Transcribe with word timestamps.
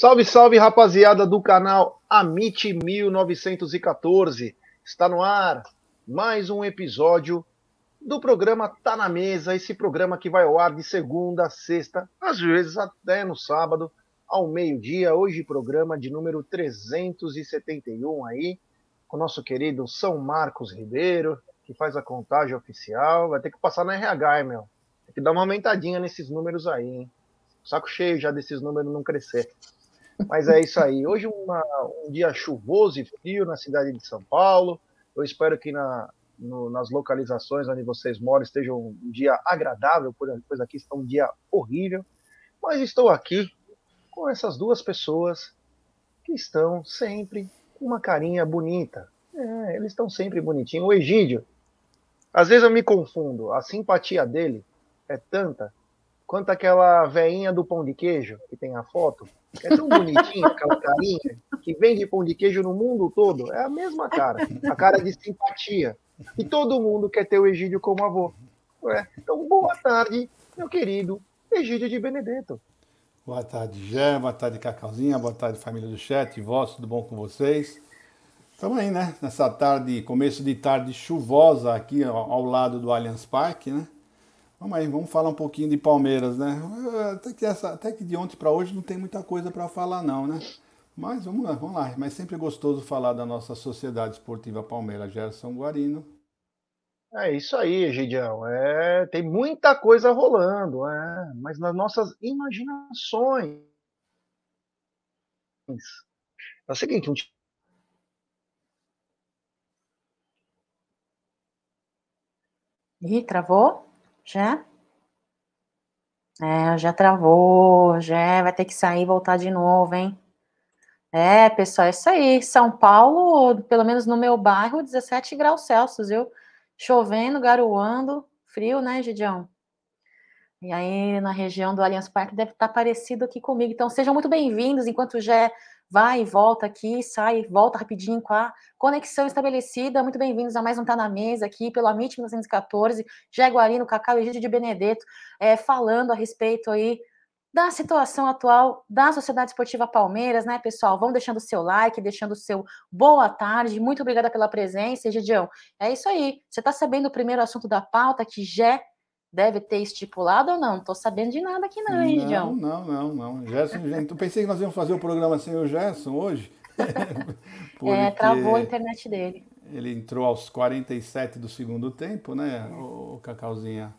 Salve, 0.00 0.24
salve, 0.24 0.56
rapaziada 0.56 1.26
do 1.26 1.42
canal 1.42 2.00
Amit 2.08 2.72
1914. 2.72 4.56
Está 4.84 5.08
no 5.08 5.20
ar 5.20 5.64
mais 6.06 6.50
um 6.50 6.64
episódio 6.64 7.44
do 8.00 8.20
programa 8.20 8.68
Tá 8.68 8.96
na 8.96 9.08
Mesa, 9.08 9.56
esse 9.56 9.74
programa 9.74 10.16
que 10.16 10.30
vai 10.30 10.44
ao 10.44 10.56
ar 10.56 10.72
de 10.72 10.84
segunda 10.84 11.46
a 11.46 11.50
sexta, 11.50 12.08
às 12.20 12.38
vezes 12.38 12.78
até 12.78 13.24
no 13.24 13.34
sábado, 13.34 13.90
ao 14.28 14.46
meio-dia. 14.46 15.16
Hoje, 15.16 15.42
programa 15.42 15.98
de 15.98 16.10
número 16.10 16.44
371 16.44 18.24
aí, 18.24 18.56
com 19.08 19.16
o 19.16 19.20
nosso 19.20 19.42
querido 19.42 19.88
São 19.88 20.16
Marcos 20.16 20.72
Ribeiro, 20.72 21.42
que 21.64 21.74
faz 21.74 21.96
a 21.96 22.02
contagem 22.02 22.54
oficial. 22.54 23.30
Vai 23.30 23.40
ter 23.40 23.50
que 23.50 23.58
passar 23.58 23.84
na 23.84 23.96
RH, 23.96 24.38
hein, 24.38 24.46
meu? 24.46 24.70
Tem 25.06 25.14
que 25.16 25.20
dar 25.20 25.32
uma 25.32 25.40
aumentadinha 25.40 25.98
nesses 25.98 26.30
números 26.30 26.68
aí, 26.68 26.86
hein? 26.86 27.10
Saco 27.64 27.88
cheio 27.88 28.20
já 28.20 28.30
desses 28.30 28.62
números 28.62 28.92
não 28.92 29.02
crescer. 29.02 29.50
Mas 30.26 30.48
é 30.48 30.60
isso 30.60 30.80
aí. 30.80 31.06
Hoje 31.06 31.26
uma, 31.26 31.62
um 32.04 32.10
dia 32.10 32.32
chuvoso 32.32 33.00
e 33.00 33.04
frio 33.04 33.44
na 33.44 33.56
cidade 33.56 33.92
de 33.92 34.04
São 34.04 34.22
Paulo. 34.22 34.80
Eu 35.14 35.22
espero 35.22 35.58
que 35.58 35.70
na, 35.70 36.10
no, 36.38 36.70
nas 36.70 36.90
localizações 36.90 37.68
onde 37.68 37.82
vocês 37.82 38.18
moram 38.18 38.42
esteja 38.42 38.72
um 38.72 38.96
dia 39.04 39.38
agradável, 39.44 40.14
pois 40.48 40.60
aqui 40.60 40.76
está 40.76 40.94
um 40.96 41.04
dia 41.04 41.30
horrível. 41.50 42.04
Mas 42.62 42.80
estou 42.80 43.08
aqui 43.08 43.50
com 44.10 44.28
essas 44.28 44.56
duas 44.56 44.82
pessoas 44.82 45.52
que 46.24 46.32
estão 46.32 46.84
sempre 46.84 47.48
com 47.74 47.86
uma 47.86 48.00
carinha 48.00 48.44
bonita. 48.44 49.08
É, 49.34 49.76
eles 49.76 49.92
estão 49.92 50.10
sempre 50.10 50.40
bonitinhos. 50.40 50.86
O 50.86 50.92
Egídio, 50.92 51.46
às 52.32 52.48
vezes 52.48 52.64
eu 52.64 52.70
me 52.70 52.82
confundo. 52.82 53.52
A 53.52 53.62
simpatia 53.62 54.26
dele 54.26 54.64
é 55.08 55.16
tanta 55.16 55.72
quanto 56.28 56.50
aquela 56.50 57.06
veinha 57.06 57.50
do 57.50 57.64
pão 57.64 57.82
de 57.82 57.94
queijo 57.94 58.38
que 58.50 58.56
tem 58.56 58.76
a 58.76 58.82
foto. 58.84 59.26
É 59.64 59.74
tão 59.74 59.88
bonitinha 59.88 60.46
aquela 60.46 60.78
carinha 60.78 61.38
que 61.62 61.72
vende 61.72 62.06
pão 62.06 62.22
de 62.22 62.34
queijo 62.34 62.62
no 62.62 62.74
mundo 62.74 63.10
todo. 63.10 63.50
É 63.50 63.64
a 63.64 63.68
mesma 63.70 64.10
cara, 64.10 64.46
a 64.70 64.76
cara 64.76 65.02
de 65.02 65.10
simpatia. 65.14 65.96
E 66.36 66.44
todo 66.44 66.82
mundo 66.82 67.08
quer 67.08 67.24
ter 67.24 67.38
o 67.38 67.46
Egídio 67.46 67.80
como 67.80 68.04
avô. 68.04 68.34
É. 68.90 69.06
Então, 69.16 69.48
boa 69.48 69.74
tarde, 69.76 70.30
meu 70.56 70.68
querido 70.68 71.20
Egídio 71.50 71.88
de 71.88 71.98
Benedetto. 71.98 72.60
Boa 73.26 73.42
tarde, 73.42 73.82
Gé, 73.86 74.18
boa 74.18 74.32
tarde, 74.32 74.58
Cacauzinha, 74.58 75.18
boa 75.18 75.34
tarde, 75.34 75.58
família 75.58 75.88
do 75.88 75.98
chat, 75.98 76.40
vós, 76.40 76.74
tudo 76.74 76.86
bom 76.86 77.02
com 77.02 77.16
vocês? 77.16 77.80
Estamos 78.52 78.78
aí, 78.78 78.90
né? 78.90 79.14
Nessa 79.22 79.48
tarde, 79.48 80.02
começo 80.02 80.42
de 80.42 80.54
tarde 80.54 80.92
chuvosa 80.92 81.74
aqui 81.74 82.04
ao 82.04 82.44
lado 82.44 82.78
do 82.78 82.92
Allianz 82.92 83.24
Parque, 83.24 83.70
né? 83.70 83.86
Vamos 84.58 84.76
aí, 84.78 84.88
vamos 84.88 85.10
falar 85.10 85.28
um 85.30 85.34
pouquinho 85.34 85.68
de 85.68 85.76
Palmeiras, 85.76 86.36
né? 86.38 86.60
Até 87.12 87.32
que, 87.32 87.46
essa, 87.46 87.72
até 87.74 87.92
que 87.92 88.04
de 88.04 88.16
ontem 88.16 88.36
para 88.36 88.50
hoje 88.50 88.74
não 88.74 88.82
tem 88.82 88.98
muita 88.98 89.22
coisa 89.22 89.50
para 89.50 89.68
falar, 89.68 90.02
não, 90.02 90.26
né? 90.26 90.38
Mas 90.96 91.24
vamos 91.24 91.44
lá, 91.44 91.52
vamos 91.52 91.76
lá. 91.76 91.94
Mas 91.96 92.12
sempre 92.14 92.34
é 92.34 92.38
gostoso 92.38 92.82
falar 92.82 93.12
da 93.12 93.24
nossa 93.24 93.54
Sociedade 93.54 94.14
Esportiva 94.14 94.62
Palmeiras, 94.62 95.12
Gerson 95.12 95.52
Guarino. 95.54 96.04
É 97.14 97.32
isso 97.34 97.56
aí, 97.56 97.90
Gidião. 97.92 98.46
É, 98.46 99.06
tem 99.06 99.22
muita 99.22 99.74
coisa 99.74 100.12
rolando, 100.12 100.86
é, 100.86 101.32
mas 101.36 101.58
nas 101.58 101.74
nossas 101.74 102.10
imaginações. 102.20 103.60
É 106.68 106.72
o 106.72 106.74
seguinte, 106.76 107.10
um 107.10 107.14
Ih, 113.14 113.24
travou? 113.26 113.87
Já? 114.30 114.62
É, 116.40 116.76
já 116.76 116.92
travou, 116.92 117.98
já 117.98 118.42
vai 118.42 118.52
ter 118.52 118.66
que 118.66 118.74
sair 118.74 119.02
e 119.02 119.06
voltar 119.06 119.38
de 119.38 119.50
novo, 119.50 119.94
hein? 119.94 120.16
É, 121.10 121.48
pessoal, 121.48 121.86
é 121.86 121.90
isso 121.90 122.10
aí. 122.10 122.42
São 122.42 122.70
Paulo, 122.70 123.62
pelo 123.62 123.84
menos 123.84 124.04
no 124.04 124.18
meu 124.18 124.36
bairro, 124.36 124.82
17 124.82 125.34
graus 125.34 125.62
Celsius, 125.62 126.08
viu? 126.10 126.30
Chovendo, 126.76 127.40
garoando, 127.40 128.22
frio, 128.46 128.82
né, 128.82 129.02
Gidião? 129.02 129.48
E 130.60 130.72
aí, 130.72 131.20
na 131.22 131.32
região 131.32 131.74
do 131.74 131.82
Allianz 131.82 132.08
Parque, 132.08 132.34
deve 132.34 132.50
estar 132.50 132.68
parecido 132.68 133.24
aqui 133.24 133.40
comigo. 133.40 133.72
Então, 133.72 133.88
sejam 133.88 134.12
muito 134.12 134.28
bem-vindos, 134.28 134.86
enquanto 134.86 135.20
já 135.20 135.50
vai 135.90 136.20
e 136.20 136.24
volta 136.24 136.66
aqui, 136.66 137.02
sai, 137.02 137.46
volta 137.48 137.78
rapidinho 137.78 138.20
com 138.20 138.34
a 138.34 138.52
conexão 138.76 139.26
estabelecida. 139.26 140.02
Muito 140.02 140.18
bem-vindos 140.18 140.54
a 140.54 140.62
mais 140.62 140.78
um 140.78 140.84
Tá 140.84 140.94
na 140.94 141.08
Mesa 141.08 141.46
aqui 141.46 141.70
pelo 141.70 141.86
Amit 141.86 142.18
1914, 142.18 143.04
Jaguarino, 143.32 143.86
Cacau 143.86 144.18
e 144.18 144.22
Egídio 144.22 144.40
de 144.40 144.48
Benedetto, 144.48 145.04
é, 145.40 145.56
falando 145.56 146.12
a 146.12 146.14
respeito 146.14 146.70
aí 146.70 146.98
da 147.52 147.70
situação 147.70 148.26
atual 148.26 148.84
da 148.88 149.10
Sociedade 149.12 149.50
Esportiva 149.50 149.86
Palmeiras, 149.86 150.44
né, 150.44 150.58
pessoal? 150.58 150.98
Vão 150.98 151.10
deixando 151.10 151.38
o 151.38 151.40
seu 151.40 151.62
like, 151.62 152.00
deixando 152.02 152.32
o 152.32 152.36
seu 152.36 152.64
boa 152.92 153.28
tarde. 153.28 153.80
Muito 153.80 154.02
obrigada 154.02 154.30
pela 154.30 154.48
presença, 154.48 155.08
Egidião. 155.08 155.48
É 155.80 155.90
isso 155.90 156.06
aí. 156.08 156.42
Você 156.50 156.60
está 156.60 156.70
sabendo 156.70 157.06
o 157.06 157.10
primeiro 157.10 157.40
assunto 157.40 157.66
da 157.66 157.80
pauta 157.80 158.24
que 158.24 158.44
já 158.44 158.78
deve 159.32 159.60
ter 159.60 159.78
estipulado 159.78 160.52
ou 160.52 160.58
não? 160.58 160.72
Não 160.72 160.78
estou 160.78 160.94
sabendo 160.94 161.32
de 161.32 161.40
nada 161.40 161.66
aqui, 161.66 161.80
não, 161.82 162.02
hein, 162.02 162.26
Não, 162.26 162.54
não, 162.54 162.84
não, 162.84 163.14
não. 163.14 163.46
Gerson, 163.46 163.86
gente, 163.88 164.10
eu 164.10 164.16
pensei 164.16 164.42
que 164.42 164.48
nós 164.48 164.60
íamos 164.60 164.74
fazer 164.74 164.92
o 164.92 164.98
programa 164.98 165.38
sem 165.38 165.54
o 165.54 165.66
Gerson 165.66 166.14
hoje. 166.14 166.52
é, 167.84 168.10
travou 168.10 168.56
a 168.56 168.60
internet 168.60 169.08
dele. 169.08 169.44
Ele 169.70 169.92
entrou 169.92 170.24
aos 170.24 170.48
47 170.48 171.38
do 171.38 171.48
segundo 171.48 171.90
tempo, 171.90 172.34
né, 172.34 172.66
o 172.72 173.20
Cacauzinha? 173.22 173.94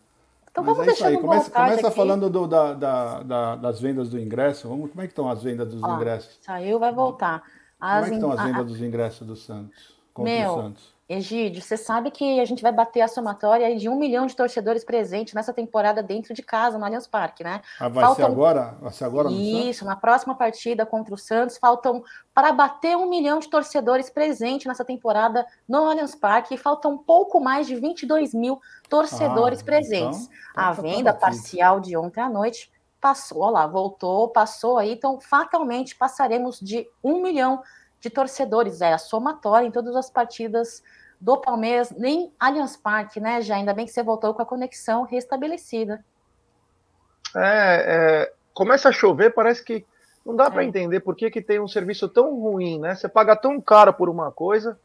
Então 0.52 0.64
Mas 0.64 0.78
vamos 0.78 1.02
é 1.02 1.08
aí. 1.08 1.18
Começa, 1.18 1.52
começa 1.52 1.92
falando 1.92 2.30
do, 2.30 2.48
da, 2.48 2.74
da, 2.74 3.24
da, 3.24 3.56
das 3.56 3.80
vendas 3.80 4.10
do 4.10 4.20
ingresso. 4.20 4.68
Vamos, 4.68 4.90
como 4.90 5.02
é 5.02 5.06
que 5.06 5.12
estão 5.12 5.30
as 5.30 5.44
vendas 5.44 5.72
dos 5.72 5.84
Ó, 5.84 5.96
ingressos? 5.96 6.40
Saiu, 6.42 6.80
vai 6.80 6.92
voltar. 6.92 7.44
As 7.80 8.04
como 8.04 8.06
é 8.06 8.10
que 8.10 8.16
estão 8.16 8.32
as 8.32 8.44
vendas 8.44 8.62
a... 8.62 8.64
dos 8.64 8.82
ingressos 8.82 9.28
do 9.28 9.36
Santos? 9.36 10.00
Contra 10.14 10.34
Meu, 10.34 10.52
o 10.52 10.62
Santos? 10.62 10.99
Egídio, 11.10 11.60
você 11.60 11.76
sabe 11.76 12.12
que 12.12 12.40
a 12.40 12.46
gente 12.46 12.62
vai 12.62 12.72
bater 12.72 13.02
a 13.02 13.08
somatória 13.08 13.76
de 13.76 13.90
um 13.90 13.96
milhão 13.96 14.28
de 14.28 14.36
torcedores 14.36 14.84
presentes 14.84 15.34
nessa 15.34 15.52
temporada 15.52 16.04
dentro 16.04 16.36
de 16.36 16.44
casa, 16.44 16.78
no 16.78 16.86
Allianz 16.86 17.08
Parque, 17.08 17.44
né? 17.44 17.64
Ah, 17.80 17.90
vai 17.90 18.04
faltam... 18.04 18.26
ser 18.28 18.32
agora? 18.32 18.78
Vai 18.80 18.92
ser 18.92 19.06
agora 19.06 19.32
Isso, 19.32 19.84
na 19.84 19.96
próxima 19.96 20.36
partida 20.36 20.86
contra 20.86 21.12
o 21.12 21.18
Santos, 21.18 21.58
faltam 21.58 22.04
para 22.32 22.52
bater 22.52 22.96
um 22.96 23.10
milhão 23.10 23.40
de 23.40 23.50
torcedores 23.50 24.08
presentes 24.08 24.68
nessa 24.68 24.86
temporada 24.86 25.48
no 25.68 25.90
Allianz 25.90 26.14
Parque, 26.14 26.54
e 26.54 26.58
faltam 26.60 26.92
um 26.92 26.98
pouco 27.00 27.40
mais 27.40 27.66
de 27.66 27.76
22 27.76 28.36
mil 28.36 28.62
torcedores 28.88 29.62
ah, 29.62 29.66
presentes. 29.66 30.26
Então, 30.26 30.38
então 30.52 30.64
a 30.64 30.76
tá 30.76 30.82
venda 30.82 31.12
parcial 31.12 31.80
de 31.80 31.98
ontem 31.98 32.22
à 32.22 32.30
noite 32.30 32.72
passou, 33.02 33.42
olha 33.42 33.54
lá, 33.54 33.68
voltou, 33.68 34.28
passou 34.28 34.78
aí, 34.78 34.94
então 34.94 35.20
fatalmente 35.20 35.96
passaremos 35.96 36.60
de 36.60 36.88
um 37.04 37.20
milhão 37.20 37.64
de 38.00 38.12
torcedores, 38.12 38.80
é 38.82 38.94
a 38.94 38.98
somatória 39.00 39.66
em 39.68 39.72
todas 39.72 39.96
as 39.96 40.10
partidas 40.10 40.84
do 41.20 41.38
Palmeiras, 41.38 41.92
nem 41.92 42.34
Allianz 42.40 42.78
Parque, 42.78 43.20
né, 43.20 43.42
já 43.42 43.56
ainda 43.56 43.74
bem 43.74 43.86
que 43.86 43.92
você 43.92 44.04
voltou 44.04 44.34
com 44.34 44.42
a 44.42 44.46
conexão 44.46 45.04
restabelecida. 45.04 46.04
É, 47.36 48.26
é 48.32 48.34
começa 48.54 48.90
a 48.90 48.92
chover, 48.92 49.34
parece 49.34 49.64
que 49.64 49.86
não 50.26 50.36
dá 50.36 50.46
é. 50.46 50.50
para 50.50 50.66
entender 50.66 51.00
por 51.00 51.16
que, 51.16 51.32
que 51.32 51.42
tem 51.42 51.60
um 51.60 51.68
serviço 51.68 52.10
tão 52.10 52.38
ruim, 52.40 52.78
né? 52.78 52.94
Você 52.94 53.08
paga 53.08 53.36
tão 53.36 53.60
caro 53.62 53.94
por 53.94 54.10
uma 54.10 54.32
coisa. 54.32 54.78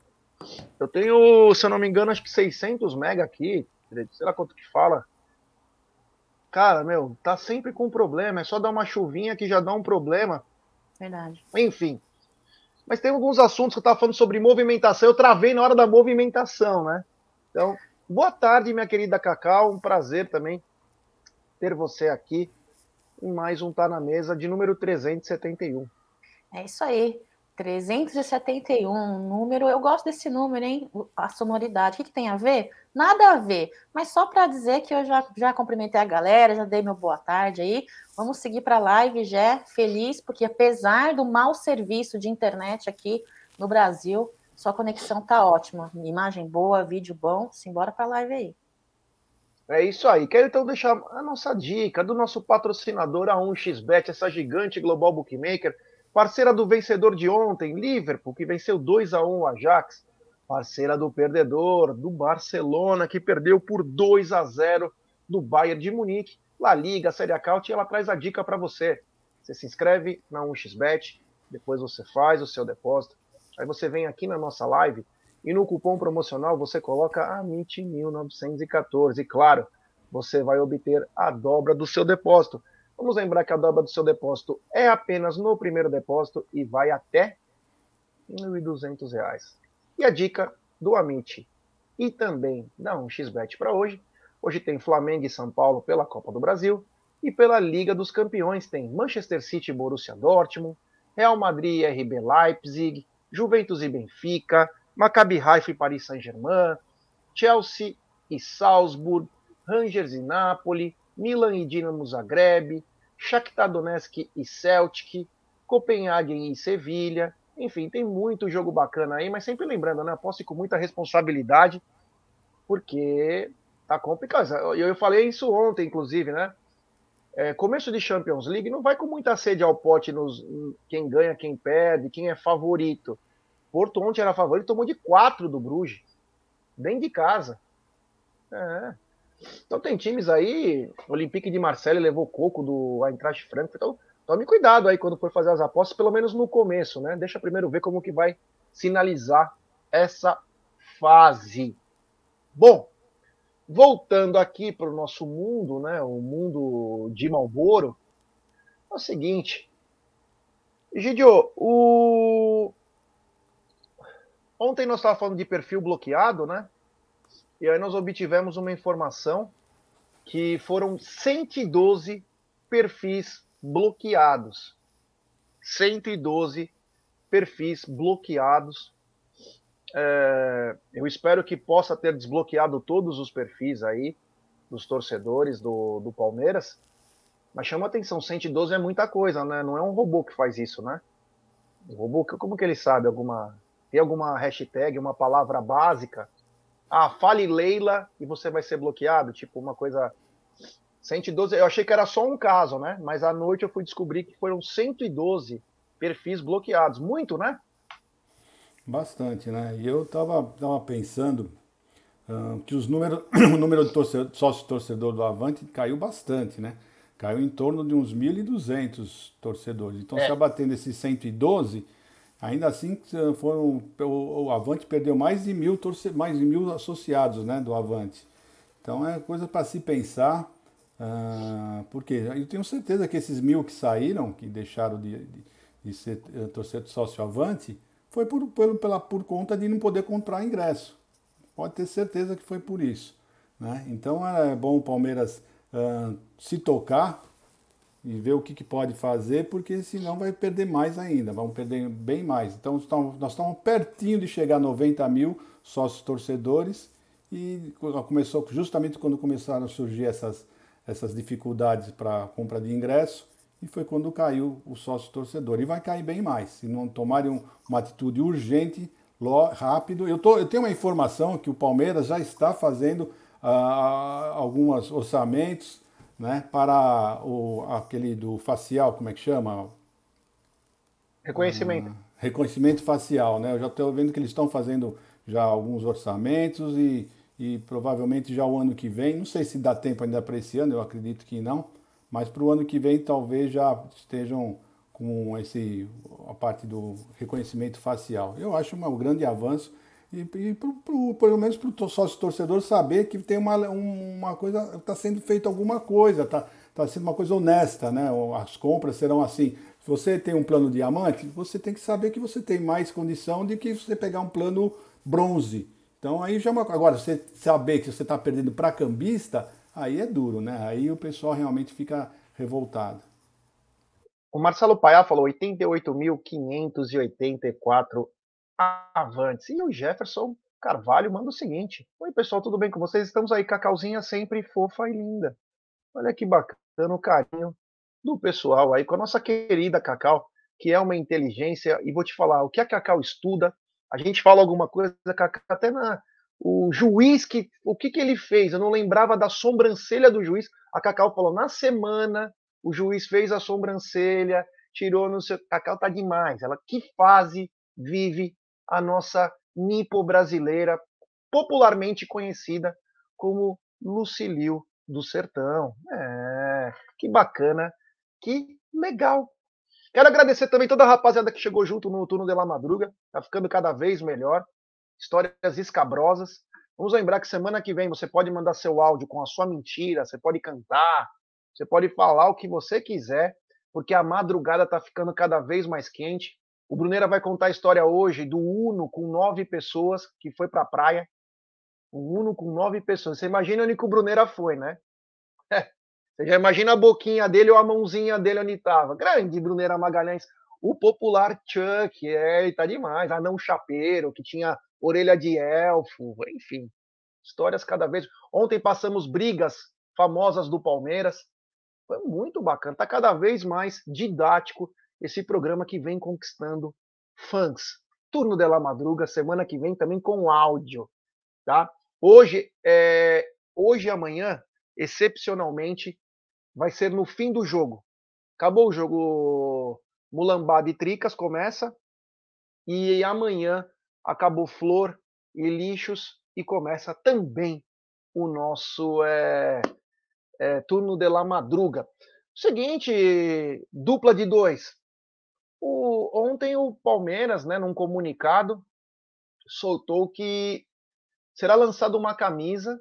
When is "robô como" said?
191.94-192.56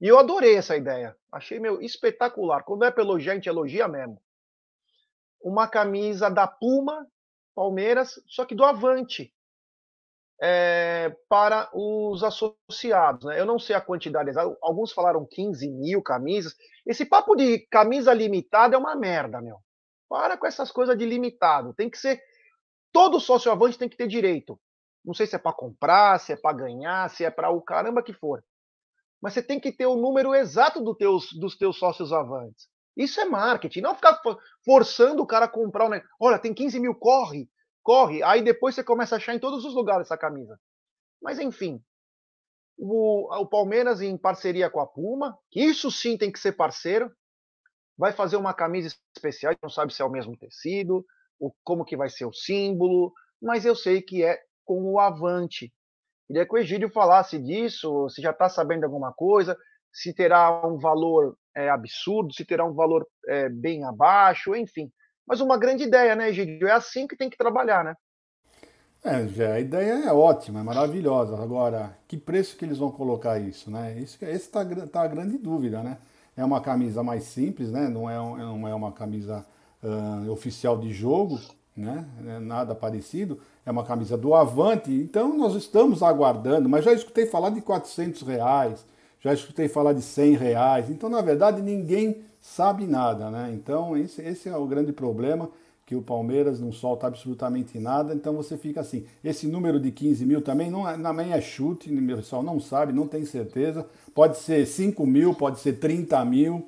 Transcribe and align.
e 0.00 0.08
eu 0.08 0.18
adorei 0.18 0.56
essa 0.56 0.76
ideia. 0.76 1.16
Achei 1.30 1.58
meu 1.58 1.80
espetacular. 1.80 2.64
Quando 2.64 2.84
é 2.84 2.90
para 2.90 3.02
elogiar, 3.02 3.32
a 3.32 3.34
gente 3.36 3.48
elogia 3.48 3.88
mesmo. 3.88 4.20
Uma 5.40 5.68
camisa 5.68 6.30
da 6.30 6.46
Puma, 6.46 7.06
Palmeiras, 7.54 8.20
só 8.26 8.44
que 8.44 8.54
do 8.54 8.64
Avante. 8.64 9.32
É, 10.42 11.14
para 11.28 11.70
os 11.72 12.24
associados. 12.24 13.26
Né? 13.26 13.38
Eu 13.38 13.46
não 13.46 13.58
sei 13.58 13.76
a 13.76 13.80
quantidade 13.80 14.30
exata, 14.30 14.56
alguns 14.60 14.92
falaram 14.92 15.24
15 15.24 15.68
mil 15.70 16.02
camisas. 16.02 16.54
Esse 16.84 17.06
papo 17.06 17.36
de 17.36 17.60
camisa 17.70 18.12
limitada 18.12 18.74
é 18.74 18.78
uma 18.78 18.96
merda, 18.96 19.40
meu. 19.40 19.58
Para 20.08 20.36
com 20.36 20.46
essas 20.46 20.70
coisas 20.72 20.98
de 20.98 21.06
limitado. 21.06 21.72
Tem 21.72 21.88
que 21.88 21.96
ser. 21.96 22.20
Todo 22.92 23.20
sócio 23.20 23.50
avante 23.50 23.78
tem 23.78 23.88
que 23.88 23.96
ter 23.96 24.06
direito. 24.06 24.60
Não 25.04 25.14
sei 25.14 25.26
se 25.26 25.36
é 25.36 25.38
para 25.38 25.52
comprar, 25.52 26.18
se 26.18 26.32
é 26.32 26.36
para 26.36 26.56
ganhar, 26.56 27.08
se 27.10 27.24
é 27.24 27.30
para 27.30 27.50
o 27.50 27.60
caramba 27.62 28.02
que 28.02 28.12
for 28.12 28.42
mas 29.24 29.32
você 29.32 29.42
tem 29.42 29.58
que 29.58 29.72
ter 29.72 29.86
o 29.86 29.96
número 29.96 30.34
exato 30.34 30.82
do 30.82 30.94
teus, 30.94 31.32
dos 31.32 31.56
teus 31.56 31.78
sócios 31.78 32.12
avantes. 32.12 32.68
Isso 32.94 33.18
é 33.18 33.24
marketing, 33.24 33.80
não 33.80 33.94
ficar 33.94 34.20
forçando 34.62 35.22
o 35.22 35.26
cara 35.26 35.46
a 35.46 35.48
comprar 35.48 35.88
negócio. 35.88 36.14
Olha, 36.20 36.38
tem 36.38 36.52
15 36.52 36.78
mil, 36.78 36.94
corre, 36.94 37.48
corre. 37.82 38.22
Aí 38.22 38.42
depois 38.42 38.74
você 38.74 38.84
começa 38.84 39.14
a 39.14 39.16
achar 39.16 39.34
em 39.34 39.38
todos 39.38 39.64
os 39.64 39.74
lugares 39.74 40.08
essa 40.08 40.18
camisa. 40.18 40.60
Mas 41.22 41.38
enfim, 41.38 41.82
o, 42.76 43.34
o 43.34 43.46
Palmeiras 43.46 44.02
em 44.02 44.14
parceria 44.14 44.68
com 44.68 44.78
a 44.78 44.86
Puma, 44.86 45.38
que 45.50 45.64
isso 45.64 45.90
sim 45.90 46.18
tem 46.18 46.30
que 46.30 46.38
ser 46.38 46.52
parceiro, 46.52 47.10
vai 47.96 48.12
fazer 48.12 48.36
uma 48.36 48.52
camisa 48.52 48.94
especial, 49.16 49.54
não 49.62 49.70
sabe 49.70 49.94
se 49.94 50.02
é 50.02 50.04
o 50.04 50.10
mesmo 50.10 50.36
tecido, 50.36 51.02
como 51.64 51.86
que 51.86 51.96
vai 51.96 52.10
ser 52.10 52.26
o 52.26 52.32
símbolo, 52.34 53.10
mas 53.40 53.64
eu 53.64 53.74
sei 53.74 54.02
que 54.02 54.22
é 54.22 54.38
com 54.66 54.82
o 54.82 55.00
Avante, 55.00 55.72
Queria 56.26 56.46
que 56.46 56.54
o 56.54 56.58
Egídio 56.58 56.90
falasse 56.90 57.38
disso, 57.38 58.08
se 58.08 58.22
já 58.22 58.30
está 58.30 58.48
sabendo 58.48 58.84
alguma 58.84 59.12
coisa, 59.12 59.56
se 59.92 60.12
terá 60.12 60.66
um 60.66 60.78
valor 60.78 61.36
é, 61.54 61.68
absurdo, 61.68 62.32
se 62.32 62.44
terá 62.44 62.64
um 62.64 62.74
valor 62.74 63.06
é, 63.28 63.48
bem 63.48 63.84
abaixo, 63.84 64.56
enfim. 64.56 64.90
Mas 65.26 65.40
uma 65.40 65.56
grande 65.56 65.84
ideia, 65.84 66.14
né, 66.16 66.30
Egídio? 66.30 66.68
É 66.68 66.72
assim 66.72 67.06
que 67.06 67.16
tem 67.16 67.30
que 67.30 67.36
trabalhar, 67.36 67.84
né? 67.84 67.94
É, 69.04 69.26
já, 69.28 69.52
a 69.52 69.60
ideia 69.60 70.06
é 70.06 70.12
ótima, 70.12 70.60
é 70.60 70.62
maravilhosa. 70.62 71.36
Agora, 71.36 71.94
que 72.08 72.16
preço 72.16 72.56
que 72.56 72.64
eles 72.64 72.78
vão 72.78 72.90
colocar 72.90 73.38
isso, 73.38 73.70
né? 73.70 73.98
Isso, 73.98 74.16
esse 74.24 74.46
está 74.46 74.64
tá 74.86 75.02
a 75.02 75.06
grande 75.06 75.36
dúvida, 75.36 75.82
né? 75.82 75.98
É 76.34 76.44
uma 76.44 76.60
camisa 76.60 77.02
mais 77.02 77.24
simples, 77.24 77.70
né? 77.70 77.86
Não 77.88 78.08
é, 78.08 78.16
não 78.16 78.66
é 78.66 78.74
uma 78.74 78.92
camisa 78.92 79.44
uh, 79.82 80.30
oficial 80.30 80.78
de 80.78 80.90
jogo, 80.90 81.38
né? 81.76 82.06
É 82.26 82.38
nada 82.38 82.74
parecido 82.74 83.40
é 83.66 83.70
uma 83.70 83.84
camisa 83.84 84.16
do 84.16 84.34
Avante, 84.34 84.92
então 84.92 85.36
nós 85.36 85.54
estamos 85.54 86.02
aguardando, 86.02 86.68
mas 86.68 86.84
já 86.84 86.92
escutei 86.92 87.26
falar 87.26 87.50
de 87.50 87.60
400 87.60 88.22
reais, 88.22 88.84
já 89.20 89.32
escutei 89.32 89.68
falar 89.68 89.94
de 89.94 90.02
100 90.02 90.34
reais, 90.34 90.90
então 90.90 91.08
na 91.08 91.22
verdade 91.22 91.62
ninguém 91.62 92.22
sabe 92.40 92.86
nada, 92.86 93.30
né? 93.30 93.50
Então 93.54 93.96
esse, 93.96 94.20
esse 94.20 94.48
é 94.48 94.56
o 94.56 94.66
grande 94.66 94.92
problema, 94.92 95.48
que 95.86 95.94
o 95.94 96.02
Palmeiras 96.02 96.60
não 96.60 96.72
solta 96.72 97.06
absolutamente 97.06 97.78
nada, 97.78 98.14
então 98.14 98.34
você 98.34 98.56
fica 98.56 98.80
assim. 98.80 99.04
Esse 99.22 99.46
número 99.46 99.78
de 99.78 99.90
15 99.90 100.24
mil 100.24 100.40
também 100.40 100.70
não 100.70 100.88
é, 100.88 100.96
também 100.96 101.32
é 101.32 101.40
chute, 101.40 101.94
o 101.94 102.16
pessoal 102.16 102.42
não 102.42 102.58
sabe, 102.58 102.92
não 102.92 103.06
tem 103.06 103.26
certeza. 103.26 103.86
Pode 104.14 104.38
ser 104.38 104.66
5 104.66 105.06
mil, 105.06 105.34
pode 105.34 105.60
ser 105.60 105.74
30 105.74 106.24
mil, 106.24 106.66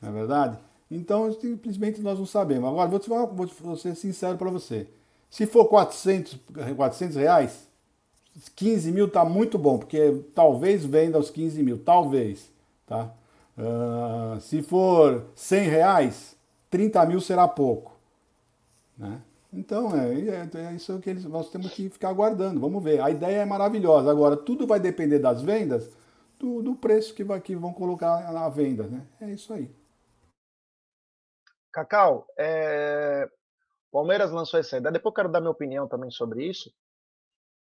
não 0.00 0.08
é 0.08 0.12
verdade? 0.12 0.58
Então 0.90 1.32
simplesmente 1.32 2.00
nós 2.00 2.18
não 2.18 2.26
sabemos. 2.26 2.68
Agora 2.68 2.88
vou, 2.88 3.26
vou, 3.28 3.46
vou 3.46 3.76
ser 3.76 3.94
sincero 3.94 4.36
para 4.36 4.50
você. 4.50 4.86
Se 5.28 5.46
for 5.46 5.66
400, 5.66 6.38
400 6.76 7.16
reais, 7.16 7.66
15 8.54 8.92
mil 8.92 9.06
está 9.06 9.24
muito 9.24 9.58
bom, 9.58 9.78
porque 9.78 10.22
talvez 10.34 10.84
venda 10.84 11.16
aos 11.16 11.30
15 11.30 11.62
mil, 11.62 11.78
talvez. 11.78 12.50
Tá? 12.86 13.10
Uh, 13.56 14.40
se 14.40 14.62
for 14.62 15.24
100 15.34 15.68
reais, 15.68 16.36
30 16.70 17.06
mil 17.06 17.20
será 17.20 17.48
pouco. 17.48 17.96
Né? 18.96 19.20
Então, 19.52 19.96
é, 19.96 20.12
é, 20.12 20.48
é, 20.54 20.74
isso 20.74 20.98
que 20.98 21.08
eles, 21.08 21.24
nós 21.24 21.48
temos 21.50 21.70
que 21.72 21.88
ficar 21.88 22.10
aguardando. 22.10 22.60
Vamos 22.60 22.82
ver. 22.82 23.00
A 23.00 23.10
ideia 23.10 23.38
é 23.38 23.44
maravilhosa. 23.44 24.10
Agora, 24.10 24.36
tudo 24.36 24.66
vai 24.66 24.78
depender 24.78 25.18
das 25.18 25.40
vendas, 25.40 25.88
do, 26.38 26.62
do 26.62 26.74
preço 26.74 27.14
que, 27.14 27.24
vai, 27.24 27.40
que 27.40 27.56
vão 27.56 27.72
colocar 27.72 28.30
na 28.32 28.48
venda. 28.48 28.84
Né? 28.84 29.00
É 29.20 29.30
isso 29.30 29.52
aí. 29.52 29.70
Cacau, 31.76 32.26
é, 32.38 33.28
Palmeiras 33.92 34.30
lançou 34.30 34.58
essa 34.58 34.78
ideia. 34.78 34.90
Depois 34.90 35.12
eu 35.12 35.14
quero 35.16 35.28
dar 35.28 35.40
minha 35.40 35.50
opinião 35.50 35.86
também 35.86 36.10
sobre 36.10 36.42
isso. 36.42 36.72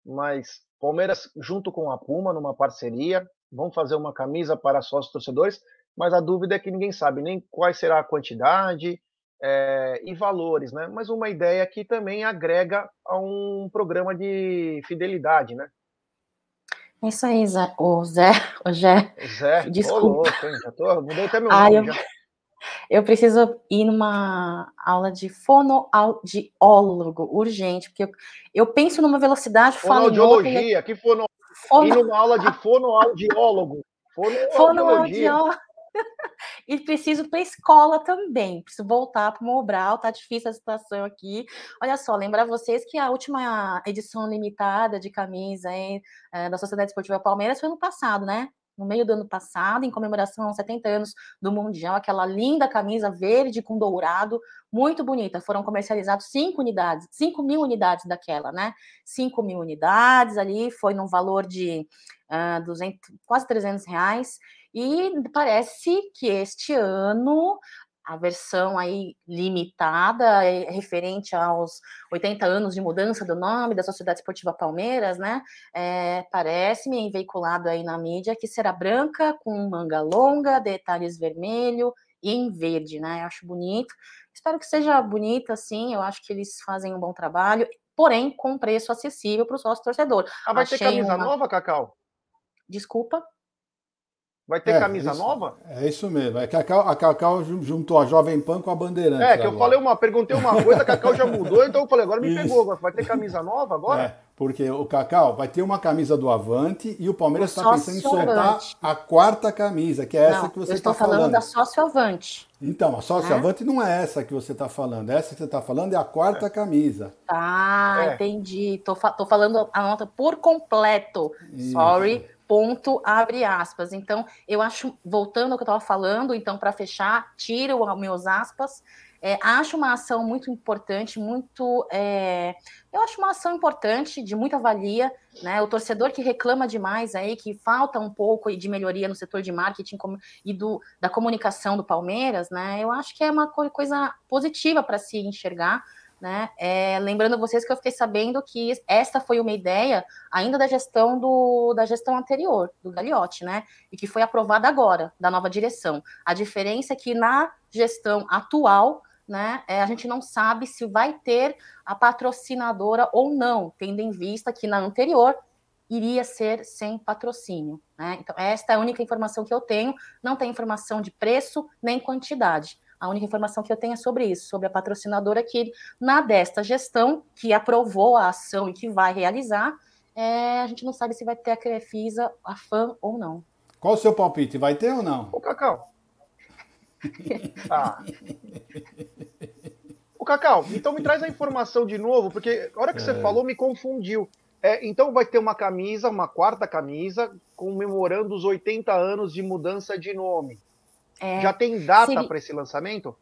Mas 0.06 0.60
Palmeiras, 0.80 1.28
junto 1.36 1.72
com 1.72 1.90
a 1.90 1.98
Puma, 1.98 2.32
numa 2.32 2.54
parceria, 2.54 3.28
vão 3.50 3.72
fazer 3.72 3.96
uma 3.96 4.12
camisa 4.12 4.56
para 4.56 4.82
sócios 4.82 5.12
torcedores. 5.12 5.60
Mas 5.96 6.14
a 6.14 6.20
dúvida 6.20 6.54
é 6.54 6.60
que 6.60 6.70
ninguém 6.70 6.92
sabe 6.92 7.22
nem 7.22 7.44
qual 7.50 7.74
será 7.74 7.98
a 7.98 8.04
quantidade 8.04 9.00
é, 9.42 10.00
e 10.04 10.14
valores, 10.14 10.72
né? 10.72 10.86
Mas 10.86 11.08
uma 11.08 11.28
ideia 11.28 11.66
que 11.66 11.84
também 11.84 12.22
agrega 12.22 12.88
a 13.04 13.18
um 13.18 13.68
programa 13.72 14.14
de 14.14 14.80
fidelidade, 14.86 15.56
né? 15.56 15.68
É 17.02 17.08
isso 17.08 17.26
aí, 17.26 17.44
Zé. 17.46 17.74
O 17.78 18.04
Zé, 18.04 18.30
o 18.64 18.72
Zé. 18.72 19.12
Zé, 19.38 19.62
desculpa. 19.70 20.06
Ô, 20.06 20.08
louco, 20.08 20.46
hein? 20.46 20.56
Já 20.62 20.70
tô, 20.70 21.02
mudei 21.02 21.24
até 21.24 21.40
meu 21.40 21.50
nome. 21.50 21.62
Ai, 21.62 21.78
eu... 21.78 21.84
já. 21.84 21.94
Eu 22.90 23.02
preciso 23.02 23.60
ir 23.70 23.84
numa 23.84 24.72
aula 24.84 25.10
de 25.10 25.28
fonoaudiólogo 25.28 27.28
urgente, 27.32 27.90
porque 27.90 28.04
eu, 28.04 28.10
eu 28.54 28.66
penso 28.66 29.00
numa 29.00 29.18
velocidade, 29.18 29.78
Fonoaudiologia, 29.78 30.82
que 30.82 30.94
fono... 30.94 31.26
Fono... 31.68 31.86
Ir 31.86 31.96
numa 31.96 32.16
aula 32.16 32.38
de 32.38 32.52
fonoaudiólogo. 32.54 33.84
Fonoaudiólogo. 34.56 35.56
e 36.66 36.78
preciso 36.80 37.28
para 37.28 37.38
a 37.38 37.42
escola 37.42 37.98
também. 38.00 38.62
Preciso 38.62 38.86
voltar 38.86 39.32
para 39.32 39.42
o 39.42 39.46
Mobral, 39.46 39.98
tá 39.98 40.10
difícil 40.10 40.50
a 40.50 40.52
situação 40.52 41.04
aqui. 41.04 41.44
Olha 41.82 41.96
só, 41.96 42.16
lembrar 42.16 42.44
vocês 42.44 42.84
que 42.84 42.98
a 42.98 43.10
última 43.10 43.82
edição 43.86 44.28
limitada 44.28 44.98
de 44.98 45.10
camisa 45.10 45.70
hein, 45.70 46.02
é, 46.32 46.50
da 46.50 46.58
Sociedade 46.58 46.90
Esportiva 46.90 47.20
Palmeiras 47.20 47.60
foi 47.60 47.68
no 47.68 47.78
passado, 47.78 48.26
né? 48.26 48.48
No 48.76 48.84
meio 48.86 49.04
do 49.04 49.12
ano 49.12 49.26
passado, 49.26 49.84
em 49.84 49.90
comemoração 49.90 50.46
aos 50.46 50.56
70 50.56 50.88
anos 50.88 51.14
do 51.40 51.52
Mundial, 51.52 51.96
aquela 51.96 52.26
linda 52.26 52.68
camisa 52.68 53.10
verde 53.10 53.62
com 53.62 53.78
dourado, 53.78 54.40
muito 54.72 55.04
bonita. 55.04 55.40
Foram 55.40 55.62
comercializados 55.62 56.26
5 56.26 56.60
unidades, 56.60 57.06
5 57.10 57.42
mil 57.42 57.60
unidades 57.60 58.04
daquela, 58.06 58.50
né? 58.50 58.72
5 59.04 59.42
mil 59.42 59.58
unidades 59.58 60.36
ali, 60.36 60.70
foi 60.70 60.94
num 60.94 61.06
valor 61.06 61.46
de 61.46 61.86
uh, 62.30 62.58
ah, 62.58 62.60
200, 62.60 62.98
quase 63.24 63.46
300 63.46 63.86
reais. 63.86 64.38
E 64.74 65.12
parece 65.32 66.10
que 66.14 66.26
este 66.26 66.74
ano 66.74 67.60
a 68.04 68.16
versão 68.16 68.78
aí 68.78 69.16
limitada, 69.26 70.44
é, 70.44 70.70
referente 70.70 71.34
aos 71.34 71.80
80 72.12 72.44
anos 72.44 72.74
de 72.74 72.80
mudança 72.80 73.24
do 73.24 73.34
nome 73.34 73.74
da 73.74 73.82
Sociedade 73.82 74.20
Esportiva 74.20 74.52
Palmeiras, 74.52 75.18
né? 75.18 75.42
É, 75.74 76.24
Parece-me 76.30 77.10
veiculado 77.10 77.68
aí 77.68 77.82
na 77.82 77.96
mídia 77.96 78.36
que 78.38 78.46
será 78.46 78.72
branca, 78.72 79.36
com 79.42 79.68
manga 79.68 80.02
longa, 80.02 80.58
detalhes 80.58 81.18
vermelho 81.18 81.94
e 82.22 82.32
em 82.32 82.50
verde, 82.50 83.00
né? 83.00 83.22
Eu 83.22 83.26
acho 83.26 83.46
bonito. 83.46 83.94
Espero 84.34 84.58
que 84.58 84.66
seja 84.66 85.00
bonita, 85.00 85.56
sim. 85.56 85.94
Eu 85.94 86.02
acho 86.02 86.22
que 86.22 86.32
eles 86.32 86.60
fazem 86.60 86.94
um 86.94 87.00
bom 87.00 87.12
trabalho, 87.12 87.66
porém 87.96 88.34
com 88.36 88.58
preço 88.58 88.92
acessível 88.92 89.46
para 89.46 89.56
o 89.56 89.58
sócio 89.58 89.82
torcedor. 89.82 90.24
Ah, 90.46 90.52
vai 90.52 90.64
Achei 90.64 90.78
ter 90.78 90.84
camisa 90.84 91.14
uma... 91.14 91.24
nova, 91.24 91.48
Cacau? 91.48 91.96
Desculpa. 92.68 93.24
Vai 94.46 94.60
ter 94.60 94.72
é, 94.72 94.78
camisa 94.78 95.12
isso, 95.12 95.18
nova? 95.18 95.56
É 95.70 95.88
isso 95.88 96.10
mesmo. 96.10 96.38
É 96.38 96.46
que 96.46 96.54
a 96.54 96.62
Cacau, 96.62 96.86
a 96.86 96.94
Cacau 96.94 97.42
juntou 97.42 97.98
a 97.98 98.04
Jovem 98.04 98.38
Pan 98.38 98.60
com 98.60 98.70
a 98.70 98.74
Bandeirante. 98.74 99.22
É, 99.22 99.38
que 99.38 99.46
agora. 99.46 99.54
eu 99.54 99.58
falei 99.58 99.78
uma, 99.78 99.96
perguntei 99.96 100.36
uma 100.36 100.62
coisa, 100.62 100.82
a 100.82 100.84
Cacau 100.84 101.14
já 101.14 101.24
mudou, 101.24 101.64
então 101.64 101.80
eu 101.80 101.88
falei, 101.88 102.04
agora 102.04 102.20
me 102.20 102.28
isso. 102.28 102.42
pegou. 102.42 102.76
Vai 102.76 102.92
ter 102.92 103.06
camisa 103.06 103.42
nova 103.42 103.74
agora? 103.74 104.02
É, 104.02 104.14
porque 104.36 104.70
o 104.70 104.84
Cacau 104.84 105.34
vai 105.34 105.48
ter 105.48 105.62
uma 105.62 105.78
camisa 105.78 106.14
do 106.14 106.28
Avante 106.28 106.94
e 107.00 107.08
o 107.08 107.14
Palmeiras 107.14 107.56
está 107.56 107.70
pensando 107.70 107.96
em 107.96 108.00
soltar 108.02 108.58
a 108.82 108.94
quarta 108.94 109.50
camisa, 109.50 110.04
que 110.04 110.18
é 110.18 110.24
essa 110.24 110.50
que 110.50 110.58
você 110.58 110.74
está 110.74 110.92
falando. 110.92 111.22
Eu 111.22 111.26
estou 111.28 111.30
falando 111.30 111.32
da 111.32 111.40
Sócio 111.40 111.82
Avante. 111.82 112.46
Então, 112.60 112.98
a 112.98 113.00
Sócio 113.00 113.32
é? 113.32 113.36
Avante 113.36 113.64
não 113.64 113.82
é 113.82 114.02
essa 114.02 114.22
que 114.22 114.34
você 114.34 114.52
está 114.52 114.68
falando. 114.68 115.08
Essa 115.08 115.30
que 115.30 115.38
você 115.38 115.44
está 115.44 115.62
falando 115.62 115.94
é 115.94 115.96
a 115.96 116.04
quarta 116.04 116.46
é. 116.46 116.50
camisa. 116.50 117.14
Ah, 117.26 118.08
é. 118.08 118.14
entendi. 118.14 118.78
Tô, 118.84 118.94
tô 118.94 119.24
falando 119.24 119.70
a 119.72 119.82
nota 119.82 120.06
por 120.06 120.36
completo. 120.36 121.32
Isso. 121.54 121.72
Sorry 121.72 122.33
ponto 122.46 123.00
abre 123.04 123.44
aspas. 123.44 123.92
Então, 123.92 124.26
eu 124.46 124.60
acho, 124.60 124.96
voltando 125.04 125.52
ao 125.52 125.58
que 125.58 125.62
eu 125.62 125.66
estava 125.66 125.80
falando, 125.80 126.34
então, 126.34 126.58
para 126.58 126.72
fechar, 126.72 127.34
tiro 127.36 127.82
os 127.82 128.00
meus 128.00 128.26
aspas. 128.26 128.82
É, 129.26 129.38
acho 129.42 129.78
uma 129.78 129.94
ação 129.94 130.22
muito 130.22 130.50
importante, 130.50 131.18
muito. 131.18 131.86
É, 131.90 132.54
eu 132.92 133.00
acho 133.00 133.18
uma 133.18 133.30
ação 133.30 133.56
importante, 133.56 134.22
de 134.22 134.36
muita 134.36 134.58
valia. 134.58 135.10
Né? 135.42 135.62
O 135.62 135.66
torcedor 135.66 136.12
que 136.12 136.20
reclama 136.20 136.66
demais 136.66 137.14
aí, 137.14 137.34
que 137.34 137.54
falta 137.54 137.98
um 137.98 138.10
pouco 138.10 138.54
de 138.54 138.68
melhoria 138.68 139.08
no 139.08 139.14
setor 139.14 139.40
de 139.40 139.50
marketing 139.50 139.96
e 140.44 140.52
do, 140.52 140.78
da 141.00 141.08
comunicação 141.08 141.74
do 141.74 141.82
Palmeiras, 141.82 142.50
né? 142.50 142.78
Eu 142.80 142.92
acho 142.92 143.16
que 143.16 143.24
é 143.24 143.30
uma 143.30 143.48
coisa 143.48 144.14
positiva 144.28 144.82
para 144.82 144.98
se 144.98 145.16
enxergar 145.16 145.82
né? 146.20 146.50
É, 146.58 146.98
lembrando 147.00 147.38
vocês 147.38 147.64
que 147.64 147.72
eu 147.72 147.76
fiquei 147.76 147.92
sabendo 147.92 148.42
que 148.42 148.72
esta 148.86 149.20
foi 149.20 149.40
uma 149.40 149.52
ideia 149.52 150.04
ainda 150.30 150.56
da 150.56 150.66
gestão 150.66 151.18
do, 151.18 151.74
da 151.74 151.84
gestão 151.84 152.16
anterior, 152.16 152.70
do 152.82 152.90
Gagliotti, 152.90 153.44
né? 153.44 153.64
E 153.92 153.96
que 153.96 154.06
foi 154.06 154.22
aprovada 154.22 154.68
agora, 154.68 155.12
da 155.18 155.30
nova 155.30 155.50
direção. 155.50 156.02
A 156.24 156.34
diferença 156.34 156.92
é 156.92 156.96
que 156.96 157.14
na 157.14 157.52
gestão 157.70 158.26
atual, 158.30 159.02
né, 159.26 159.62
é, 159.66 159.82
a 159.82 159.86
gente 159.86 160.06
não 160.06 160.20
sabe 160.20 160.66
se 160.66 160.86
vai 160.86 161.14
ter 161.14 161.56
a 161.84 161.94
patrocinadora 161.94 163.08
ou 163.12 163.30
não, 163.30 163.72
tendo 163.78 164.00
em 164.00 164.10
vista 164.10 164.52
que 164.52 164.66
na 164.66 164.78
anterior 164.78 165.34
iria 165.88 166.24
ser 166.24 166.64
sem 166.64 166.98
patrocínio. 166.98 167.80
Né? 167.98 168.18
Então, 168.20 168.34
esta 168.38 168.72
é 168.72 168.76
a 168.76 168.78
única 168.78 169.02
informação 169.02 169.44
que 169.44 169.52
eu 169.52 169.60
tenho, 169.60 169.94
não 170.22 170.36
tem 170.36 170.50
informação 170.50 171.00
de 171.00 171.10
preço 171.10 171.68
nem 171.82 172.00
quantidade. 172.00 172.78
A 173.04 173.08
única 173.08 173.26
informação 173.26 173.62
que 173.62 173.70
eu 173.70 173.76
tenho 173.76 173.92
é 173.92 173.96
sobre 173.96 174.24
isso, 174.24 174.48
sobre 174.48 174.66
a 174.66 174.70
patrocinadora 174.70 175.42
que, 175.42 175.70
na 176.00 176.22
desta 176.22 176.62
gestão, 176.64 177.22
que 177.36 177.52
aprovou 177.52 178.16
a 178.16 178.28
ação 178.28 178.66
e 178.66 178.72
que 178.72 178.88
vai 178.88 179.12
realizar, 179.12 179.76
é, 180.16 180.62
a 180.62 180.66
gente 180.66 180.86
não 180.86 180.92
sabe 180.92 181.12
se 181.12 181.22
vai 181.22 181.36
ter 181.36 181.50
a 181.50 181.56
Crefisa, 181.56 182.32
a 182.42 182.56
fã 182.56 182.96
ou 183.02 183.18
não. 183.18 183.44
Qual 183.78 183.92
o 183.92 183.98
seu 183.98 184.14
palpite? 184.14 184.56
Vai 184.56 184.74
ter 184.74 184.90
ou 184.90 185.02
não? 185.02 185.28
O 185.32 185.38
Cacau. 185.38 185.90
ah. 187.70 188.02
O 190.18 190.24
Cacau, 190.24 190.64
então 190.70 190.94
me 190.94 191.02
traz 191.02 191.22
a 191.22 191.28
informação 191.28 191.84
de 191.84 191.98
novo, 191.98 192.30
porque 192.30 192.72
a 192.74 192.80
hora 192.80 192.94
que 192.94 193.02
é. 193.02 193.04
você 193.04 193.20
falou 193.20 193.44
me 193.44 193.54
confundiu. 193.54 194.26
É, 194.62 194.86
então 194.86 195.12
vai 195.12 195.26
ter 195.26 195.36
uma 195.36 195.54
camisa, 195.54 196.08
uma 196.08 196.26
quarta 196.26 196.66
camisa, 196.66 197.30
comemorando 197.54 198.34
os 198.34 198.42
80 198.42 198.90
anos 198.90 199.34
de 199.34 199.42
mudança 199.42 199.98
de 199.98 200.14
nome. 200.14 200.58
É, 201.24 201.40
Já 201.40 201.54
tem 201.54 201.84
data 201.86 202.22
para 202.24 202.36
esse 202.36 202.52
lançamento? 202.52 203.16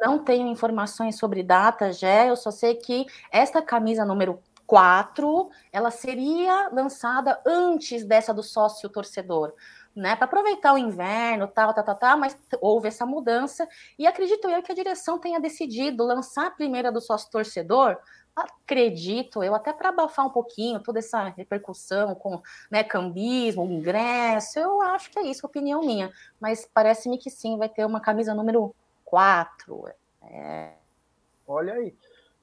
Não 0.00 0.20
tenho 0.20 0.46
informações 0.46 1.18
sobre 1.18 1.42
data, 1.42 1.92
já. 1.92 2.26
Eu 2.26 2.36
só 2.36 2.52
sei 2.52 2.76
que 2.76 3.04
esta 3.32 3.60
camisa 3.60 4.04
número 4.04 4.40
4, 4.64 5.50
ela 5.72 5.90
seria 5.90 6.68
lançada 6.68 7.40
antes 7.44 8.04
dessa 8.04 8.32
do 8.32 8.44
sócio 8.44 8.88
torcedor. 8.88 9.52
Né, 9.96 10.14
para 10.14 10.26
aproveitar 10.26 10.74
o 10.74 10.78
inverno, 10.78 11.48
tal, 11.48 11.74
tal, 11.74 11.82
tal, 11.82 11.94
tal, 11.96 12.18
mas 12.18 12.38
houve 12.60 12.86
essa 12.86 13.04
mudança 13.04 13.66
e 13.98 14.06
acredito 14.06 14.48
eu 14.48 14.62
que 14.62 14.70
a 14.70 14.74
direção 14.74 15.18
tenha 15.18 15.40
decidido 15.40 16.04
lançar 16.04 16.46
a 16.46 16.50
primeira 16.52 16.92
do 16.92 17.00
sócio 17.00 17.28
torcedor 17.32 17.98
acredito 18.38 19.42
eu, 19.42 19.54
até 19.54 19.72
para 19.72 19.88
abafar 19.88 20.26
um 20.26 20.30
pouquinho 20.30 20.80
toda 20.80 20.98
essa 20.98 21.28
repercussão 21.28 22.14
com 22.14 22.40
né, 22.70 22.84
cambismo, 22.84 23.64
ingresso, 23.64 24.58
eu 24.58 24.80
acho 24.82 25.10
que 25.10 25.18
é 25.18 25.22
isso, 25.22 25.46
opinião 25.46 25.80
minha. 25.80 26.12
Mas 26.40 26.68
parece-me 26.72 27.18
que 27.18 27.30
sim, 27.30 27.56
vai 27.58 27.68
ter 27.68 27.84
uma 27.84 28.00
camisa 28.00 28.34
número 28.34 28.74
4. 29.04 29.88
É... 30.22 30.72
Olha 31.46 31.74
aí. 31.74 31.94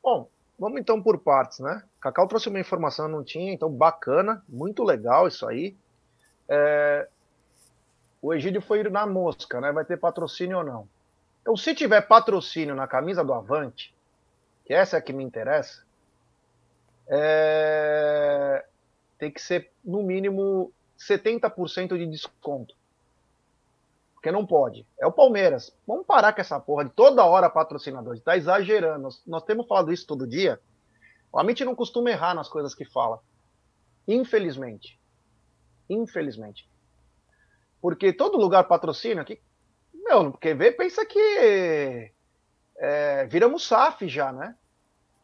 Bom, 0.02 0.28
vamos 0.58 0.80
então 0.80 1.02
por 1.02 1.18
partes, 1.20 1.60
né? 1.60 1.84
Cacau 2.02 2.28
trouxe 2.28 2.50
uma 2.50 2.60
informação, 2.60 3.08
não 3.08 3.24
tinha, 3.24 3.54
então 3.54 3.70
bacana, 3.72 4.44
muito 4.48 4.84
legal 4.84 5.28
isso 5.28 5.48
aí. 5.48 5.76
É... 6.48 7.08
O 8.22 8.34
Egídio 8.34 8.62
foi 8.62 8.84
na 8.90 9.06
mosca, 9.06 9.62
né? 9.62 9.72
Vai 9.72 9.86
ter 9.86 9.98
patrocínio 9.98 10.58
ou 10.58 10.64
não? 10.64 10.90
Então, 11.42 11.56
se 11.56 11.76
tiver 11.76 12.02
patrocínio 12.02 12.74
na 12.74 12.88
camisa 12.88 13.24
do 13.24 13.32
Avante, 13.32 13.94
que 14.66 14.74
essa 14.74 14.98
é 14.98 15.00
a 15.00 15.02
que 15.02 15.14
me 15.14 15.24
interessa, 15.24 15.85
é... 17.08 18.66
tem 19.18 19.32
que 19.32 19.42
ser 19.42 19.72
no 19.84 20.04
mínimo 20.04 20.74
70% 20.98 21.98
de 21.98 22.06
desconto. 22.08 22.76
Porque 24.14 24.32
não 24.32 24.46
pode. 24.46 24.88
É 25.00 25.06
o 25.06 25.12
Palmeiras. 25.12 25.76
Vamos 25.86 26.06
parar 26.06 26.34
com 26.34 26.42
essa 26.42 26.60
porra 26.60 26.86
de 26.86 26.92
toda 26.92 27.26
hora 27.26 27.50
patrocinador. 27.50 28.16
Está 28.16 28.36
exagerando. 28.36 29.04
Nós, 29.04 29.22
nós, 29.26 29.44
temos 29.44 29.68
falado 29.68 29.94
isso 29.94 30.08
todo 30.08 30.28
dia. 30.28 30.60
O 31.32 31.40
Amit 31.40 31.64
não 31.64 31.76
costuma 31.76 32.10
errar 32.10 32.34
nas 32.34 32.50
coisas 32.50 32.74
que 32.74 32.86
fala. 32.86 33.22
Infelizmente. 34.08 35.00
Infelizmente. 35.90 36.68
Porque 37.80 38.12
todo 38.12 38.38
lugar 38.38 38.64
patrocina. 38.64 39.24
Que, 39.24 39.40
meu, 39.94 40.34
quer 40.34 40.56
ver, 40.56 40.72
pensa 40.72 41.06
que 41.06 42.12
é, 42.78 43.26
viramos 43.28 43.68
SAF 43.68 44.08
já, 44.08 44.32
né? 44.32 44.56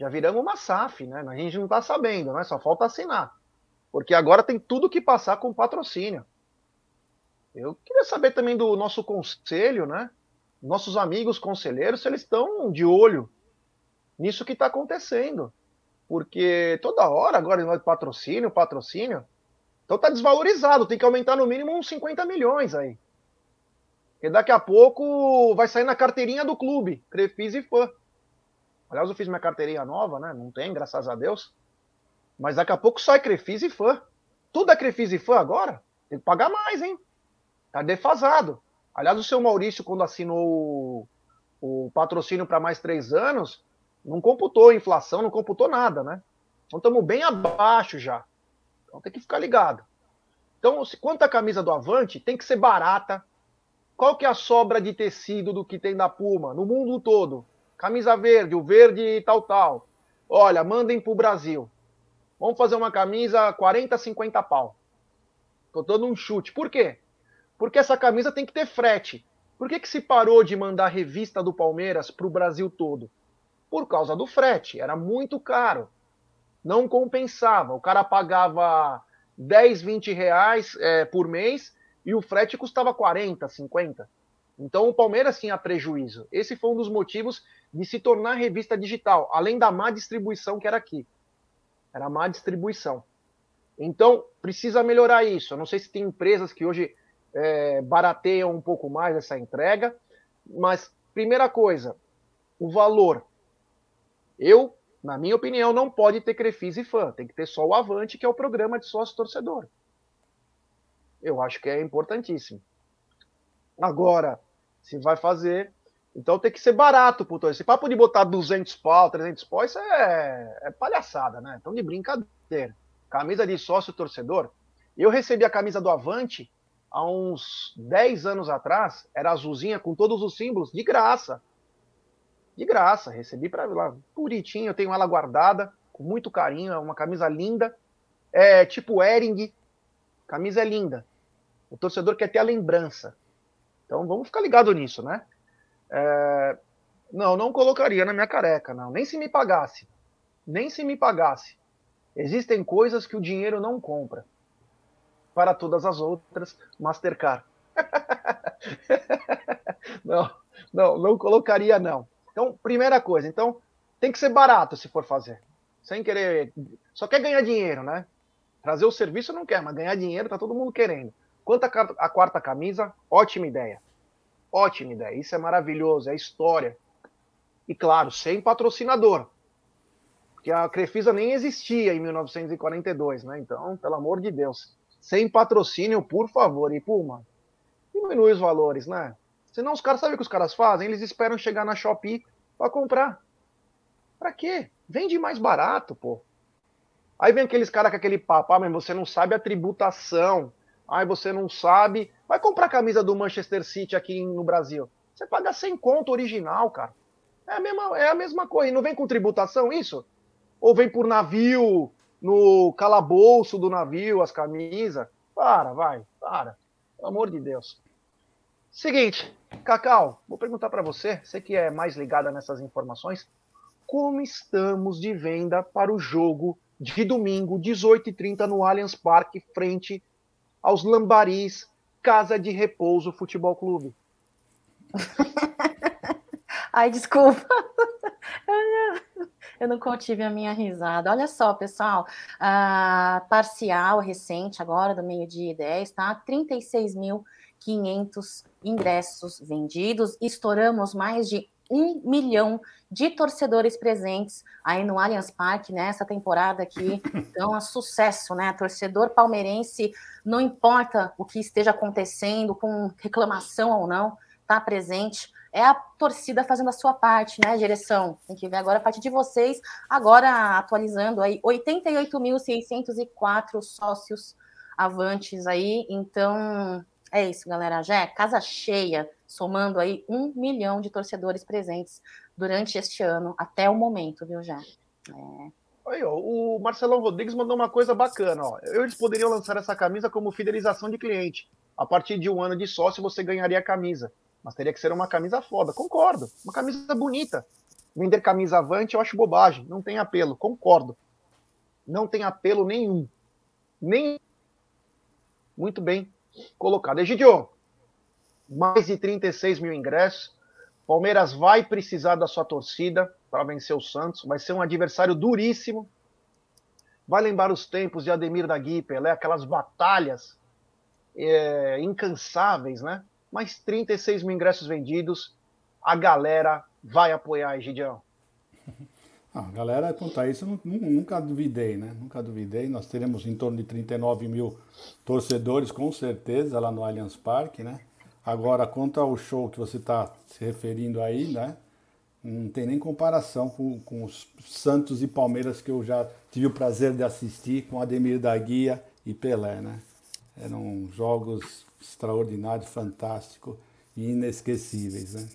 Já 0.01 0.09
viramos 0.09 0.41
uma 0.41 0.55
SAF, 0.55 1.05
né? 1.05 1.23
A 1.27 1.35
gente 1.35 1.59
não 1.59 1.65
está 1.65 1.79
sabendo, 1.79 2.33
né? 2.33 2.43
Só 2.43 2.57
falta 2.57 2.85
assinar. 2.85 3.31
Porque 3.91 4.15
agora 4.15 4.41
tem 4.41 4.57
tudo 4.57 4.89
que 4.89 4.99
passar 4.99 5.37
com 5.37 5.53
patrocínio. 5.53 6.25
Eu 7.53 7.75
queria 7.85 8.03
saber 8.03 8.31
também 8.31 8.57
do 8.57 8.75
nosso 8.75 9.03
conselho, 9.03 9.85
né? 9.85 10.09
Nossos 10.59 10.97
amigos 10.97 11.37
conselheiros, 11.37 12.01
se 12.01 12.07
eles 12.07 12.21
estão 12.21 12.71
de 12.71 12.83
olho 12.83 13.29
nisso 14.17 14.43
que 14.43 14.53
está 14.53 14.65
acontecendo. 14.65 15.53
Porque 16.07 16.79
toda 16.81 17.07
hora 17.07 17.37
agora 17.37 17.63
nós 17.63 17.79
patrocínio, 17.83 18.49
patrocínio. 18.49 19.23
Então 19.85 19.99
tá 19.99 20.09
desvalorizado, 20.09 20.87
tem 20.87 20.97
que 20.97 21.05
aumentar 21.05 21.35
no 21.35 21.45
mínimo 21.45 21.77
uns 21.77 21.87
50 21.87 22.25
milhões 22.25 22.73
aí. 22.73 22.97
Porque 24.13 24.31
daqui 24.31 24.51
a 24.51 24.59
pouco 24.59 25.53
vai 25.53 25.67
sair 25.67 25.83
na 25.83 25.95
carteirinha 25.95 26.43
do 26.43 26.57
clube, 26.57 27.05
Crefis 27.11 27.53
e 27.53 27.61
Fã. 27.61 27.87
Aliás, 28.91 29.09
eu 29.09 29.15
fiz 29.15 29.27
minha 29.27 29.39
carteirinha 29.39 29.85
nova, 29.85 30.19
né? 30.19 30.33
Não 30.33 30.51
tem, 30.51 30.73
graças 30.73 31.07
a 31.07 31.15
Deus. 31.15 31.53
Mas 32.37 32.57
daqui 32.57 32.73
a 32.73 32.77
pouco 32.77 32.99
sai 32.99 33.21
Crefis 33.21 33.63
e 33.63 33.69
Fã. 33.69 34.01
Tudo 34.51 34.71
é 34.71 34.75
Crefis 34.75 35.13
e 35.13 35.17
Fã 35.17 35.37
agora? 35.37 35.81
Tem 36.09 36.19
que 36.19 36.25
pagar 36.25 36.49
mais, 36.49 36.81
hein? 36.81 36.99
Tá 37.71 37.81
defasado. 37.81 38.61
Aliás, 38.93 39.17
o 39.17 39.23
seu 39.23 39.39
Maurício, 39.39 39.81
quando 39.81 40.03
assinou 40.03 41.07
o, 41.61 41.85
o 41.85 41.91
patrocínio 41.93 42.45
para 42.45 42.59
mais 42.59 42.81
três 42.81 43.13
anos, 43.13 43.63
não 44.03 44.19
computou 44.19 44.73
inflação, 44.73 45.21
não 45.21 45.31
computou 45.31 45.69
nada, 45.69 46.03
né? 46.03 46.21
Então 46.67 46.77
estamos 46.77 47.03
bem 47.05 47.23
abaixo 47.23 47.97
já. 47.97 48.25
Então 48.85 48.99
tem 48.99 49.11
que 49.11 49.21
ficar 49.21 49.39
ligado. 49.39 49.85
Então, 50.59 50.83
quanto 50.99 51.23
à 51.23 51.29
camisa 51.29 51.63
do 51.63 51.71
Avante, 51.71 52.19
tem 52.19 52.37
que 52.37 52.43
ser 52.43 52.57
barata, 52.57 53.23
qual 53.95 54.17
que 54.17 54.25
é 54.25 54.27
a 54.27 54.33
sobra 54.33 54.81
de 54.81 54.93
tecido 54.93 55.53
do 55.53 55.63
que 55.63 55.79
tem 55.79 55.95
da 55.95 56.09
Puma 56.09 56.53
no 56.53 56.65
mundo 56.65 56.99
todo? 56.99 57.45
Camisa 57.81 58.15
verde, 58.15 58.53
o 58.53 58.61
verde 58.61 59.21
tal, 59.21 59.41
tal. 59.41 59.87
Olha, 60.29 60.63
mandem 60.63 61.01
para 61.01 61.11
o 61.11 61.15
Brasil. 61.15 61.67
Vamos 62.39 62.55
fazer 62.55 62.75
uma 62.75 62.91
camisa 62.91 63.51
40, 63.51 63.97
50 63.97 64.43
pau. 64.43 64.75
Tô 65.73 65.81
dando 65.81 66.05
um 66.05 66.15
chute. 66.15 66.51
Por 66.53 66.69
quê? 66.69 66.99
Porque 67.57 67.79
essa 67.79 67.97
camisa 67.97 68.31
tem 68.31 68.45
que 68.45 68.53
ter 68.53 68.67
frete. 68.67 69.25
Por 69.57 69.67
que, 69.67 69.79
que 69.79 69.89
se 69.89 69.99
parou 69.99 70.43
de 70.43 70.55
mandar 70.55 70.89
revista 70.89 71.41
do 71.41 71.51
Palmeiras 71.51 72.11
para 72.11 72.27
o 72.27 72.29
Brasil 72.29 72.69
todo? 72.69 73.09
Por 73.67 73.87
causa 73.87 74.15
do 74.15 74.27
frete. 74.27 74.79
Era 74.79 74.95
muito 74.95 75.39
caro. 75.39 75.89
Não 76.63 76.87
compensava. 76.87 77.73
O 77.73 77.81
cara 77.81 78.03
pagava 78.03 79.03
10, 79.35 79.81
20 79.81 80.13
reais 80.13 80.77
é, 80.79 81.03
por 81.03 81.27
mês 81.27 81.75
e 82.05 82.13
o 82.13 82.21
frete 82.21 82.59
custava 82.59 82.93
40, 82.93 83.49
50. 83.49 84.07
Então 84.59 84.87
o 84.87 84.93
Palmeiras 84.93 85.39
tinha 85.39 85.57
prejuízo. 85.57 86.27
Esse 86.31 86.55
foi 86.55 86.69
um 86.69 86.75
dos 86.75 86.87
motivos 86.87 87.43
de 87.73 87.85
se 87.85 87.99
tornar 87.99 88.35
revista 88.35 88.77
digital, 88.77 89.29
além 89.33 89.57
da 89.57 89.71
má 89.71 89.91
distribuição 89.91 90.59
que 90.59 90.67
era 90.67 90.77
aqui. 90.77 91.05
Era 91.93 92.09
má 92.09 92.27
distribuição. 92.27 93.03
Então 93.77 94.25
precisa 94.41 94.83
melhorar 94.83 95.23
isso. 95.23 95.53
Eu 95.53 95.57
não 95.57 95.65
sei 95.65 95.79
se 95.79 95.89
tem 95.89 96.03
empresas 96.03 96.51
que 96.53 96.65
hoje 96.65 96.95
é, 97.33 97.81
barateiam 97.81 98.51
um 98.51 98.61
pouco 98.61 98.89
mais 98.89 99.15
essa 99.15 99.37
entrega, 99.37 99.95
mas 100.45 100.93
primeira 101.13 101.49
coisa, 101.49 101.95
o 102.59 102.69
valor. 102.69 103.25
Eu, 104.37 104.75
na 105.03 105.17
minha 105.17 105.35
opinião, 105.35 105.71
não 105.71 105.89
pode 105.89 106.21
ter 106.21 106.33
Crefis 106.33 106.77
e 106.77 106.83
Fã, 106.83 107.11
tem 107.11 107.27
que 107.27 107.33
ter 107.33 107.47
só 107.47 107.65
o 107.65 107.73
Avante, 107.73 108.17
que 108.17 108.25
é 108.25 108.29
o 108.29 108.33
programa 108.33 108.79
de 108.79 108.85
sócio 108.85 109.15
torcedor. 109.15 109.67
Eu 111.21 111.41
acho 111.41 111.61
que 111.61 111.69
é 111.69 111.81
importantíssimo. 111.81 112.61
Agora, 113.79 114.39
se 114.81 114.97
vai 114.99 115.15
fazer, 115.15 115.71
então 116.15 116.37
tem 116.37 116.51
que 116.51 116.59
ser 116.59 116.73
barato, 116.73 117.25
puto. 117.25 117.47
Esse 117.47 117.63
papo 117.63 117.87
de 117.87 117.95
botar 117.95 118.25
200 118.25 118.75
pau, 118.75 119.09
300 119.09 119.43
pau, 119.45 119.63
isso 119.63 119.79
é, 119.79 120.59
é 120.63 120.71
palhaçada, 120.71 121.39
né? 121.39 121.57
Então 121.59 121.73
de 121.73 121.81
brincadeira. 121.81 122.75
Camisa 123.09 123.47
de 123.47 123.57
sócio 123.57 123.93
torcedor. 123.93 124.51
Eu 124.97 125.09
recebi 125.09 125.45
a 125.45 125.49
camisa 125.49 125.79
do 125.79 125.89
Avante 125.89 126.51
há 126.89 127.05
uns 127.05 127.73
10 127.77 128.25
anos 128.25 128.49
atrás, 128.49 129.07
era 129.15 129.31
azulzinha 129.31 129.79
com 129.79 129.95
todos 129.95 130.21
os 130.21 130.35
símbolos, 130.35 130.71
de 130.71 130.83
graça. 130.83 131.41
De 132.57 132.65
graça, 132.65 133.09
recebi 133.09 133.47
para 133.47 133.65
lá, 133.65 133.95
bonitinho, 134.13 134.67
eu 134.67 134.73
tenho 134.73 134.93
ela 134.93 135.07
guardada, 135.07 135.71
com 135.93 136.03
muito 136.03 136.29
carinho, 136.29 136.73
é 136.73 136.77
uma 136.77 136.93
camisa 136.93 137.29
linda. 137.29 137.75
É 138.33 138.65
tipo 138.65 139.01
Ering, 139.01 139.53
camisa 140.27 140.61
é 140.61 140.65
linda. 140.65 141.05
O 141.69 141.77
torcedor 141.77 142.17
quer 142.17 142.27
ter 142.27 142.39
a 142.39 142.43
lembrança. 142.43 143.15
Então 143.85 144.05
vamos 144.05 144.27
ficar 144.27 144.41
ligado 144.41 144.73
nisso, 144.73 145.01
né? 145.01 145.25
É... 145.91 146.57
Não, 147.11 147.35
não 147.35 147.51
colocaria 147.51 148.05
na 148.05 148.13
minha 148.13 148.27
careca, 148.27 148.73
não. 148.73 148.89
Nem 148.89 149.03
se 149.03 149.17
me 149.17 149.27
pagasse. 149.27 149.87
Nem 150.47 150.69
se 150.69 150.83
me 150.83 150.95
pagasse. 150.95 151.57
Existem 152.15 152.63
coisas 152.63 153.05
que 153.05 153.15
o 153.15 153.21
dinheiro 153.21 153.59
não 153.59 153.79
compra. 153.79 154.25
Para 155.33 155.53
todas 155.53 155.85
as 155.85 155.99
outras, 155.99 156.57
Mastercard. 156.79 157.43
não, 160.03 160.29
não, 160.73 160.97
não 160.97 161.17
colocaria, 161.17 161.79
não. 161.79 162.07
Então, 162.31 162.57
primeira 162.61 162.99
coisa, 162.99 163.27
então 163.27 163.57
tem 163.99 164.11
que 164.11 164.19
ser 164.19 164.29
barato 164.29 164.75
se 164.75 164.87
for 164.87 165.03
fazer. 165.03 165.41
Sem 165.83 166.03
querer. 166.03 166.53
Só 166.93 167.07
quer 167.07 167.21
ganhar 167.21 167.41
dinheiro, 167.41 167.83
né? 167.83 168.05
Trazer 168.61 168.85
o 168.85 168.91
serviço 168.91 169.33
não 169.33 169.45
quer, 169.45 169.61
mas 169.61 169.75
ganhar 169.75 169.95
dinheiro 169.95 170.29
tá 170.29 170.37
todo 170.37 170.53
mundo 170.53 170.71
querendo. 170.71 171.13
Quanto 171.43 171.65
à 171.65 172.09
quarta 172.09 172.39
camisa, 172.39 172.93
ótima 173.09 173.47
ideia. 173.47 173.81
Ótima 174.51 174.93
ideia. 174.93 175.15
Isso 175.15 175.33
é 175.33 175.37
maravilhoso, 175.37 176.09
é 176.09 176.15
história. 176.15 176.77
E 177.67 177.73
claro, 177.73 178.11
sem 178.11 178.41
patrocinador. 178.41 179.29
Porque 180.33 180.51
a 180.51 180.67
Crefisa 180.67 181.13
nem 181.13 181.33
existia 181.33 181.93
em 181.93 181.99
1942, 181.99 183.23
né? 183.23 183.39
Então, 183.39 183.77
pelo 183.77 183.95
amor 183.95 184.19
de 184.19 184.31
Deus. 184.31 184.75
Sem 184.99 185.29
patrocínio, 185.29 186.01
por 186.01 186.29
favor. 186.29 186.73
E 186.73 186.81
Puma, 186.81 187.25
diminui 187.93 188.31
os 188.31 188.39
valores, 188.39 188.87
né? 188.87 189.15
Senão 189.51 189.73
os 189.73 189.81
caras, 189.81 189.99
sabem 189.99 190.15
o 190.15 190.17
que 190.17 190.23
os 190.23 190.27
caras 190.27 190.53
fazem? 190.53 190.87
Eles 190.87 191.01
esperam 191.01 191.37
chegar 191.37 191.65
na 191.65 191.75
Shopee 191.75 192.25
para 192.57 192.69
comprar. 192.69 193.21
Pra 194.17 194.31
quê? 194.31 194.69
Vende 194.87 195.17
mais 195.17 195.37
barato, 195.37 195.95
pô. 195.95 196.21
Aí 197.19 197.31
vem 197.31 197.43
aqueles 197.43 197.69
caras 197.69 197.91
com 197.91 197.97
aquele 197.97 198.17
papo, 198.17 198.53
ah, 198.53 198.59
mas 198.59 198.71
você 198.71 198.93
não 198.93 199.05
sabe 199.05 199.35
a 199.35 199.39
tributação. 199.39 200.51
Ai, 200.91 201.05
você 201.05 201.31
não 201.31 201.47
sabe. 201.47 202.11
Vai 202.27 202.37
comprar 202.37 202.67
camisa 202.67 203.01
do 203.01 203.15
Manchester 203.15 203.63
City 203.63 203.95
aqui 203.95 204.21
no 204.25 204.43
Brasil. 204.43 204.89
Você 205.15 205.25
paga 205.25 205.53
100 205.53 205.77
conto 205.77 206.11
original, 206.11 206.69
cara. 206.69 206.93
É 207.47 207.53
a 207.53 207.59
mesma, 207.61 207.97
é 207.97 208.09
a 208.09 208.15
mesma 208.15 208.45
coisa. 208.45 208.69
E 208.69 208.73
não 208.73 208.81
vem 208.81 208.93
com 208.93 209.07
tributação 209.07 209.71
isso? 209.71 210.05
Ou 210.59 210.75
vem 210.75 210.89
por 210.89 211.07
navio, 211.07 211.89
no 212.21 212.73
calabouço 212.73 213.57
do 213.57 213.69
navio, 213.69 214.21
as 214.21 214.33
camisas? 214.33 215.07
Para, 215.33 215.71
vai, 215.71 216.03
para. 216.19 216.57
Pelo 216.97 217.07
amor 217.07 217.31
de 217.31 217.39
Deus. 217.39 217.81
Seguinte, 218.69 219.33
Cacau, 219.63 220.21
vou 220.27 220.37
perguntar 220.37 220.69
para 220.69 220.81
você, 220.81 221.21
você 221.23 221.39
que 221.39 221.55
é 221.55 221.71
mais 221.71 221.95
ligada 221.95 222.31
nessas 222.31 222.59
informações, 222.59 223.27
como 223.87 224.21
estamos 224.21 224.99
de 224.99 225.13
venda 225.13 225.63
para 225.63 225.93
o 225.93 225.99
jogo 225.99 226.57
de 226.79 227.05
domingo, 227.05 227.59
18h30, 227.59 228.45
no 228.47 228.63
Allianz 228.65 228.95
Parque, 228.95 229.43
frente 229.53 230.03
aos 230.61 230.83
Lambaris 230.83 231.69
Casa 232.01 232.39
de 232.39 232.51
Repouso 232.51 233.11
Futebol 233.11 233.55
Clube. 233.55 233.93
Ai, 236.73 236.89
desculpa. 236.89 237.45
Eu 239.59 239.67
não 239.67 239.77
contive 239.77 240.23
a 240.23 240.29
minha 240.29 240.53
risada. 240.53 241.11
Olha 241.11 241.27
só, 241.27 241.53
pessoal, 241.53 242.07
a 242.39 243.25
parcial 243.29 243.99
recente, 243.99 244.61
agora 244.61 244.95
do 244.95 245.03
meio-dia 245.03 245.51
e 245.51 245.55
10, 245.55 245.91
tá? 245.91 246.23
36.500 246.27 248.45
ingressos 248.63 249.39
vendidos. 249.39 250.17
Estouramos 250.19 250.95
mais 250.95 251.29
de 251.29 251.47
um 251.71 252.01
milhão 252.03 252.59
de 252.91 253.09
torcedores 253.11 253.77
presentes 253.77 254.43
aí 254.63 254.83
no 254.83 254.99
Allianz 254.99 255.31
Parque 255.31 255.71
nessa 255.71 256.03
temporada 256.05 256.63
aqui. 256.63 257.01
Então, 257.13 257.55
é 257.55 257.61
sucesso, 257.61 258.35
né? 258.35 258.51
Torcedor 258.51 259.11
palmeirense, 259.11 259.93
não 260.25 260.41
importa 260.41 261.13
o 261.17 261.23
que 261.23 261.39
esteja 261.39 261.71
acontecendo, 261.71 262.53
com 262.53 262.91
reclamação 262.97 263.79
ou 263.79 263.87
não, 263.87 264.17
tá 264.45 264.59
presente. 264.59 265.31
É 265.53 265.63
a 265.63 265.73
torcida 265.73 266.43
fazendo 266.43 266.69
a 266.69 266.73
sua 266.73 266.93
parte, 266.93 267.39
né, 267.43 267.57
direção? 267.57 268.17
Tem 268.27 268.35
que 268.35 268.47
ver 268.47 268.57
agora 268.57 268.77
a 268.77 268.81
parte 268.81 268.99
de 268.99 269.09
vocês. 269.09 269.59
Agora, 269.89 270.57
atualizando 270.57 271.21
aí, 271.21 271.41
88.604 271.41 273.61
sócios 273.61 274.35
avantes 274.77 275.47
aí. 275.47 275.85
Então, 275.89 276.85
é 277.11 277.29
isso, 277.29 277.47
galera. 277.47 277.83
Já 277.83 277.95
é 277.95 278.07
casa 278.07 278.39
cheia 278.39 279.09
somando 279.31 279.79
aí 279.79 280.03
um 280.09 280.33
milhão 280.35 280.81
de 280.81 280.89
torcedores 280.89 281.41
presentes 281.41 282.01
durante 282.35 282.77
este 282.77 283.01
ano, 283.01 283.33
até 283.37 283.69
o 283.69 283.75
momento, 283.75 284.25
viu, 284.25 284.43
já? 284.43 284.59
É. 285.09 285.51
Aí, 285.87 286.03
ó, 286.03 286.15
o 286.17 286.59
Marcelão 286.59 286.99
Rodrigues 286.99 287.33
mandou 287.33 287.55
uma 287.55 287.69
coisa 287.69 287.95
bacana. 287.95 288.43
Ó. 288.43 288.59
Eles 288.61 288.93
poderiam 288.93 289.29
lançar 289.29 289.55
essa 289.55 289.73
camisa 289.73 290.09
como 290.09 290.31
fidelização 290.31 290.89
de 290.89 290.97
cliente. 290.97 291.49
A 291.77 291.85
partir 291.85 292.19
de 292.19 292.29
um 292.29 292.41
ano 292.41 292.57
de 292.57 292.67
sócio, 292.67 293.01
você 293.01 293.23
ganharia 293.23 293.57
a 293.57 293.63
camisa. 293.63 294.11
Mas 294.43 294.53
teria 294.53 294.73
que 294.73 294.79
ser 294.79 294.91
uma 294.91 295.07
camisa 295.07 295.41
foda. 295.41 295.73
Concordo. 295.73 296.29
Uma 296.43 296.53
camisa 296.53 296.93
bonita. 296.93 297.45
Vender 297.95 298.19
camisa 298.21 298.57
avante 298.57 298.95
eu 298.95 299.01
acho 299.01 299.17
bobagem. 299.17 299.65
Não 299.65 299.81
tem 299.81 299.97
apelo. 299.97 300.35
Concordo. 300.35 300.95
Não 301.87 302.05
tem 302.05 302.23
apelo 302.23 302.65
nenhum. 302.65 303.07
Nem. 303.81 304.19
Muito 305.57 305.81
bem 305.81 306.11
colocado. 306.57 306.99
Egidio, 306.99 307.49
mais 308.51 308.87
de 308.87 308.97
36 308.97 309.59
mil 309.59 309.73
ingressos. 309.73 310.35
Palmeiras 310.85 311.31
vai 311.31 311.63
precisar 311.63 312.15
da 312.15 312.27
sua 312.27 312.43
torcida 312.43 313.09
para 313.29 313.45
vencer 313.45 313.75
o 313.75 313.79
Santos. 313.79 314.25
Vai 314.25 314.39
ser 314.39 314.51
um 314.51 314.61
adversário 314.61 315.15
duríssimo. 315.15 315.89
Vai 317.07 317.23
lembrar 317.23 317.51
os 317.51 317.65
tempos 317.65 318.03
de 318.03 318.11
Ademir 318.11 318.45
da 318.45 318.57
Gui, 318.57 318.81
Pelé, 318.81 319.09
aquelas 319.09 319.45
batalhas 319.45 320.37
é, 321.15 321.79
incansáveis, 321.81 322.81
né? 322.81 323.03
Mais 323.31 323.57
36 323.59 324.23
mil 324.23 324.35
ingressos 324.35 324.67
vendidos. 324.67 325.33
A 325.81 325.95
galera 325.95 326.63
vai 326.83 327.13
apoiar, 327.13 327.57
Egidião. 327.57 328.01
Ah, 329.33 329.49
galera, 329.49 329.93
quanto 329.93 330.19
a 330.19 330.27
isso, 330.27 330.45
nunca 330.65 331.17
duvidei, 331.21 331.77
né? 331.77 331.95
Nunca 331.97 332.21
duvidei. 332.21 332.67
Nós 332.67 332.85
teremos 332.87 333.25
em 333.25 333.33
torno 333.33 333.55
de 333.55 333.63
39 333.63 334.27
mil 334.27 334.59
torcedores, 335.05 335.71
com 335.71 335.89
certeza, 335.89 336.59
lá 336.59 336.69
no 336.69 336.83
Allianz 336.83 337.15
Parque, 337.15 337.63
né? 337.63 337.79
Agora, 338.25 338.67
quanto 338.67 338.99
ao 338.99 339.17
show 339.17 339.49
que 339.49 339.59
você 339.59 339.77
está 339.77 340.11
se 340.27 340.43
referindo 340.43 341.01
aí, 341.01 341.27
né? 341.27 341.57
Não 342.23 342.49
tem 342.49 342.67
nem 342.67 342.77
comparação 342.77 343.49
com, 343.49 343.79
com 343.79 344.03
os 344.03 344.27
Santos 344.45 345.01
e 345.01 345.07
Palmeiras 345.07 345.59
que 345.59 345.71
eu 345.71 345.83
já 345.83 346.07
tive 346.29 346.45
o 346.45 346.51
prazer 346.51 346.93
de 346.93 347.03
assistir 347.03 347.63
com 347.63 347.81
Ademir 347.81 348.19
da 348.19 348.37
Guia 348.37 348.83
e 349.03 349.13
Pelé, 349.13 349.59
né? 349.59 349.79
Eram 350.39 350.87
jogos 350.93 351.65
extraordinários, 351.81 352.69
fantásticos 352.69 353.55
e 353.97 354.11
inesquecíveis, 354.11 355.15
né? 355.15 355.27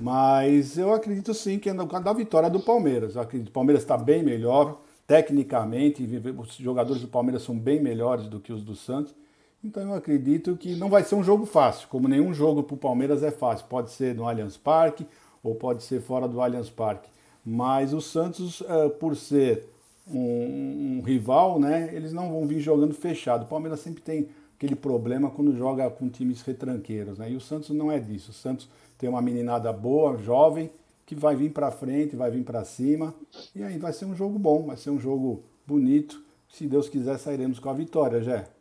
Mas 0.00 0.76
eu 0.76 0.92
acredito 0.92 1.32
sim 1.32 1.58
que 1.58 1.70
é 1.70 1.74
da 1.74 2.12
vitória 2.12 2.50
do 2.50 2.60
Palmeiras. 2.60 3.14
Eu 3.14 3.22
acredito 3.22 3.46
que 3.46 3.50
o 3.50 3.54
Palmeiras 3.54 3.82
está 3.82 3.96
bem 3.96 4.22
melhor, 4.22 4.80
tecnicamente, 5.06 6.04
os 6.36 6.54
jogadores 6.56 7.00
do 7.00 7.08
Palmeiras 7.08 7.42
são 7.42 7.58
bem 7.58 7.80
melhores 7.80 8.26
do 8.26 8.38
que 8.38 8.52
os 8.52 8.62
do 8.62 8.76
Santos. 8.76 9.14
Então 9.62 9.82
eu 9.82 9.94
acredito 9.94 10.56
que 10.56 10.76
não 10.76 10.88
vai 10.88 11.02
ser 11.02 11.16
um 11.16 11.22
jogo 11.22 11.44
fácil, 11.44 11.88
como 11.88 12.06
nenhum 12.06 12.32
jogo 12.32 12.62
para 12.62 12.74
o 12.74 12.78
Palmeiras 12.78 13.22
é 13.22 13.30
fácil. 13.30 13.66
Pode 13.66 13.90
ser 13.90 14.14
no 14.14 14.26
Allianz 14.26 14.56
Parque 14.56 15.06
ou 15.42 15.54
pode 15.54 15.82
ser 15.82 16.00
fora 16.00 16.28
do 16.28 16.40
Allianz 16.40 16.70
Parque. 16.70 17.08
Mas 17.44 17.92
o 17.92 18.00
Santos, 18.00 18.62
eh, 18.68 18.88
por 18.90 19.16
ser 19.16 19.68
um, 20.06 20.98
um 20.98 21.02
rival, 21.02 21.58
né, 21.58 21.90
eles 21.92 22.12
não 22.12 22.30
vão 22.30 22.46
vir 22.46 22.60
jogando 22.60 22.94
fechado. 22.94 23.44
O 23.44 23.48
Palmeiras 23.48 23.80
sempre 23.80 24.02
tem 24.02 24.28
aquele 24.56 24.74
problema 24.74 25.30
quando 25.30 25.56
joga 25.56 25.88
com 25.90 26.08
times 26.08 26.42
retranqueiros, 26.42 27.18
né? 27.18 27.30
E 27.30 27.36
o 27.36 27.40
Santos 27.40 27.70
não 27.70 27.90
é 27.90 27.98
disso. 27.98 28.32
O 28.32 28.34
Santos 28.34 28.68
tem 28.98 29.08
uma 29.08 29.22
meninada 29.22 29.72
boa, 29.72 30.18
jovem, 30.18 30.70
que 31.06 31.14
vai 31.14 31.36
vir 31.36 31.52
para 31.52 31.70
frente, 31.70 32.16
vai 32.16 32.30
vir 32.30 32.44
para 32.44 32.64
cima, 32.64 33.14
e 33.54 33.62
aí 33.62 33.78
vai 33.78 33.92
ser 33.92 34.04
um 34.04 34.14
jogo 34.14 34.38
bom, 34.38 34.66
vai 34.66 34.76
ser 34.76 34.90
um 34.90 34.98
jogo 34.98 35.42
bonito. 35.66 36.22
Se 36.48 36.66
Deus 36.66 36.88
quiser, 36.88 37.18
sairemos 37.18 37.58
com 37.58 37.70
a 37.70 37.72
vitória, 37.72 38.20
Jé. 38.20 38.57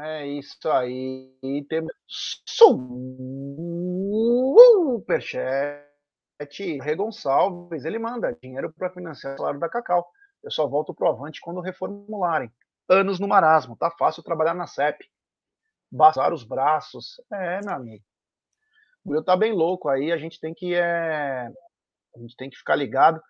É 0.00 0.24
isso 0.26 0.68
aí. 0.70 1.36
E 1.42 1.64
temos 1.68 1.92
superchat. 4.94 5.88
Rê 6.80 6.94
Gonçalves, 6.94 7.84
ele 7.84 7.98
manda 7.98 8.36
dinheiro 8.40 8.72
para 8.72 8.90
financiar 8.90 9.34
o 9.34 9.38
salário 9.38 9.58
da 9.58 9.68
Cacau. 9.68 10.06
Eu 10.42 10.52
só 10.52 10.68
volto 10.68 10.94
pro 10.94 11.08
Avante 11.08 11.40
quando 11.40 11.60
reformularem. 11.60 12.48
Anos 12.88 13.18
no 13.18 13.26
marasmo, 13.26 13.76
tá 13.76 13.90
fácil 13.90 14.22
trabalhar 14.22 14.54
na 14.54 14.68
CEP. 14.68 15.04
Bastar 15.90 16.32
os 16.32 16.44
braços. 16.44 17.20
É, 17.32 17.60
meu 17.64 17.74
amigo. 17.74 18.04
O 19.04 19.10
Will 19.12 19.24
tá 19.24 19.36
bem 19.36 19.52
louco 19.52 19.88
aí, 19.88 20.12
a 20.12 20.16
gente 20.16 20.38
tem 20.38 20.54
que 20.54 20.74
é... 20.74 21.50
a 22.14 22.18
gente 22.20 22.36
tem 22.36 22.48
que 22.48 22.56
ficar 22.56 22.76
ligado. 22.76 23.20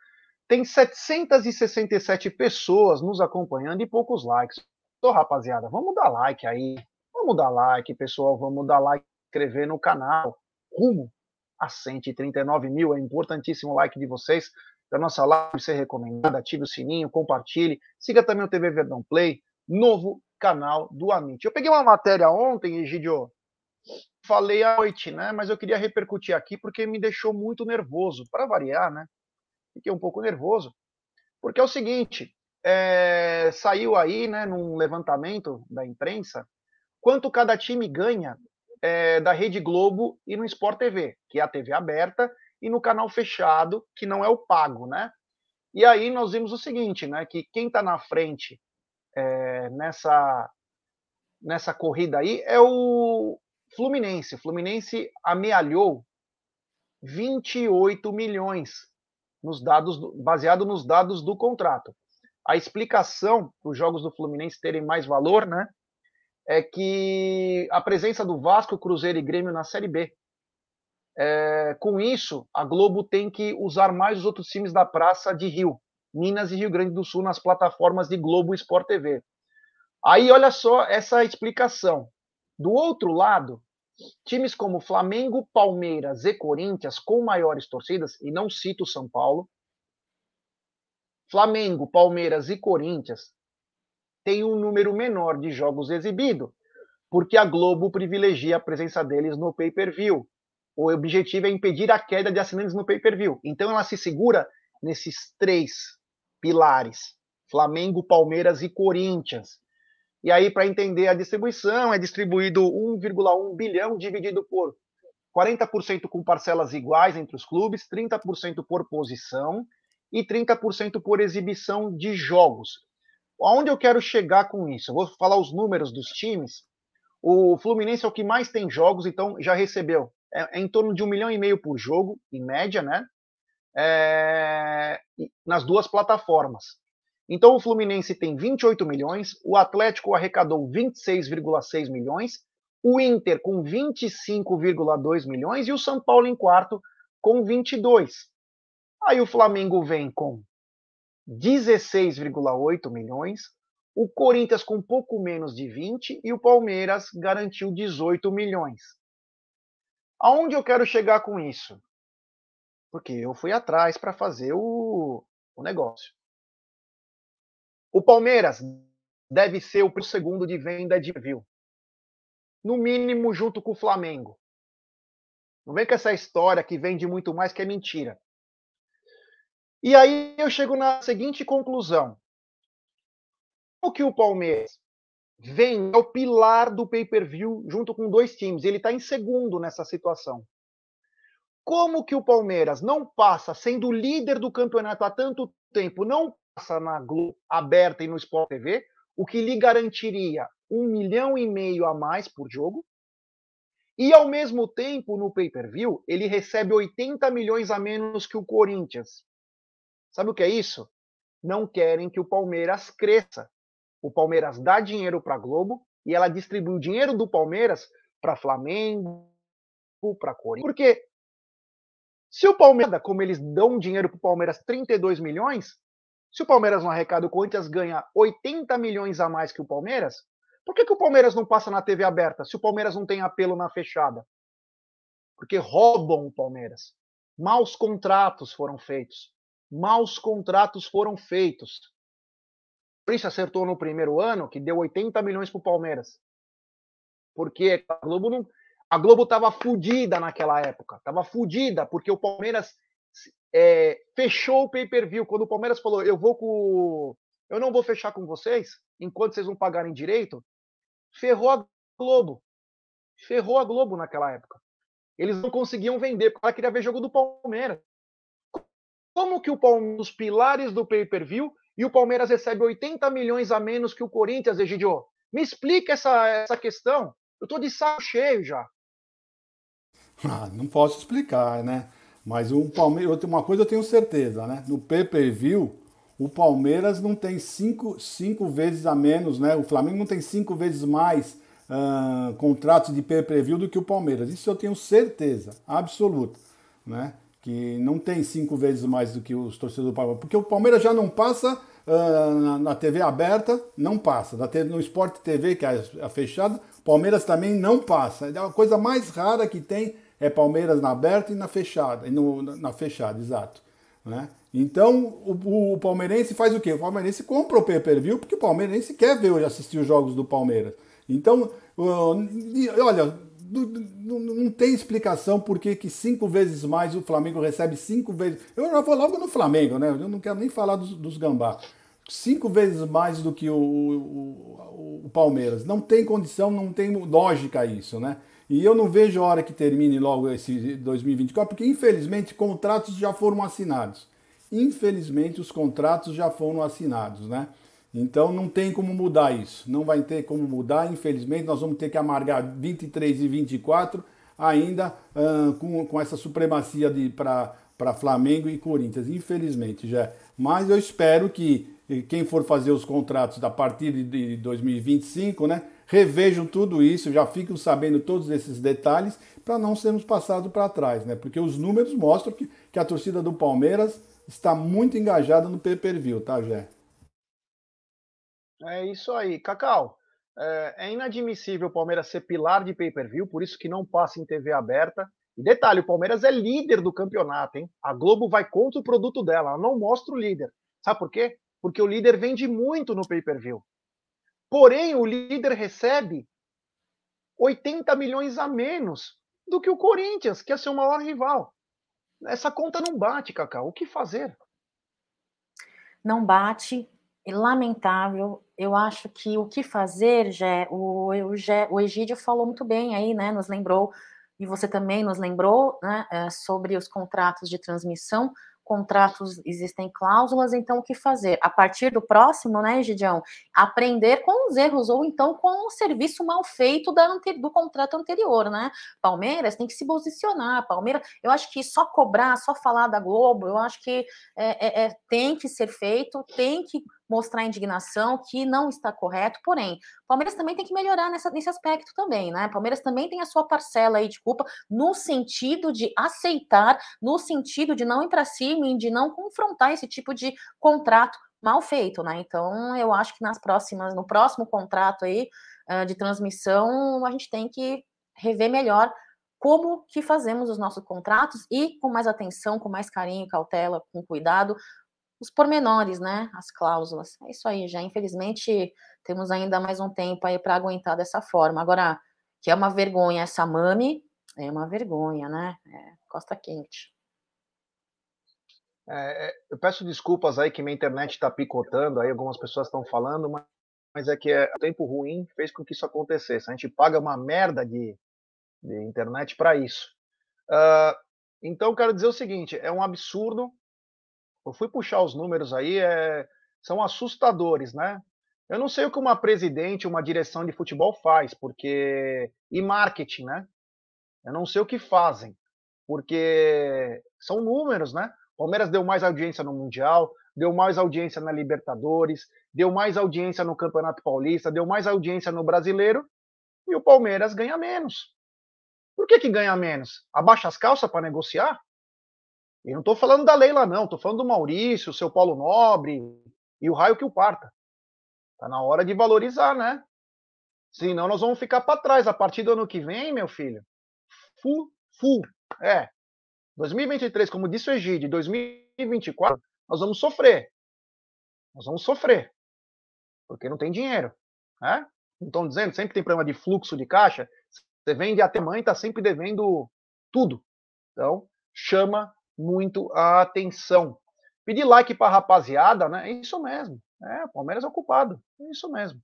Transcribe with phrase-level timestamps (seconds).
[0.47, 4.63] Tem 767 pessoas nos acompanhando e poucos likes.
[4.99, 6.75] Então, rapaziada, vamos dar like aí.
[7.15, 8.37] Vamos dar like, pessoal.
[8.37, 10.37] Vamos dar like, inscrever no canal.
[10.73, 11.11] Rumo
[11.59, 12.95] a 139 mil.
[12.95, 14.51] É importantíssimo o like de vocês.
[14.91, 16.39] Para nossa live ser recomendada.
[16.39, 17.79] Ative o sininho, compartilhe.
[17.99, 21.45] Siga também o TV Verdão Play, novo canal do Amit.
[21.45, 23.31] Eu peguei uma matéria ontem, Egidio.
[24.27, 25.31] Falei à noite, né?
[25.33, 28.25] Mas eu queria repercutir aqui porque me deixou muito nervoso.
[28.31, 29.07] Para variar, né?
[29.75, 30.75] Fiquei um pouco nervoso.
[31.41, 32.35] Porque é o seguinte:
[32.65, 36.47] é, saiu aí, né, num levantamento da imprensa,
[37.01, 38.37] quanto cada time ganha
[38.83, 42.81] é, da Rede Globo e no Sport TV, que é a TV aberta, e no
[42.81, 45.11] canal fechado, que não é o pago, né?
[45.73, 48.61] E aí nós vimos o seguinte, né, que quem está na frente
[49.15, 50.51] é, nessa
[51.41, 53.39] nessa corrida aí é o
[53.77, 54.35] Fluminense.
[54.35, 56.05] O Fluminense amealhou
[57.03, 58.89] 28 milhões
[59.43, 61.95] nos dados baseado nos dados do contrato.
[62.49, 65.69] A explicação para os jogos do Fluminense terem mais valor, né?
[66.49, 70.11] É que a presença do Vasco, Cruzeiro e Grêmio na Série B.
[71.19, 75.47] É, com isso, a Globo tem que usar mais os outros times da Praça de
[75.47, 75.79] Rio,
[76.15, 79.23] Minas e Rio Grande do Sul nas plataformas de Globo Sport TV.
[80.03, 82.09] Aí, olha só essa explicação.
[82.59, 83.61] Do outro lado,
[84.25, 89.51] times como Flamengo, Palmeiras e Corinthians, com maiores torcidas, e não cito São Paulo,
[91.31, 93.33] Flamengo, Palmeiras e Corinthians
[94.25, 96.51] têm um número menor de jogos exibidos,
[97.11, 100.27] porque a Globo privilegia a presença deles no pay-per-view.
[100.77, 103.41] O objetivo é impedir a queda de assinantes no pay-per-view.
[103.45, 104.49] Então ela se segura
[104.83, 105.73] nesses três
[106.41, 107.15] pilares:
[107.51, 109.59] Flamengo, Palmeiras e Corinthians.
[110.23, 114.75] E aí, para entender a distribuição, é distribuído 1,1 bilhão dividido por
[115.37, 119.65] 40% com parcelas iguais entre os clubes, 30% por posição
[120.13, 122.81] e 30% por exibição de jogos.
[123.41, 124.91] Aonde eu quero chegar com isso?
[124.91, 126.63] Eu vou falar os números dos times.
[127.23, 130.13] O Fluminense é o que mais tem jogos, então já recebeu.
[130.33, 133.05] É, é em torno de um milhão e meio por jogo, em média, né?
[133.77, 135.01] É,
[135.47, 136.65] nas duas plataformas.
[137.29, 142.41] Então o Fluminense tem 28 milhões, o Atlético arrecadou 26,6 milhões,
[142.83, 146.81] o Inter com 25,2 milhões e o São Paulo em quarto
[147.21, 148.29] com 22.
[149.03, 150.43] Aí o Flamengo vem com
[151.29, 153.55] 16,8 milhões,
[153.95, 158.81] o Corinthians com pouco menos de 20 e o Palmeiras garantiu 18 milhões.
[160.21, 161.81] Aonde eu quero chegar com isso?
[162.91, 166.13] Porque eu fui atrás para fazer o, o negócio.
[167.93, 168.61] O Palmeiras
[169.31, 171.47] deve ser o segundo de venda de view.
[172.65, 174.39] No mínimo junto com o Flamengo.
[175.67, 178.19] Não vem com essa história que vende muito mais que é mentira.
[179.83, 182.17] E aí eu chego na seguinte conclusão.
[183.81, 184.79] O que o Palmeiras
[185.39, 188.65] vem é o pilar do pay-per-view junto com dois times.
[188.65, 190.45] Ele está em segundo nessa situação.
[191.65, 196.81] Como que o Palmeiras não passa, sendo líder do campeonato há tanto tempo, não passa
[196.81, 198.85] na Globo aberta e no Sport TV,
[199.17, 202.85] o que lhe garantiria um milhão e meio a mais por jogo,
[203.99, 209.25] e ao mesmo tempo, no pay-per-view, ele recebe 80 milhões a menos que o Corinthians.
[210.11, 210.89] Sabe o que é isso?
[211.43, 213.51] Não querem que o Palmeiras cresça.
[214.03, 217.89] O Palmeiras dá dinheiro para a Globo e ela distribui o dinheiro do Palmeiras
[218.21, 219.31] para Flamengo,
[220.19, 220.67] para Corinthians.
[220.67, 221.05] Porque
[222.31, 225.77] se o Palmeiras, como eles dão dinheiro para o Palmeiras 32 milhões,
[226.31, 230.17] se o Palmeiras não arrecada, o Corinthians ganha 80 milhões a mais que o Palmeiras,
[230.65, 233.23] por que, que o Palmeiras não passa na TV aberta se o Palmeiras não tem
[233.23, 234.27] apelo na fechada?
[235.37, 236.95] Porque roubam o Palmeiras.
[237.39, 239.33] Maus contratos foram feitos
[239.71, 241.93] maus contratos foram feitos.
[243.05, 246.21] Por isso acertou no primeiro ano, que deu 80 milhões para o Palmeiras.
[247.35, 248.47] Porque a Globo não.
[248.91, 250.97] A Globo estava fodida naquela época.
[250.97, 252.75] Estava fodida, porque o Palmeiras
[253.53, 255.27] é, fechou o pay-per-view.
[255.27, 257.17] Quando o Palmeiras falou, eu vou com.
[257.49, 260.45] Eu não vou fechar com vocês, enquanto vocês não pagarem direito,
[261.13, 261.67] ferrou a
[261.99, 262.43] Globo.
[263.27, 264.61] Ferrou a Globo naquela época.
[265.17, 267.81] Eles não conseguiam vender, porque ela queria ver jogo do Palmeiras.
[269.19, 273.59] Como que o Palmeiras, os pilares do pay-per-view, e o Palmeiras recebe 80 milhões a
[273.59, 275.03] menos que o Corinthians, Egidio?
[275.33, 277.13] Me explica essa, essa questão.
[277.41, 278.65] Eu tô de saco cheio já.
[280.25, 281.89] Ah, não posso explicar, né?
[282.25, 284.65] Mas o Palmeiras, uma coisa eu tenho certeza, né?
[284.69, 285.77] No pay-per-view,
[286.17, 289.57] o Palmeiras não tem cinco, cinco vezes a menos, né?
[289.57, 291.37] O Flamengo não tem cinco vezes mais
[291.69, 294.31] uh, contratos de pay-per-view do que o Palmeiras.
[294.31, 296.39] Isso eu tenho certeza, absoluta,
[296.87, 297.15] né?
[297.49, 300.21] Que não tem cinco vezes mais do que os torcedores do Palmeiras.
[300.21, 304.37] Porque o Palmeiras já não passa uh, na, na, TV aberta, não passa.
[304.37, 308.29] Na, no Sport TV, que é a fechada, Palmeiras também não passa.
[308.29, 312.07] É a coisa mais rara que tem é Palmeiras na aberta e na fechada.
[312.07, 313.63] E no, na fechada, exato.
[314.05, 314.29] Né?
[314.53, 316.75] Então, o, o, palmeirense faz o quê?
[316.75, 320.75] O palmeirense compra o pay-per-view porque o palmeirense quer ver assistir os jogos do Palmeiras.
[321.09, 323.15] Então, uh, olha,
[323.51, 328.41] não tem explicação por que, cinco vezes mais o Flamengo recebe cinco vezes.
[328.57, 329.89] Eu já vou logo no Flamengo, né?
[329.89, 331.59] Eu não quero nem falar dos, dos gambá.
[332.09, 335.65] Cinco vezes mais do que o, o, o Palmeiras.
[335.65, 338.19] Não tem condição, não tem lógica isso, né?
[338.49, 343.13] E eu não vejo a hora que termine logo esse 2024, porque infelizmente contratos já
[343.13, 344.07] foram assinados.
[344.51, 347.49] Infelizmente os contratos já foram assinados, né?
[347.93, 349.71] Então não tem como mudar isso.
[349.71, 354.05] Não vai ter como mudar, infelizmente nós vamos ter que amargar 23 e 24
[354.39, 360.13] ainda uh, com, com essa supremacia para Flamengo e Corinthians, infelizmente já.
[360.37, 361.75] Mas eu espero que
[362.09, 365.63] quem for fazer os contratos a partir de 2025, né?
[365.89, 371.05] revejam tudo isso, já fiquem sabendo todos esses detalhes para não sermos passados para trás,
[371.07, 371.17] né?
[371.17, 373.99] Porque os números mostram que, que a torcida do Palmeiras
[374.29, 376.69] está muito engajada no pay-per-view, tá, Jé?
[378.63, 379.39] É isso aí.
[379.39, 379.97] Cacau,
[380.39, 384.27] é, é inadmissível o Palmeiras ser pilar de pay-per-view, por isso que não passa em
[384.27, 385.09] TV aberta.
[385.37, 387.71] E detalhe, o Palmeiras é líder do campeonato, hein?
[387.83, 390.53] A Globo vai contra o produto dela, ela não mostra o líder.
[390.85, 391.39] Sabe por quê?
[391.63, 393.63] Porque o líder vende muito no pay-per-view.
[394.51, 396.27] Porém, o líder recebe
[397.39, 399.17] 80 milhões a menos
[399.47, 401.55] do que o Corinthians, que é seu maior rival.
[402.27, 403.69] Essa conta não bate, Cacau.
[403.69, 404.37] O que fazer?
[406.05, 406.89] Não bate.
[407.25, 408.43] É lamentável.
[408.59, 411.35] Eu acho que o que fazer, Gé, o, o,
[411.71, 413.31] o Egídio falou muito bem aí, né?
[413.31, 413.93] Nos lembrou,
[414.39, 416.07] e você também nos lembrou, né?
[416.11, 418.33] É, sobre os contratos de transmissão
[418.69, 421.39] contratos existem cláusulas, então o que fazer?
[421.41, 423.23] A partir do próximo, né, Gidião,
[423.55, 427.09] aprender com os erros, ou então com o serviço mal feito da,
[427.41, 428.71] do contrato anterior, né?
[429.01, 433.49] Palmeiras tem que se posicionar, Palmeiras, eu acho que só cobrar, só falar da Globo,
[433.49, 434.05] eu acho que
[434.37, 439.39] é, é, é tem que ser feito, tem que mostrar indignação que não está correto,
[439.45, 442.49] porém, Palmeiras também tem que melhorar nessa, nesse aspecto também, né?
[442.49, 447.75] Palmeiras também tem a sua parcela aí de culpa no sentido de aceitar, no sentido
[447.75, 452.03] de não ir para cima e de não confrontar esse tipo de contrato mal feito,
[452.03, 452.21] né?
[452.21, 455.29] Então, eu acho que nas próximas, no próximo contrato aí
[455.71, 457.85] uh, de transmissão, a gente tem que
[458.17, 458.93] rever melhor
[459.39, 464.03] como que fazemos os nossos contratos e com mais atenção, com mais carinho, cautela, com
[464.03, 464.57] cuidado,
[465.21, 466.31] os pormenores, né?
[466.35, 467.17] As cláusulas.
[467.23, 467.83] É isso aí, já.
[467.83, 468.73] Infelizmente,
[469.05, 471.61] temos ainda mais um tempo aí para aguentar dessa forma.
[471.61, 472.01] Agora,
[472.41, 474.03] que é uma vergonha essa mami,
[474.37, 475.57] é uma vergonha, né?
[475.67, 476.93] É, costa quente.
[478.89, 482.85] É, é eu peço desculpas aí que minha internet está picotando, aí algumas pessoas estão
[482.85, 483.45] falando, mas,
[483.95, 486.49] mas é que é, o tempo ruim fez com que isso acontecesse.
[486.49, 487.99] A gente paga uma merda de,
[488.63, 489.91] de internet para isso.
[490.49, 490.97] Uh,
[491.43, 493.53] então, quero dizer o seguinte: é um absurdo
[494.49, 496.29] eu fui puxar os números aí, é,
[496.63, 498.03] são assustadores, né?
[498.49, 502.31] Eu não sei o que uma presidente, uma direção de futebol faz, porque.
[502.51, 503.47] E marketing, né?
[504.25, 505.37] Eu não sei o que fazem,
[505.87, 508.11] porque são números, né?
[508.37, 513.57] Palmeiras deu mais audiência no Mundial, deu mais audiência na Libertadores, deu mais audiência no
[513.57, 516.07] Campeonato Paulista, deu mais audiência no Brasileiro,
[516.67, 518.15] e o Palmeiras ganha menos.
[518.97, 520.05] Por que, que ganha menos?
[520.13, 521.61] Abaixa as calças para negociar?
[522.65, 523.85] E não estou falando da Leila, não.
[523.85, 526.01] Estou falando do Maurício, seu Paulo Nobre
[526.61, 527.53] e o raio que o parta.
[528.35, 529.83] Está na hora de valorizar, né?
[530.71, 532.07] Senão nós vamos ficar para trás.
[532.07, 533.65] A partir do ano que vem, meu filho,
[534.41, 535.23] full, full.
[535.63, 535.89] É.
[536.57, 540.51] 2023, como disse o Egide, 2024, nós vamos sofrer.
[541.55, 542.33] Nós vamos sofrer.
[543.29, 544.13] Porque não tem dinheiro.
[544.61, 544.87] Né?
[545.21, 547.29] Não estão dizendo, sempre tem problema de fluxo de caixa.
[547.85, 549.71] Você vende até mãe, está sempre devendo
[550.13, 550.45] tudo.
[550.93, 553.99] Então, chama muito a atenção.
[554.45, 556.09] Pedir like para a rapaziada, né?
[556.09, 556.81] É isso mesmo.
[557.03, 558.21] É, Palmeiras é ocupado.
[558.41, 559.01] É isso mesmo.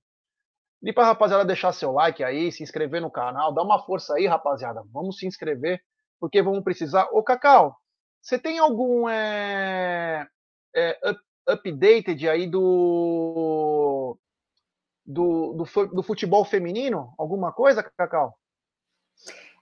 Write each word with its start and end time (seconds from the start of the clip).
E 0.81 0.93
para 0.93 1.03
a 1.03 1.07
rapaziada 1.07 1.43
deixar 1.43 1.73
seu 1.73 1.91
like 1.91 2.23
aí, 2.23 2.51
se 2.51 2.63
inscrever 2.63 3.01
no 3.01 3.11
canal, 3.11 3.53
dá 3.53 3.61
uma 3.63 3.83
força 3.83 4.13
aí, 4.13 4.27
rapaziada. 4.27 4.83
Vamos 4.91 5.17
se 5.17 5.25
inscrever, 5.25 5.81
porque 6.19 6.41
vamos 6.41 6.63
precisar. 6.63 7.09
Ô, 7.11 7.23
Cacau, 7.23 7.75
você 8.21 8.37
tem 8.39 8.59
algum 8.59 9.09
é, 9.09 10.27
é, 10.75 11.09
up, 11.09 11.19
updated 11.47 12.29
aí 12.29 12.47
do, 12.47 14.17
do, 15.05 15.53
do, 15.53 15.85
do 15.87 16.03
futebol 16.03 16.45
feminino? 16.45 17.13
Alguma 17.17 17.51
coisa, 17.51 17.83
Cacau? 17.83 18.37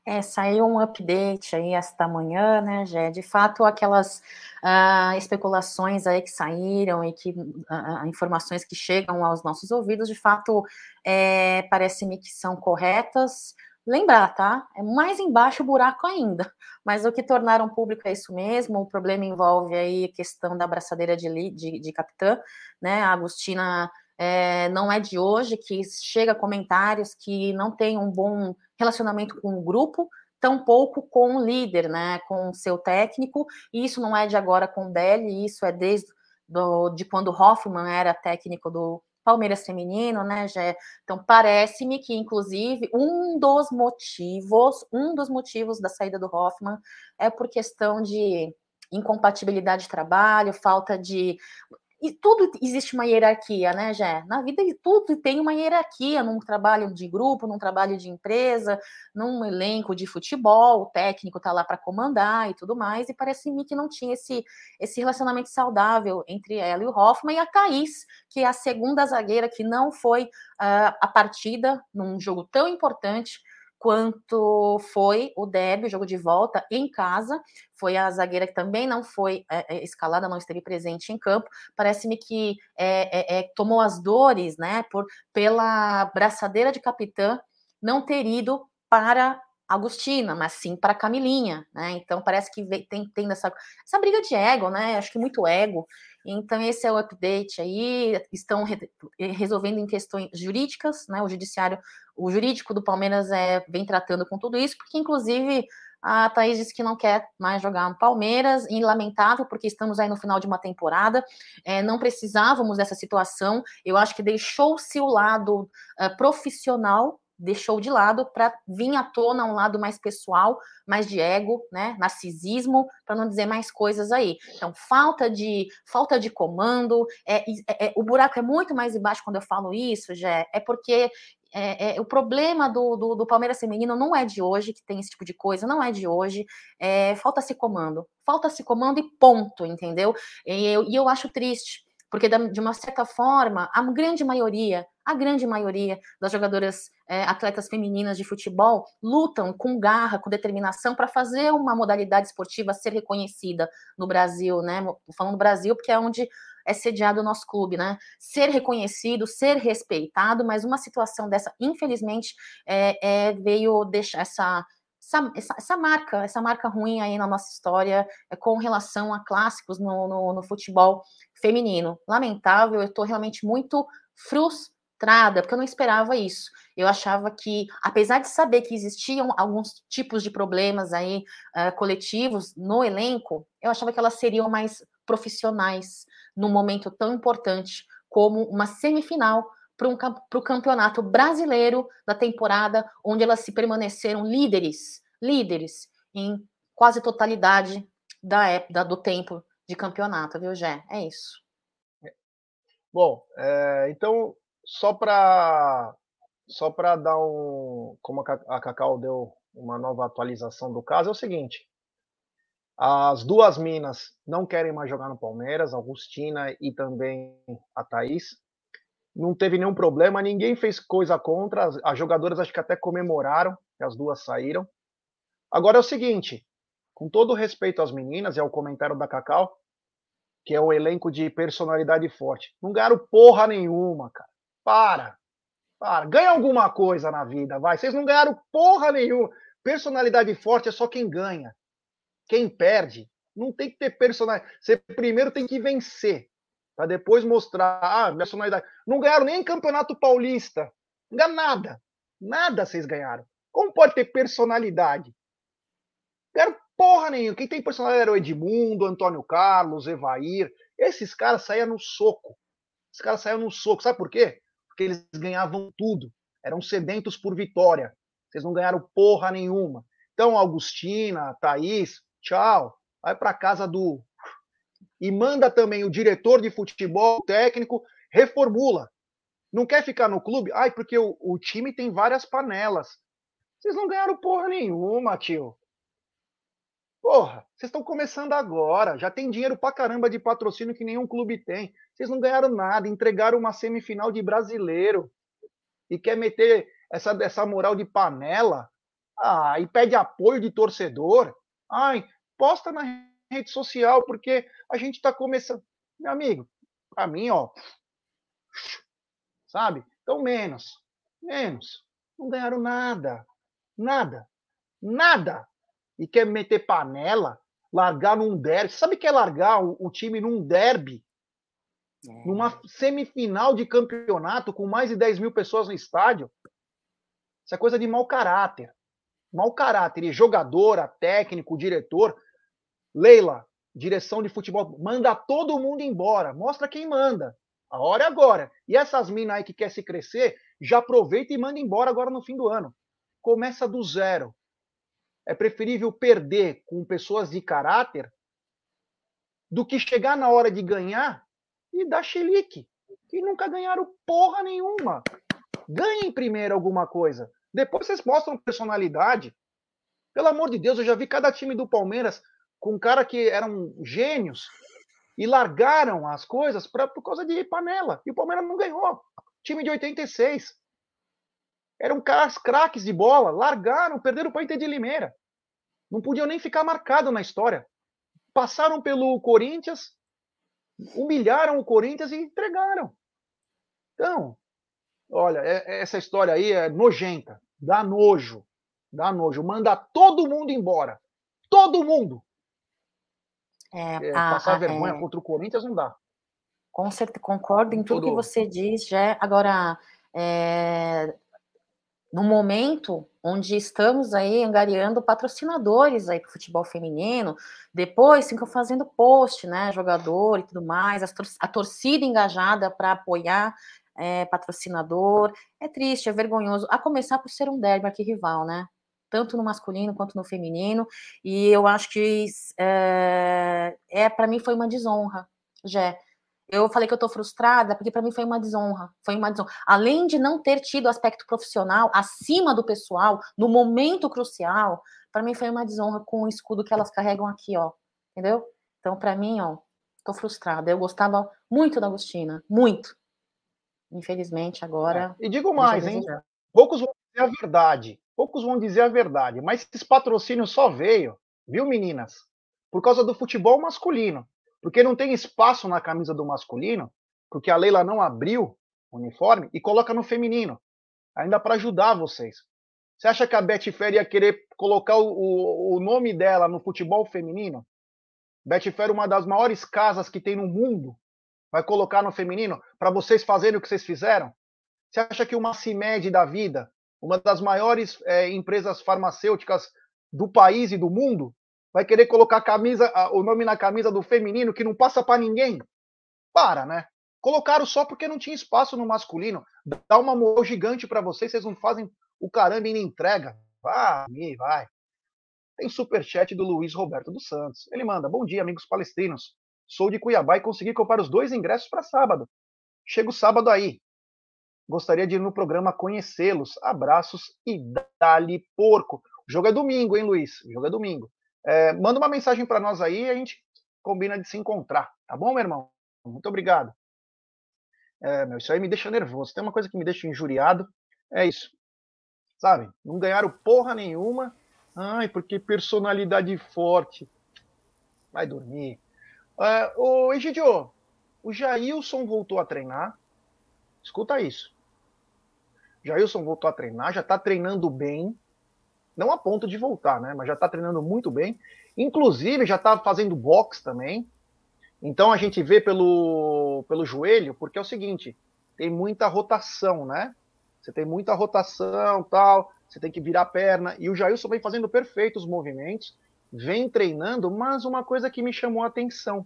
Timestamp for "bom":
28.11-28.55, 202.93-203.23, 498.07-498.25, 515.15-515.31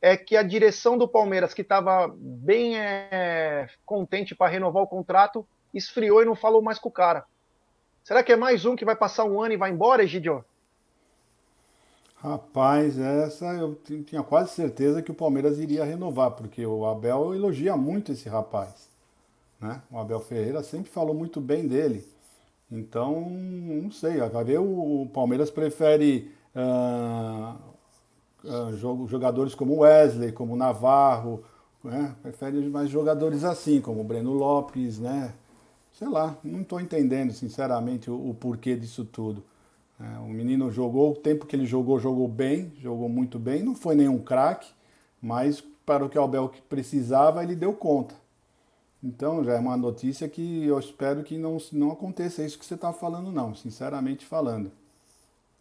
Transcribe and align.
é 0.00 0.16
que 0.16 0.36
a 0.36 0.42
direção 0.42 0.96
do 0.96 1.08
Palmeiras, 1.08 1.52
que 1.52 1.62
estava 1.62 2.14
bem 2.16 2.78
é, 2.78 3.68
contente 3.84 4.34
para 4.34 4.50
renovar 4.50 4.82
o 4.82 4.86
contrato, 4.86 5.46
esfriou 5.76 6.22
e 6.22 6.24
não 6.24 6.34
falou 6.34 6.62
mais 6.62 6.78
com 6.78 6.88
o 6.88 6.92
cara. 6.92 7.24
Será 8.02 8.22
que 8.22 8.32
é 8.32 8.36
mais 8.36 8.64
um 8.64 8.76
que 8.76 8.84
vai 8.84 8.96
passar 8.96 9.24
um 9.24 9.42
ano 9.42 9.54
e 9.54 9.56
vai 9.56 9.70
embora, 9.70 10.04
Egidio? 10.04 10.44
Rapaz, 12.16 12.98
essa 12.98 13.46
eu 13.54 13.74
tinha 14.04 14.22
quase 14.22 14.50
certeza 14.50 15.02
que 15.02 15.10
o 15.10 15.14
Palmeiras 15.14 15.58
iria 15.58 15.84
renovar, 15.84 16.30
porque 16.32 16.64
o 16.64 16.86
Abel 16.86 17.34
elogia 17.34 17.76
muito 17.76 18.12
esse 18.12 18.28
rapaz. 18.28 18.88
Né? 19.60 19.80
O 19.90 19.98
Abel 19.98 20.20
Ferreira 20.20 20.62
sempre 20.62 20.90
falou 20.90 21.14
muito 21.14 21.40
bem 21.40 21.66
dele. 21.66 22.06
Então, 22.70 23.28
não 23.30 23.90
sei, 23.92 24.16
vai 24.18 24.44
ver 24.44 24.58
o 24.58 25.08
Palmeiras 25.12 25.50
prefere 25.50 26.32
uh, 26.54 27.54
uh, 28.44 29.06
jogadores 29.06 29.54
como 29.54 29.80
Wesley, 29.80 30.32
como 30.32 30.56
Navarro, 30.56 31.44
né? 31.84 32.14
prefere 32.22 32.58
mais 32.68 32.90
jogadores 32.90 33.44
assim, 33.44 33.80
como 33.80 34.02
Breno 34.02 34.32
Lopes, 34.32 34.98
né? 34.98 35.32
Sei 35.98 36.06
lá, 36.06 36.36
não 36.44 36.60
estou 36.60 36.78
entendendo, 36.78 37.32
sinceramente, 37.32 38.10
o, 38.10 38.30
o, 38.30 38.34
porquê 38.34 38.76
disso 38.76 39.02
tudo. 39.02 39.42
É, 39.98 40.18
o 40.18 40.28
menino 40.28 40.70
jogou, 40.70 41.12
o 41.12 41.16
tempo 41.16 41.46
que 41.46 41.56
ele 41.56 41.64
jogou, 41.64 41.98
jogou 41.98 42.28
bem, 42.28 42.70
jogou 42.78 43.08
muito 43.08 43.38
bem, 43.38 43.62
não 43.62 43.74
foi 43.74 43.94
nenhum 43.94 44.18
craque, 44.18 44.68
mas 45.22 45.64
para 45.86 46.04
o 46.04 46.08
que 46.10 46.18
o 46.18 46.22
Abel 46.22 46.52
precisava, 46.68 47.42
ele 47.42 47.56
deu 47.56 47.72
conta. 47.72 48.14
Então 49.02 49.42
já 49.42 49.54
é 49.54 49.58
uma 49.58 49.76
notícia 49.76 50.28
que 50.28 50.66
eu 50.66 50.78
espero 50.78 51.22
que 51.22 51.38
não, 51.38 51.56
não 51.72 51.92
aconteça 51.92 52.44
isso 52.44 52.58
que 52.58 52.66
você 52.66 52.74
está 52.74 52.92
falando, 52.92 53.32
não, 53.32 53.54
sinceramente 53.54 54.26
falando. 54.26 54.70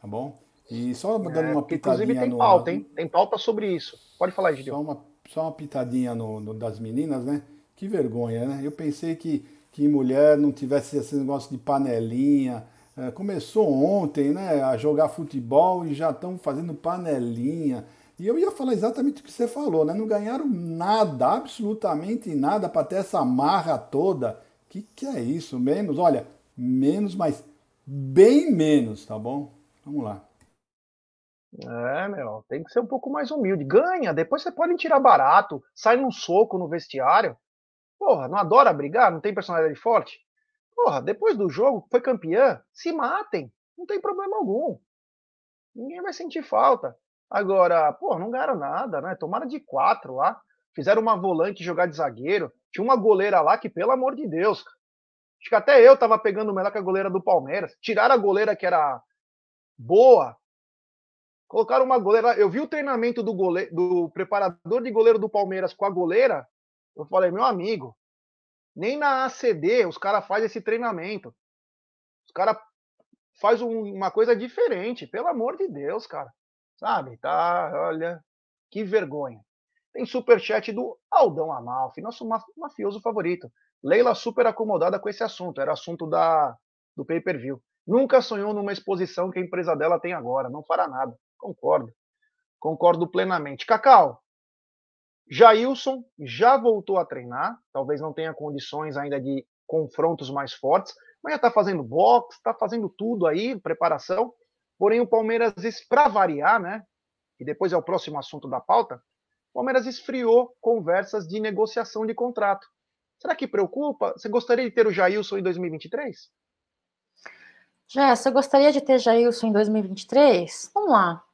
Tá 0.02 0.08
bom? 0.08 0.38
E 0.70 0.94
só 0.96 1.18
dando 1.18 1.40
é, 1.40 1.52
uma 1.54 1.64
pitadinha. 1.64 2.04
Inclusive 2.04 2.20
tem 2.20 2.30
no, 2.30 2.38
pauta, 2.38 2.72
hein? 2.72 2.86
Tem 2.94 3.08
pauta 3.08 3.38
sobre 3.38 3.74
isso. 3.74 3.98
Pode 4.20 4.34
falar, 4.34 4.52
Gideon. 4.54 4.76
Só 4.76 4.82
uma, 4.82 5.06
só 5.30 5.42
uma 5.44 5.52
pitadinha 5.54 6.14
no, 6.14 6.42
no, 6.42 6.54
das 6.54 6.78
meninas, 6.78 7.24
né? 7.24 7.42
Que 7.76 7.88
vergonha, 7.88 8.46
né? 8.46 8.62
Eu 8.64 8.72
pensei 8.72 9.16
que, 9.16 9.46
que 9.76 9.90
mulher 9.90 10.38
não 10.38 10.54
tivesse 10.54 10.96
esse 10.96 11.14
negócio 11.18 11.52
de 11.52 11.58
panelinha. 11.58 12.66
É, 12.96 13.12
começou 13.12 13.70
ontem, 13.74 14.32
né? 14.32 14.64
A 14.64 14.78
jogar 14.78 15.10
futebol 15.10 15.86
e 15.86 15.94
já 15.94 16.12
estão 16.12 16.38
fazendo 16.38 16.74
panelinha. 16.74 17.86
E 18.18 18.26
eu 18.26 18.40
ia 18.40 18.52
falar 18.52 18.72
exatamente 18.72 19.22
o 19.22 19.26
que 19.26 19.30
você 19.30 19.50
falou, 19.50 19.84
né? 19.84 19.94
Não 19.94 20.08
ganharam 20.08 20.48
nada, 20.48 21.28
absolutamente 21.28 22.34
nada 22.34 22.70
para 22.70 22.86
ter 22.86 22.96
essa 22.96 23.26
marra 23.26 23.78
toda. 23.78 24.40
Que 24.70 24.82
que 24.96 25.06
é 25.06 25.20
isso? 25.20 25.60
Menos, 25.60 26.00
olha, 26.00 26.26
menos, 26.56 27.14
mas 27.14 27.44
bem 27.86 28.54
menos, 28.54 29.06
tá 29.06 29.20
bom? 29.20 29.52
Vamos 29.84 30.06
lá. 30.06 30.24
É, 31.62 32.08
meu, 32.08 32.46
tem 32.48 32.64
que 32.64 32.72
ser 32.72 32.80
um 32.80 32.88
pouco 32.88 33.10
mais 33.10 33.30
humilde. 33.30 33.66
Ganha, 33.66 34.14
depois 34.14 34.42
você 34.42 34.54
pode 34.54 34.74
tirar 34.78 35.02
barato, 35.02 35.62
sai 35.76 35.98
num 35.98 36.12
soco 36.12 36.58
no 36.58 36.70
vestiário. 36.70 37.36
Porra, 37.98 38.28
não 38.28 38.38
adora 38.38 38.74
brigar? 38.74 39.12
Não 39.12 39.22
tem 39.22 39.34
personalidade 39.34 39.80
forte? 39.80 40.20
Porra, 40.76 41.02
depois 41.02 41.38
do 41.38 41.50
jogo, 41.50 41.88
foi 41.90 42.02
campeã, 42.02 42.62
se 42.74 42.92
matem. 42.92 43.52
Não 43.78 43.86
tem 43.86 44.00
problema 44.00 44.38
algum. 44.38 44.78
Ninguém 45.76 46.02
vai 46.02 46.14
sentir 46.14 46.44
falta. 46.44 46.96
Agora, 47.30 47.92
pô, 47.94 48.18
não 48.18 48.30
ganharam 48.30 48.56
nada, 48.56 49.02
né? 49.02 49.16
Tomaram 49.16 49.48
de 49.48 49.60
quatro 49.60 50.16
lá. 50.16 50.40
Fizeram 50.74 51.02
uma 51.02 51.16
volante 51.16 51.64
jogar 51.64 51.86
de 51.86 51.96
zagueiro. 51.96 52.52
Tinha 52.72 52.84
uma 52.84 52.96
goleira 52.96 53.42
lá 53.42 53.58
que, 53.58 53.70
pelo 53.70 53.92
amor 53.92 54.16
de 54.16 54.28
Deus, 54.28 54.60
acho 54.60 55.50
que 55.50 55.56
até 55.56 55.82
eu 55.82 55.98
tava 55.98 56.20
pegando 56.20 56.54
melhor 56.54 56.72
que 56.72 56.78
a 56.78 56.82
goleira 56.82 57.10
do 57.10 57.24
Palmeiras. 57.24 57.76
Tiraram 57.82 58.14
a 58.16 58.18
goleira 58.18 58.56
que 58.56 58.66
era 58.66 59.02
boa. 59.78 60.36
Colocaram 61.48 61.86
uma 61.86 61.98
goleira. 61.98 62.38
Eu 62.38 62.50
vi 62.50 62.60
o 62.60 62.68
treinamento 62.68 63.24
do, 63.24 63.34
goleiro, 63.34 63.74
do 63.74 64.10
preparador 64.10 64.82
de 64.82 64.92
goleiro 64.92 65.20
do 65.20 65.30
Palmeiras 65.30 65.74
com 65.74 65.86
a 65.86 65.90
goleira. 65.90 66.46
Eu 66.96 67.06
falei, 67.06 67.32
meu 67.32 67.44
amigo, 67.44 67.96
nem 68.76 68.98
na 68.98 69.26
ACD 69.26 69.86
os 69.86 69.98
caras 69.98 70.26
fazem 70.26 70.46
esse 70.46 70.62
treinamento. 70.62 71.34
Os 72.28 72.34
caras 72.34 72.58
fazem 73.40 73.68
uma 73.68 74.12
coisa 74.12 74.36
diferente, 74.36 75.08
pelo 75.08 75.28
amor 75.28 75.58
de 75.58 75.68
Deus, 75.68 76.08
cara. 76.08 76.32
Sabe? 76.78 77.18
Tá, 77.18 77.72
olha, 77.74 78.24
que 78.72 78.84
vergonha. 78.84 79.40
Tem 79.94 80.06
superchat 80.06 80.74
do 80.74 80.98
Aldão 81.10 81.54
Amalfi, 81.54 82.02
nosso 82.02 82.28
mafioso 82.58 83.02
favorito. 83.02 83.50
Leila 83.82 84.14
super 84.16 84.46
acomodada 84.48 85.00
com 85.00 85.08
esse 85.08 85.24
assunto, 85.24 85.62
era 85.62 85.72
assunto 85.72 86.08
da 86.08 86.58
do 86.96 87.06
pay-per-view. 87.06 87.62
Nunca 87.86 88.22
sonhou 88.22 88.54
numa 88.54 88.74
exposição 88.74 89.30
que 89.30 89.38
a 89.38 89.42
empresa 89.42 89.76
dela 89.76 90.00
tem 90.00 90.14
agora, 90.14 90.50
não 90.50 90.64
fará 90.64 90.88
nada. 90.88 91.16
Concordo. 91.38 91.94
Concordo 92.60 93.08
plenamente. 93.08 93.66
Cacau, 93.66 94.22
Jailson 95.30 96.04
já 96.20 96.58
voltou 96.58 96.98
a 96.98 97.06
treinar, 97.06 97.60
talvez 97.74 98.00
não 98.00 98.14
tenha 98.14 98.34
condições 98.34 98.96
ainda 98.96 99.20
de 99.20 99.46
confrontos 99.66 100.30
mais 100.30 100.54
fortes, 100.54 100.94
mas 101.24 101.34
já 101.34 101.38
está 101.38 101.52
fazendo 101.52 101.84
boxe, 101.84 102.38
está 102.38 102.54
fazendo 102.54 102.88
tudo 102.88 103.26
aí, 103.26 103.60
preparação. 103.60 104.34
Porém, 104.78 105.02
o 105.02 105.08
Palmeiras, 105.08 105.54
para 105.90 106.08
variar, 106.08 106.62
né? 106.62 106.84
E 107.40 107.46
depois 107.46 107.74
é 107.74 107.78
o 107.78 107.82
próximo 107.82 108.20
assunto 108.20 108.48
da 108.48 108.60
pauta, 108.60 108.96
o 109.52 109.56
Palmeiras 109.56 109.88
esfriou 109.88 110.56
conversas 110.62 111.28
de 111.28 111.40
negociação 111.40 112.06
de 112.06 112.14
contrato. 112.14 112.68
Será 113.20 113.36
que 113.36 113.48
preocupa? 113.48 114.14
Você 114.14 114.30
gostaria 114.30 114.66
de 114.66 114.72
ter 114.72 114.86
o 114.86 114.92
Jailson 114.92 115.38
em 115.38 115.44
2023? 115.44 116.30
Jess, 117.88 118.26
eu 118.26 118.32
gostaria 118.34 118.72
de 118.72 118.82
ter 118.82 119.00
Jailson 119.00 119.48
em 119.48 119.52
2023? 119.54 120.72
Vamos 120.74 120.92
lá. 120.92 121.25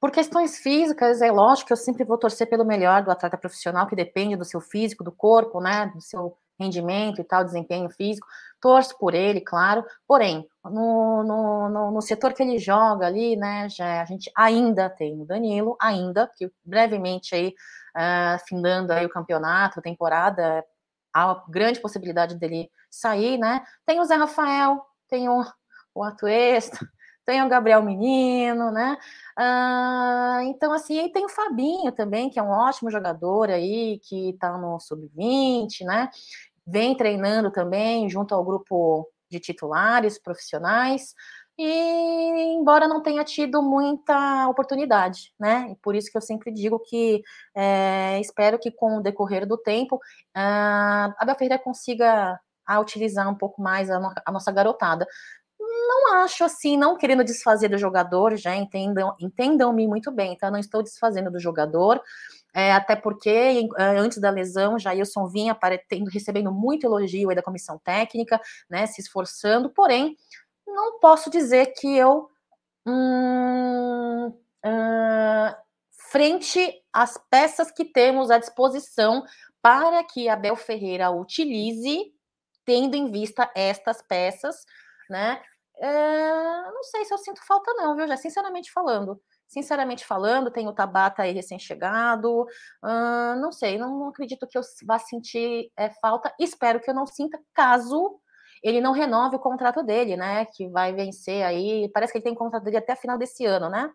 Por 0.00 0.10
questões 0.12 0.58
físicas, 0.58 1.20
é 1.20 1.30
lógico 1.30 1.68
que 1.68 1.72
eu 1.72 1.76
sempre 1.76 2.04
vou 2.04 2.16
torcer 2.16 2.48
pelo 2.48 2.64
melhor 2.64 3.02
do 3.02 3.10
atleta 3.10 3.36
profissional, 3.36 3.86
que 3.86 3.96
depende 3.96 4.36
do 4.36 4.44
seu 4.44 4.60
físico, 4.60 5.02
do 5.02 5.10
corpo, 5.10 5.60
né? 5.60 5.90
Do 5.92 6.00
seu 6.00 6.36
rendimento 6.58 7.20
e 7.20 7.24
tal, 7.24 7.44
desempenho 7.44 7.88
físico. 7.90 8.26
Torço 8.60 8.96
por 8.98 9.14
ele, 9.14 9.40
claro. 9.40 9.84
Porém, 10.06 10.46
no, 10.64 11.22
no, 11.22 11.68
no, 11.68 11.90
no, 11.92 12.02
setor 12.02 12.32
que 12.32 12.42
ele 12.42 12.58
joga 12.58 13.06
ali, 13.06 13.36
né, 13.36 13.68
já, 13.68 14.02
a 14.02 14.04
gente 14.04 14.30
ainda 14.36 14.90
tem 14.90 15.20
o 15.20 15.24
Danilo, 15.24 15.76
ainda, 15.80 16.30
que 16.36 16.50
brevemente 16.64 17.34
aí, 17.34 17.54
uh, 17.96 18.44
findando 18.48 18.92
aí 18.92 19.06
o 19.06 19.10
campeonato, 19.10 19.78
a 19.78 19.82
temporada, 19.82 20.64
há 21.14 21.44
grande 21.48 21.80
possibilidade 21.80 22.34
dele 22.36 22.70
sair, 22.90 23.38
né? 23.38 23.64
Tem 23.86 24.00
o 24.00 24.04
Zé 24.04 24.16
Rafael, 24.16 24.84
tem 25.08 25.28
o, 25.28 25.44
o 25.94 26.02
Atuesta, 26.02 26.78
tem 27.28 27.42
o 27.42 27.48
Gabriel 27.48 27.82
Menino, 27.82 28.70
né? 28.70 28.96
Uh, 29.38 30.40
então, 30.48 30.72
assim, 30.72 30.98
aí 30.98 31.12
tem 31.12 31.26
o 31.26 31.28
Fabinho 31.28 31.92
também, 31.92 32.30
que 32.30 32.38
é 32.38 32.42
um 32.42 32.48
ótimo 32.48 32.90
jogador 32.90 33.50
aí, 33.50 34.00
que 34.02 34.34
tá 34.40 34.56
no 34.56 34.80
sub-20, 34.80 35.84
né? 35.84 36.08
Vem 36.66 36.96
treinando 36.96 37.50
também 37.50 38.08
junto 38.08 38.34
ao 38.34 38.42
grupo 38.42 39.06
de 39.30 39.38
titulares 39.38 40.18
profissionais, 40.18 41.14
e 41.58 42.54
embora 42.54 42.88
não 42.88 43.02
tenha 43.02 43.22
tido 43.24 43.60
muita 43.60 44.48
oportunidade, 44.48 45.34
né? 45.38 45.68
E 45.70 45.76
por 45.82 45.94
isso 45.94 46.10
que 46.10 46.16
eu 46.16 46.22
sempre 46.22 46.50
digo 46.50 46.78
que 46.78 47.22
é, 47.54 48.18
espero 48.20 48.58
que 48.58 48.70
com 48.70 48.96
o 48.96 49.02
decorrer 49.02 49.46
do 49.46 49.58
tempo 49.58 49.96
uh, 49.96 50.00
a 50.34 51.24
Bel 51.26 51.58
consiga 51.58 52.40
a 52.68 52.78
utilizar 52.78 53.26
um 53.28 53.34
pouco 53.34 53.62
mais 53.62 53.90
a, 53.90 53.98
no, 53.98 54.12
a, 54.26 54.30
nossa 54.30 54.52
garotada. 54.52 55.06
Não 55.86 56.14
acho 56.14 56.44
assim, 56.44 56.76
não 56.76 56.96
querendo 56.96 57.24
desfazer 57.24 57.68
do 57.68 57.78
jogador, 57.78 58.36
já 58.36 58.54
entendam, 58.56 59.14
entendam-me 59.20 59.86
muito 59.86 60.10
bem, 60.10 60.36
tá? 60.36 60.50
Não 60.50 60.58
estou 60.58 60.82
desfazendo 60.82 61.30
do 61.30 61.38
jogador, 61.38 62.02
é, 62.54 62.72
até 62.72 62.96
porque 62.96 63.68
é, 63.78 63.84
antes 63.98 64.18
da 64.18 64.30
lesão, 64.30 64.78
Jailson 64.78 65.26
vinha 65.28 65.56
tendo, 65.88 66.10
recebendo 66.10 66.50
muito 66.52 66.86
elogio 66.86 67.34
da 67.34 67.42
comissão 67.42 67.78
técnica, 67.78 68.40
né, 68.68 68.86
se 68.86 69.00
esforçando, 69.00 69.70
porém, 69.70 70.16
não 70.66 70.98
posso 70.98 71.30
dizer 71.30 71.74
que 71.78 71.96
eu, 71.96 72.28
hum, 72.86 74.32
frente 76.10 76.82
às 76.92 77.18
peças 77.30 77.70
que 77.70 77.84
temos 77.84 78.30
à 78.30 78.38
disposição 78.38 79.24
para 79.60 80.02
que 80.04 80.28
Abel 80.28 80.56
Ferreira 80.56 81.10
utilize, 81.10 82.12
tendo 82.64 82.96
em 82.96 83.10
vista 83.10 83.50
estas 83.54 84.02
peças, 84.02 84.64
né, 85.08 85.40
é, 85.80 86.70
não 86.72 86.82
sei 86.82 87.04
se 87.04 87.14
eu 87.14 87.18
sinto 87.18 87.44
falta 87.46 87.72
não, 87.74 87.94
viu, 87.96 88.06
já 88.08 88.16
sinceramente 88.16 88.72
falando. 88.72 89.20
Sinceramente 89.46 90.04
falando, 90.04 90.50
tem 90.50 90.68
o 90.68 90.72
Tabata 90.72 91.22
aí 91.22 91.32
recém-chegado. 91.32 92.46
Não 93.40 93.50
sei, 93.52 93.78
não, 93.78 93.98
não, 93.98 94.08
acredito 94.08 94.46
que 94.46 94.58
eu 94.58 94.62
vá 94.84 94.98
sentir 94.98 95.70
é, 95.76 95.90
falta. 96.00 96.34
Espero 96.38 96.80
que 96.80 96.90
eu 96.90 96.94
não 96.94 97.06
sinta, 97.06 97.40
caso 97.54 98.20
ele 98.62 98.80
não 98.80 98.92
renove 98.92 99.36
o 99.36 99.40
contrato 99.40 99.82
dele, 99.82 100.16
né? 100.16 100.44
Que 100.46 100.68
vai 100.68 100.92
vencer 100.92 101.44
aí. 101.44 101.88
Parece 101.92 102.12
que 102.12 102.18
ele 102.18 102.24
tem 102.24 102.34
contrato 102.34 102.64
dele 102.64 102.78
até 102.78 102.92
a 102.92 102.96
final 102.96 103.16
desse 103.16 103.44
ano, 103.44 103.68
né? 103.68 103.90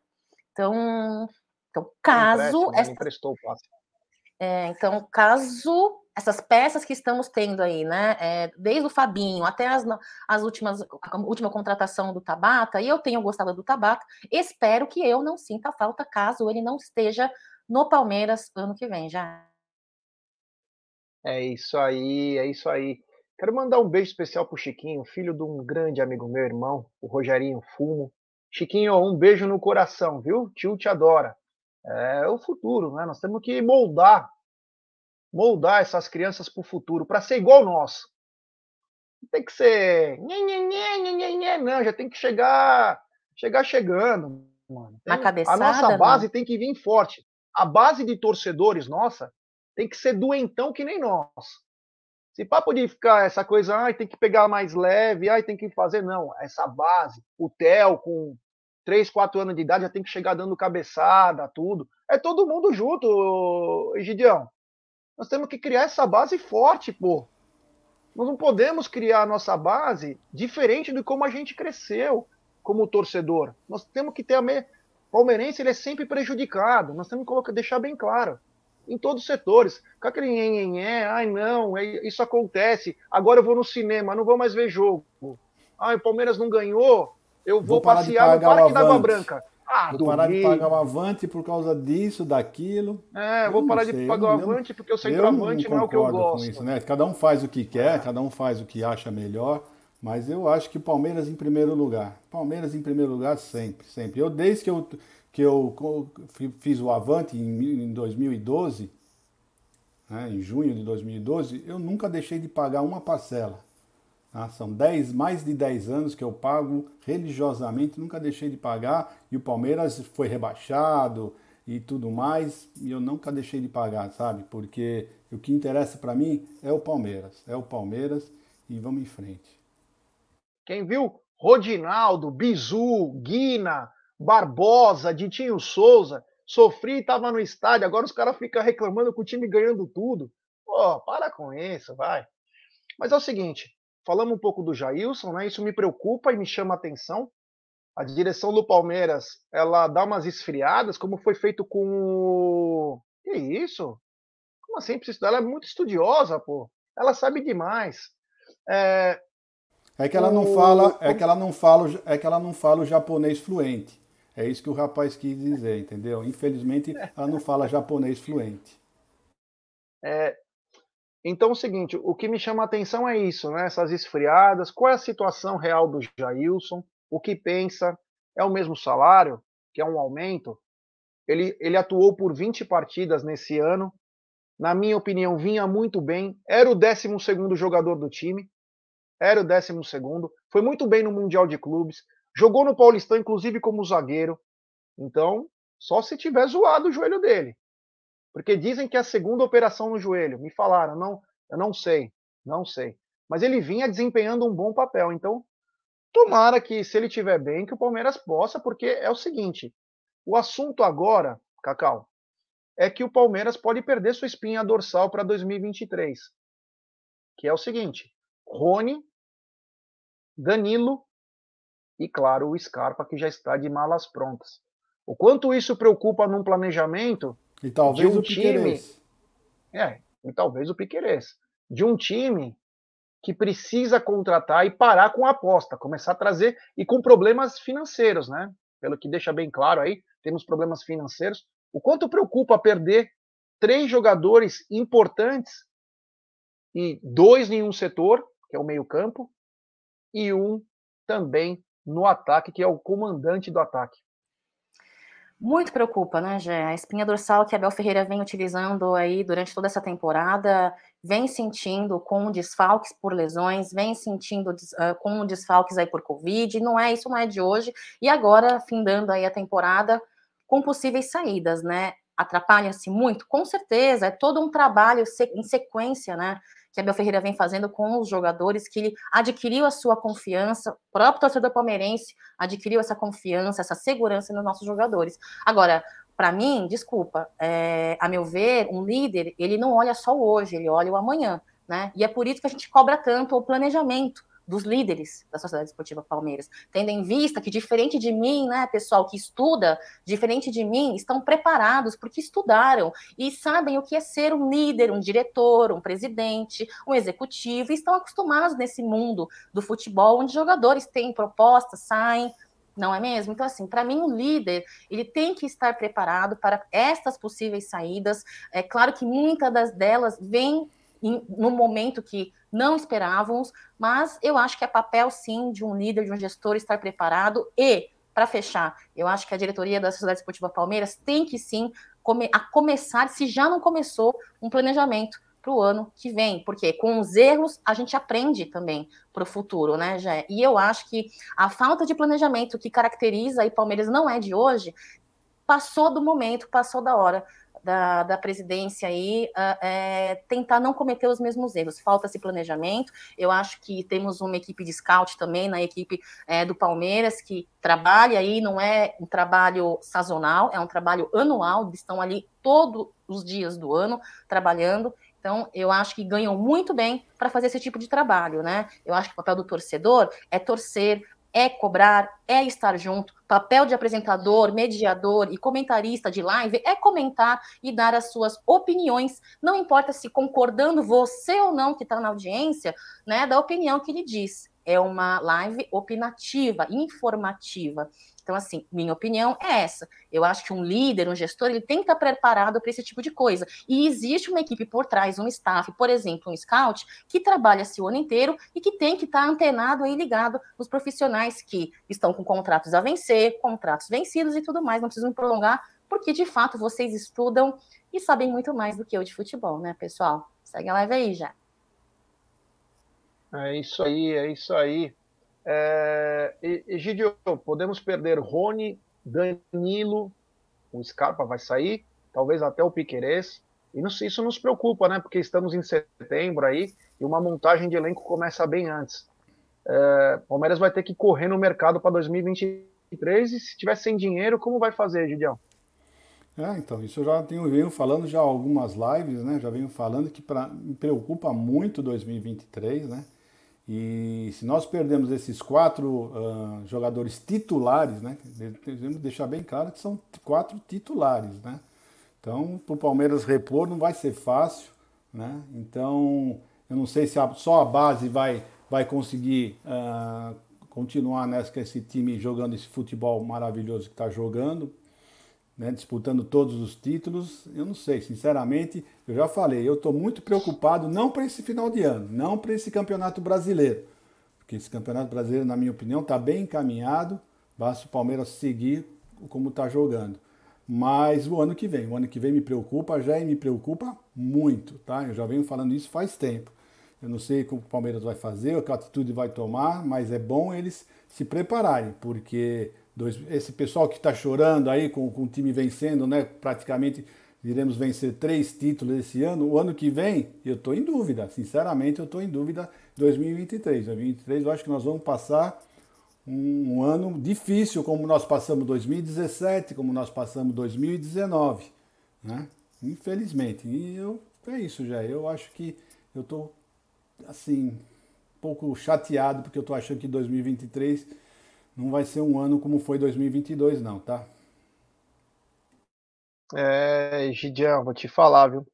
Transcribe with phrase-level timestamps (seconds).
[0.51, 1.29] Então,
[1.69, 2.71] então caso.
[2.73, 2.93] Essa.
[4.39, 8.15] É, então, caso essas peças que estamos tendo aí, né?
[8.19, 9.83] É, desde o Fabinho até as,
[10.27, 15.03] as últimas, a última contratação do Tabata, e eu tenho gostado do Tabata, espero que
[15.05, 17.31] eu não sinta falta caso ele não esteja
[17.67, 19.45] no Palmeiras ano que vem já.
[21.25, 22.99] É isso aí, é isso aí.
[23.39, 27.07] Quero mandar um beijo especial pro Chiquinho, filho de um grande amigo meu, irmão, o
[27.07, 28.11] Rogerinho Fumo.
[28.51, 30.51] Chiquinho, um beijo no coração, viu?
[30.55, 31.35] Tio te adora.
[31.85, 33.05] É o futuro, né?
[33.05, 34.29] Nós temos que moldar
[35.33, 38.03] moldar essas crianças para o futuro, para ser igual nós.
[39.21, 40.19] Não tem que ser.
[41.63, 43.01] Não, já tem que chegar
[43.35, 44.45] chegar chegando.
[44.69, 44.99] Mano.
[45.05, 46.31] Na cabeçada, a nossa base não.
[46.31, 47.25] tem que vir forte.
[47.53, 49.31] A base de torcedores nossa
[49.75, 51.29] tem que ser doentão que nem nós.
[52.33, 55.69] Se papo de ficar essa coisa, ai, tem que pegar mais leve, ai, tem que
[55.69, 56.31] fazer, não.
[56.39, 58.35] Essa base, o Theo com
[58.85, 61.87] 3, 4 anos de idade já tem que chegar dando cabeçada, tudo.
[62.09, 64.49] É todo mundo junto, Egidião.
[65.17, 67.27] Nós temos que criar essa base forte, pô.
[68.15, 72.27] Nós não podemos criar a nossa base diferente de como a gente cresceu
[72.61, 73.53] como torcedor.
[73.67, 74.65] Nós temos que ter a me...
[75.11, 76.93] palmeirense ele é sempre prejudicado.
[76.93, 78.39] Nós temos que colocar, deixar bem claro
[78.87, 79.81] em todos os setores.
[79.99, 82.97] Com aquele nhenhenhé, ai não, é, isso acontece.
[83.09, 85.05] Agora eu vou no cinema, não vou mais ver jogo.
[85.79, 89.43] Ai, o Palmeiras não ganhou, eu vou, vou passear no Parque da Água Branca.
[89.67, 93.03] Ah, vou parar de pagar o Avante por causa disso, daquilo.
[93.15, 95.89] É, vou parar sei, de pagar o Avante porque o centroavante não, não é o
[95.89, 96.49] que eu gosto.
[96.49, 96.79] Isso, né?
[96.79, 97.99] Cada um faz o que quer, é.
[97.99, 99.63] cada um faz o que acha melhor.
[100.01, 102.19] Mas eu acho que Palmeiras em primeiro lugar.
[102.29, 104.19] Palmeiras em primeiro lugar sempre, sempre.
[104.19, 104.87] Eu desde que eu
[105.31, 105.75] que eu
[106.59, 108.91] fiz o Avante em 2012,
[110.07, 113.59] né, em junho de 2012, eu nunca deixei de pagar uma parcela.
[114.33, 114.49] Tá?
[114.49, 119.37] São 10, mais de 10 anos que eu pago religiosamente, nunca deixei de pagar, e
[119.37, 121.35] o Palmeiras foi rebaixado
[121.67, 124.43] e tudo mais, e eu nunca deixei de pagar, sabe?
[124.49, 128.29] Porque o que interessa para mim é o Palmeiras, é o Palmeiras
[128.67, 129.61] e vamos em frente.
[130.65, 138.11] Quem viu Rodinaldo, Bizu, Guina, Barbosa, Ditinho Souza, sofri e estava no estádio, agora os
[138.11, 140.31] caras ficam reclamando com o time ganhando tudo.
[140.65, 142.25] Pô, para com isso, vai.
[142.97, 143.72] Mas é o seguinte,
[144.05, 145.47] falamos um pouco do Jailson, né?
[145.47, 147.29] Isso me preocupa e me chama a atenção.
[147.95, 153.01] A direção do Palmeiras, ela dá umas esfriadas, como foi feito com o...
[153.23, 153.97] Que isso?
[154.61, 154.99] Como assim?
[155.21, 156.69] Ela é muito estudiosa, pô.
[156.97, 158.09] Ela sabe demais.
[158.67, 159.19] É,
[159.97, 162.81] é que ela não fala, é que ela não fala, é que ela não fala
[162.81, 164.01] o japonês fluente.
[164.35, 166.23] É isso que o rapaz quis dizer, entendeu?
[166.23, 168.79] Infelizmente, ela não fala japonês fluente.
[170.03, 170.35] É,
[171.25, 173.65] então, é o seguinte, o que me chama a atenção é isso, né?
[173.65, 174.69] Essas esfriadas.
[174.69, 176.83] Qual é a situação real do Jailson?
[177.09, 177.97] O que pensa?
[178.37, 179.41] É o mesmo salário?
[179.73, 180.59] Que é um aumento?
[181.25, 183.93] Ele, ele atuou por 20 partidas nesse ano.
[184.59, 186.37] Na minha opinião, vinha muito bem.
[186.47, 187.07] Era o 12
[187.55, 188.49] jogador do time.
[189.21, 189.73] Era o 12.
[190.51, 192.03] Foi muito bem no Mundial de Clubes.
[192.35, 194.37] Jogou no Paulistão, inclusive, como zagueiro.
[194.97, 195.47] Então,
[195.79, 197.55] só se tiver zoado o joelho dele.
[198.33, 200.39] Porque dizem que é a segunda operação no joelho.
[200.39, 202.11] Me falaram, não, eu não sei,
[202.43, 202.97] não sei.
[203.29, 205.13] Mas ele vinha desempenhando um bom papel.
[205.13, 205.45] Então,
[206.11, 209.73] tomara que, se ele estiver bem, que o Palmeiras possa, porque é o seguinte:
[210.25, 212.09] o assunto agora, Cacau,
[212.75, 216.19] é que o Palmeiras pode perder sua espinha dorsal para 2023.
[217.37, 218.11] Que é o seguinte:
[218.47, 219.03] Rony,
[220.35, 221.05] Danilo
[221.99, 224.59] e, claro, o Scarpa, que já está de malas prontas.
[225.05, 228.79] O quanto isso preocupa num planejamento e talvez de um o time.
[229.71, 231.37] É, e talvez o Piquerez.
[231.69, 232.55] De um time
[233.23, 238.27] que precisa contratar e parar com a aposta, começar a trazer e com problemas financeiros,
[238.27, 238.53] né?
[238.81, 241.47] Pelo que deixa bem claro aí, temos problemas financeiros.
[241.71, 243.09] O quanto preocupa perder
[243.59, 245.65] três jogadores importantes
[246.75, 249.31] e dois em um setor, que é o meio-campo,
[250.13, 250.61] e um
[251.07, 253.99] também no ataque, que é o comandante do ataque.
[255.45, 256.63] Muito preocupa, né, Gé?
[256.63, 260.73] A espinha dorsal que a Abel Ferreira vem utilizando aí durante toda essa temporada,
[261.03, 266.79] vem sentindo com desfalques por lesões, vem sentindo uh, com desfalques aí por Covid, não
[266.79, 270.01] é, isso não é de hoje, e agora, findando aí a temporada,
[270.47, 271.91] com possíveis saídas, né?
[272.15, 273.25] Atrapalha-se muito?
[273.27, 275.03] Com certeza, é todo um trabalho
[275.35, 276.39] em sequência, né?
[276.73, 280.75] Que Abel Ferreira vem fazendo com os jogadores, que ele adquiriu a sua confiança, o
[280.91, 285.17] próprio torcedor palmeirense adquiriu essa confiança, essa segurança nos nossos jogadores.
[285.45, 285.83] Agora,
[286.17, 290.55] para mim, desculpa, é, a meu ver, um líder, ele não olha só o hoje,
[290.55, 291.91] ele olha o amanhã, né?
[291.95, 295.69] E é por isso que a gente cobra tanto o planejamento dos líderes da Sociedade
[295.69, 300.63] Esportiva Palmeiras, tendo em vista que, diferente de mim, né, pessoal que estuda, diferente de
[300.63, 305.71] mim, estão preparados porque estudaram e sabem o que é ser um líder, um diretor,
[305.71, 311.79] um presidente, um executivo, e estão acostumados nesse mundo do futebol, onde jogadores têm propostas,
[311.81, 312.33] saem,
[312.75, 313.33] não é mesmo?
[313.33, 318.23] Então, assim, para mim, o líder, ele tem que estar preparado para estas possíveis saídas.
[318.51, 320.69] É claro que muitas das delas vêm
[321.27, 326.05] no momento que não esperávamos, mas eu acho que é papel sim de um líder,
[326.05, 330.19] de um gestor estar preparado e para fechar, eu acho que a diretoria da Sociedade
[330.19, 331.71] Esportiva Palmeiras tem que sim
[332.03, 336.71] come, a começar, se já não começou, um planejamento para o ano que vem, porque
[336.73, 340.25] com os erros a gente aprende também para o futuro, né, Jé?
[340.29, 344.33] E eu acho que a falta de planejamento que caracteriza o Palmeiras não é de
[344.33, 344.73] hoje,
[345.45, 347.25] passou do momento, passou da hora
[347.63, 351.79] da, da presidência aí uh, é, tentar não cometer os mesmos erros.
[351.79, 352.91] Falta esse planejamento.
[353.17, 357.47] Eu acho que temos uma equipe de scout também na equipe é, do Palmeiras que
[357.61, 363.23] trabalha aí, não é um trabalho sazonal, é um trabalho anual, estão ali todos os
[363.23, 364.93] dias do ano trabalhando.
[365.23, 368.67] Então, eu acho que ganham muito bem para fazer esse tipo de trabalho, né?
[368.85, 371.01] Eu acho que o papel do torcedor é torcer,
[371.33, 373.13] é cobrar, é estar junto.
[373.27, 379.19] Papel de apresentador, mediador e comentarista de live é comentar e dar as suas opiniões,
[379.41, 382.75] não importa se concordando você ou não que está na audiência,
[383.05, 384.51] né, da opinião que ele diz.
[384.65, 387.89] É uma live opinativa, informativa.
[388.23, 389.87] Então, assim, minha opinião é essa.
[390.11, 393.01] Eu acho que um líder, um gestor, ele tem que estar preparado para esse tipo
[393.01, 393.45] de coisa.
[393.67, 397.81] E existe uma equipe por trás, um staff, por exemplo, um scout, que trabalha esse
[397.81, 402.23] ano inteiro e que tem que estar antenado e ligado nos profissionais que estão com
[402.23, 404.81] contratos a vencer, contratos vencidos e tudo mais.
[404.81, 407.57] Não preciso me prolongar, porque de fato vocês estudam
[407.91, 410.31] e sabem muito mais do que eu de futebol, né, pessoal?
[410.43, 411.33] Segue a live aí já.
[413.33, 414.93] É isso aí, é isso aí.
[415.45, 416.35] É,
[416.67, 417.15] Egidio,
[417.45, 420.11] podemos perder Rony, Danilo,
[420.71, 421.83] o Scarpa vai sair,
[422.13, 423.41] talvez até o Piquerez.
[423.73, 424.99] E isso nos preocupa, né?
[424.99, 429.07] Porque estamos em setembro aí e uma montagem de elenco começa bem antes.
[429.65, 434.37] É, Palmeiras vai ter que correr no mercado para 2023 e se tiver sem dinheiro,
[434.37, 435.39] como vai fazer, Gidião?
[436.37, 439.39] É, então, isso eu já tenho venho falando já algumas lives, né?
[439.39, 443.03] Já venho falando que pra, me preocupa muito 2023, né?
[443.67, 448.17] E se nós perdemos esses quatro uh, jogadores titulares, né?
[448.65, 451.59] Devemos deixar bem claro que são quatro titulares, né?
[452.19, 454.69] Então, para o Palmeiras repor não vai ser fácil,
[455.13, 455.41] né?
[455.53, 456.39] Então,
[456.69, 460.35] eu não sei se a, só a base vai, vai conseguir uh,
[460.69, 464.73] continuar nessa, com esse time jogando esse futebol maravilhoso que está jogando,
[465.57, 470.21] né, disputando todos os títulos, eu não sei, sinceramente, eu já falei, eu estou muito
[470.21, 473.83] preocupado não para esse final de ano, não para esse campeonato brasileiro,
[474.39, 477.19] porque esse campeonato brasileiro, na minha opinião, está bem encaminhado,
[477.57, 478.85] basta o Palmeiras seguir
[479.29, 480.19] como está jogando.
[480.67, 484.75] Mas o ano que vem, o ano que vem me preocupa, já me preocupa muito,
[484.79, 485.03] tá?
[485.03, 486.51] Eu já venho falando isso faz tempo.
[487.01, 490.53] Eu não sei como o Palmeiras vai fazer, que atitude vai tomar, mas é bom
[490.53, 495.51] eles se prepararem, porque Dois, esse pessoal que está chorando aí com, com o time
[495.51, 496.23] vencendo, né?
[496.23, 497.03] Praticamente
[497.43, 499.45] iremos vencer três títulos esse ano.
[499.47, 501.27] O ano que vem, eu estou em dúvida.
[501.29, 502.69] Sinceramente, eu estou em dúvida.
[502.95, 503.87] 2023.
[503.87, 505.59] 2023, eu acho que nós vamos passar
[506.25, 511.65] um, um ano difícil, como nós passamos 2017, como nós passamos 2019,
[512.23, 512.47] né?
[512.81, 513.67] Infelizmente.
[513.67, 515.03] E eu, é isso já.
[515.03, 515.75] Eu acho que
[516.15, 516.53] eu estou
[517.27, 517.77] assim um
[518.39, 521.07] pouco chateado porque eu estou achando que 2023
[521.75, 524.25] não vai ser um ano como foi 2022, não, tá?
[526.55, 528.67] É, Gidião, vou te falar, viu?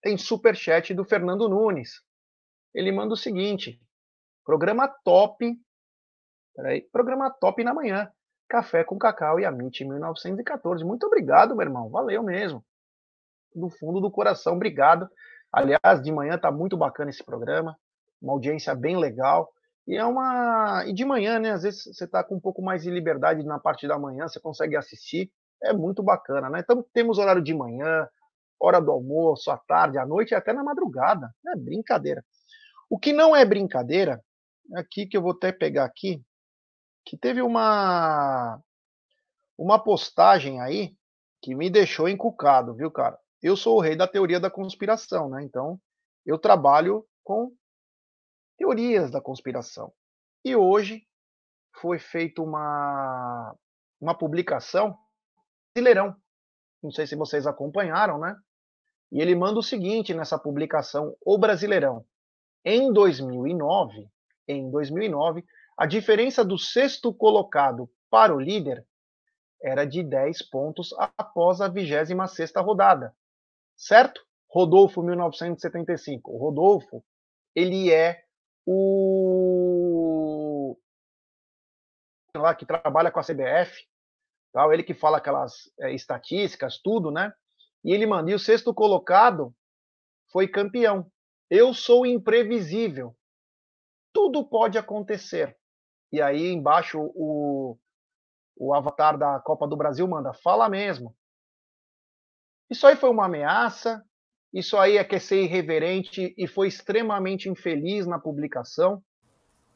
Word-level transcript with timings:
Tem 0.00 0.16
super 0.16 0.56
chat 0.56 0.94
do 0.94 1.04
Fernando 1.04 1.48
Nunes. 1.48 2.02
Ele 2.74 2.90
manda 2.90 3.12
o 3.12 3.16
seguinte: 3.16 3.78
programa 4.44 4.88
top. 4.88 5.54
Peraí, 6.56 6.82
programa 6.90 7.30
top 7.30 7.62
na 7.62 7.74
manhã. 7.74 8.10
Café 8.48 8.82
com 8.82 8.98
Cacau 8.98 9.38
e 9.38 9.44
Amit 9.44 9.84
1914. 9.84 10.84
Muito 10.84 11.06
obrigado, 11.06 11.54
meu 11.54 11.64
irmão. 11.64 11.88
Valeu 11.90 12.22
mesmo. 12.22 12.64
Do 13.54 13.68
fundo 13.68 14.00
do 14.00 14.10
coração, 14.10 14.54
obrigado. 14.54 15.08
Aliás, 15.52 16.02
de 16.02 16.10
manhã 16.10 16.38
tá 16.38 16.50
muito 16.50 16.76
bacana 16.76 17.10
esse 17.10 17.22
programa. 17.22 17.76
Uma 18.20 18.32
audiência 18.32 18.74
bem 18.74 18.96
legal. 18.96 19.52
E 19.86 19.96
é 19.96 20.04
uma. 20.04 20.84
E 20.86 20.92
de 20.92 21.04
manhã, 21.04 21.38
né? 21.38 21.50
Às 21.52 21.62
vezes 21.62 21.84
você 21.84 22.04
está 22.04 22.22
com 22.22 22.36
um 22.36 22.40
pouco 22.40 22.62
mais 22.62 22.82
de 22.82 22.90
liberdade 22.90 23.42
na 23.44 23.58
parte 23.58 23.88
da 23.88 23.98
manhã, 23.98 24.28
você 24.28 24.40
consegue 24.40 24.76
assistir. 24.76 25.30
É 25.62 25.72
muito 25.72 26.02
bacana, 26.02 26.48
né? 26.48 26.60
Então 26.60 26.84
temos 26.92 27.18
horário 27.18 27.42
de 27.42 27.54
manhã, 27.54 28.08
hora 28.58 28.80
do 28.80 28.90
almoço, 28.90 29.50
à 29.50 29.58
tarde, 29.58 29.98
à 29.98 30.06
noite 30.06 30.32
e 30.32 30.34
até 30.34 30.52
na 30.52 30.64
madrugada. 30.64 31.30
É 31.48 31.56
brincadeira. 31.56 32.24
O 32.88 32.98
que 32.98 33.12
não 33.12 33.34
é 33.36 33.44
brincadeira, 33.44 34.22
aqui 34.74 35.06
que 35.06 35.16
eu 35.16 35.22
vou 35.22 35.32
até 35.32 35.52
pegar 35.52 35.84
aqui, 35.84 36.22
que 37.04 37.16
teve 37.16 37.42
uma 37.42 38.60
uma 39.58 39.78
postagem 39.78 40.60
aí 40.60 40.94
que 41.42 41.54
me 41.54 41.68
deixou 41.70 42.08
encucado, 42.08 42.74
viu, 42.74 42.90
cara? 42.90 43.18
Eu 43.42 43.56
sou 43.56 43.76
o 43.76 43.80
rei 43.80 43.96
da 43.96 44.06
teoria 44.06 44.40
da 44.40 44.50
conspiração, 44.50 45.28
né? 45.28 45.42
Então, 45.42 45.78
eu 46.24 46.38
trabalho 46.38 47.04
com 47.24 47.52
teorias 48.60 49.10
da 49.10 49.22
conspiração. 49.22 49.90
E 50.44 50.54
hoje 50.54 51.02
foi 51.80 51.98
feita 51.98 52.42
uma, 52.42 53.56
uma 53.98 54.14
publicação, 54.14 54.94
Brasileirão, 55.74 56.14
não 56.82 56.90
sei 56.90 57.06
se 57.06 57.16
vocês 57.16 57.46
acompanharam, 57.46 58.18
né? 58.18 58.36
E 59.10 59.20
ele 59.20 59.34
manda 59.34 59.58
o 59.58 59.62
seguinte 59.62 60.12
nessa 60.12 60.38
publicação, 60.38 61.16
O 61.22 61.38
Brasileirão. 61.38 62.04
Em 62.62 62.92
2009, 62.92 64.06
em 64.46 64.70
2009, 64.70 65.42
a 65.76 65.86
diferença 65.86 66.44
do 66.44 66.58
sexto 66.58 67.14
colocado 67.14 67.90
para 68.10 68.34
o 68.34 68.40
líder 68.40 68.86
era 69.62 69.86
de 69.86 70.02
10 70.02 70.42
pontos 70.50 70.94
após 71.16 71.62
a 71.62 71.70
26ª 71.70 72.62
rodada. 72.62 73.16
Certo? 73.74 74.20
Rodolfo 74.48 75.02
1975. 75.02 76.30
O 76.30 76.38
Rodolfo, 76.38 77.02
ele 77.54 77.90
é 77.90 78.22
o 78.72 80.76
lá 82.36 82.54
que 82.54 82.64
trabalha 82.64 83.10
com 83.10 83.18
a 83.18 83.24
CBF, 83.24 83.84
tal, 84.52 84.72
ele 84.72 84.84
que 84.84 84.94
fala 84.94 85.18
aquelas 85.18 85.70
é, 85.80 85.92
estatísticas, 85.92 86.78
tudo, 86.78 87.10
né? 87.10 87.34
E 87.84 87.92
ele 87.92 88.06
manda, 88.06 88.30
e 88.30 88.34
o 88.34 88.38
sexto 88.38 88.72
colocado 88.72 89.52
foi 90.30 90.46
campeão. 90.46 91.10
Eu 91.50 91.74
sou 91.74 92.06
imprevisível. 92.06 93.16
Tudo 94.12 94.44
pode 94.44 94.78
acontecer. 94.78 95.58
E 96.12 96.22
aí 96.22 96.52
embaixo 96.52 97.00
o, 97.14 97.76
o 98.56 98.74
avatar 98.74 99.18
da 99.18 99.40
Copa 99.40 99.66
do 99.66 99.76
Brasil 99.76 100.06
manda, 100.06 100.32
fala 100.32 100.68
mesmo. 100.68 101.16
Isso 102.68 102.86
aí 102.86 102.94
foi 102.94 103.10
uma 103.10 103.26
ameaça, 103.26 104.04
Isso 104.52 104.76
aí 104.76 104.96
é 104.96 105.04
que 105.04 105.16
é 105.16 105.18
ser 105.18 105.42
irreverente 105.42 106.34
e 106.36 106.46
foi 106.46 106.66
extremamente 106.66 107.48
infeliz 107.48 108.06
na 108.06 108.18
publicação, 108.18 109.02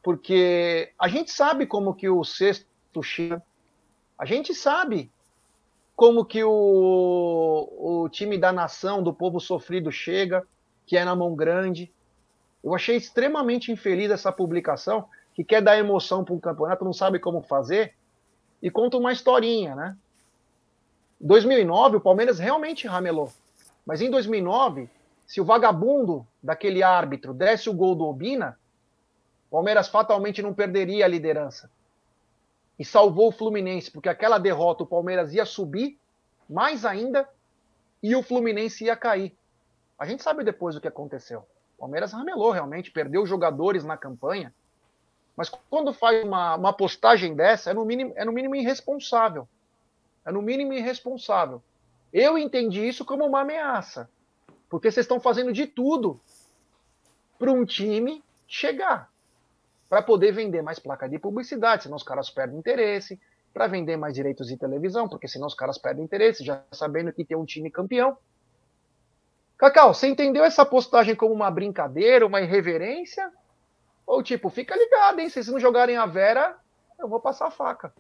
porque 0.03 0.93
a 0.99 1.09
gente 1.09 1.31
sabe 1.31 1.67
como 1.67 1.95
que 1.95 2.09
o 2.09 2.25
sexto 2.25 3.03
chega, 3.03 3.43
a 4.19 4.25
gente 4.25 4.55
sabe 4.55 5.11
como 5.97 6.25
que 6.25 6.43
o, 6.43 7.69
o 7.79 8.09
time 8.09 8.37
da 8.37 8.53
nação, 8.53 9.03
do 9.03 9.15
povo 9.15 9.39
sofrido 9.39 9.93
chega, 9.93 10.45
que 10.87 10.97
é 10.97 11.05
na 11.05 11.15
mão 11.15 11.35
grande. 11.35 11.93
Eu 12.63 12.75
achei 12.75 12.97
extremamente 12.97 13.71
infeliz 13.71 14.11
essa 14.11 14.33
publicação, 14.33 15.09
que 15.35 15.45
quer 15.45 15.63
dar 15.63 15.79
emoção 15.79 16.25
para 16.25 16.35
um 16.35 16.41
campeonato, 16.41 16.85
não 16.85 16.93
sabe 16.93 17.19
como 17.19 17.43
fazer, 17.43 17.95
e 18.63 18.71
conta 18.71 18.97
uma 18.97 19.13
historinha, 19.13 19.75
né? 19.75 19.97
Em 21.21 21.27
2009, 21.27 21.97
o 21.97 22.01
Palmeiras 22.01 22.39
realmente 22.39 22.87
ramelou. 22.87 23.33
Mas 23.85 24.01
em 24.01 24.11
2009, 24.11 24.89
se 25.27 25.41
o 25.41 25.45
vagabundo 25.45 26.27
daquele 26.43 26.83
árbitro 26.83 27.35
desse 27.35 27.69
o 27.69 27.75
gol 27.75 27.95
do 27.95 28.05
Obina, 28.05 28.59
o 29.49 29.57
Palmeiras 29.57 29.89
fatalmente 29.89 30.43
não 30.43 30.55
perderia 30.55 31.05
a 31.05 31.09
liderança. 31.09 31.71
E 32.79 32.85
salvou 32.85 33.29
o 33.29 33.33
Fluminense, 33.33 33.91
porque 33.91 34.09
aquela 34.09 34.39
derrota 34.39 34.83
o 34.83 34.87
Palmeiras 34.87 35.33
ia 35.33 35.45
subir 35.45 35.99
mais 36.49 36.85
ainda 36.85 37.29
e 38.03 38.15
o 38.17 38.23
Fluminense 38.23 38.85
ia 38.85 38.97
cair. 38.97 39.37
A 39.99 40.07
gente 40.07 40.23
sabe 40.23 40.43
depois 40.43 40.77
o 40.77 40.81
que 40.81 40.89
aconteceu. 40.89 41.47
O 41.77 41.81
Palmeiras 41.81 42.13
ramelou 42.13 42.51
realmente, 42.51 42.91
perdeu 42.91 43.25
jogadores 43.25 43.85
na 43.85 43.97
campanha. 43.97 44.53
Mas 45.37 45.49
quando 45.49 45.93
faz 45.93 46.25
uma, 46.25 46.57
uma 46.57 46.73
postagem 46.73 47.35
dessa, 47.35 47.71
é 47.71 47.75
no, 47.75 47.85
mínimo, 47.85 48.13
é 48.17 48.25
no 48.25 48.33
mínimo 48.33 48.55
irresponsável. 48.55 49.49
É 50.25 50.33
no 50.33 50.43
mínimo 50.43 50.73
irresponsável. 50.73 51.63
Eu 52.15 52.39
entendi 52.39 52.87
isso 52.87 53.05
como 53.05 53.27
uma 53.27 53.41
ameaça. 53.41 54.09
Porque 54.71 54.89
vocês 54.89 55.03
estão 55.03 55.19
fazendo 55.19 55.53
de 55.53 55.67
tudo 55.67 56.21
para 57.37 57.51
um 57.51 57.65
time 57.65 58.23
chegar. 58.47 59.11
Para 59.89 60.01
poder 60.01 60.31
vender 60.31 60.63
mais 60.63 60.79
placa 60.79 61.09
de 61.09 61.19
publicidade, 61.19 61.83
senão 61.83 61.97
os 61.97 62.05
caras 62.05 62.31
perdem 62.31 62.57
interesse. 62.57 63.21
Para 63.53 63.67
vender 63.67 63.97
mais 63.97 64.15
direitos 64.15 64.47
de 64.47 64.57
televisão, 64.57 65.09
porque 65.09 65.27
senão 65.27 65.49
os 65.49 65.55
caras 65.55 65.77
perdem 65.77 66.05
interesse, 66.05 66.45
já 66.45 66.63
sabendo 66.71 67.13
que 67.13 67.25
tem 67.25 67.37
um 67.37 67.45
time 67.45 67.69
campeão. 67.69 68.17
Cacau, 69.59 69.93
você 69.93 70.07
entendeu 70.07 70.45
essa 70.45 70.65
postagem 70.65 71.17
como 71.17 71.35
uma 71.35 71.51
brincadeira, 71.51 72.27
uma 72.27 72.41
irreverência? 72.41 73.33
Ou 74.07 74.23
tipo, 74.23 74.51
fica 74.51 74.77
ligado, 74.77 75.19
hein? 75.19 75.29
Se 75.29 75.35
vocês 75.35 75.49
não 75.49 75.59
jogarem 75.59 75.97
a 75.97 76.07
Vera, 76.07 76.57
eu 76.97 77.09
vou 77.09 77.19
passar 77.19 77.49
a 77.49 77.51
faca. 77.51 77.93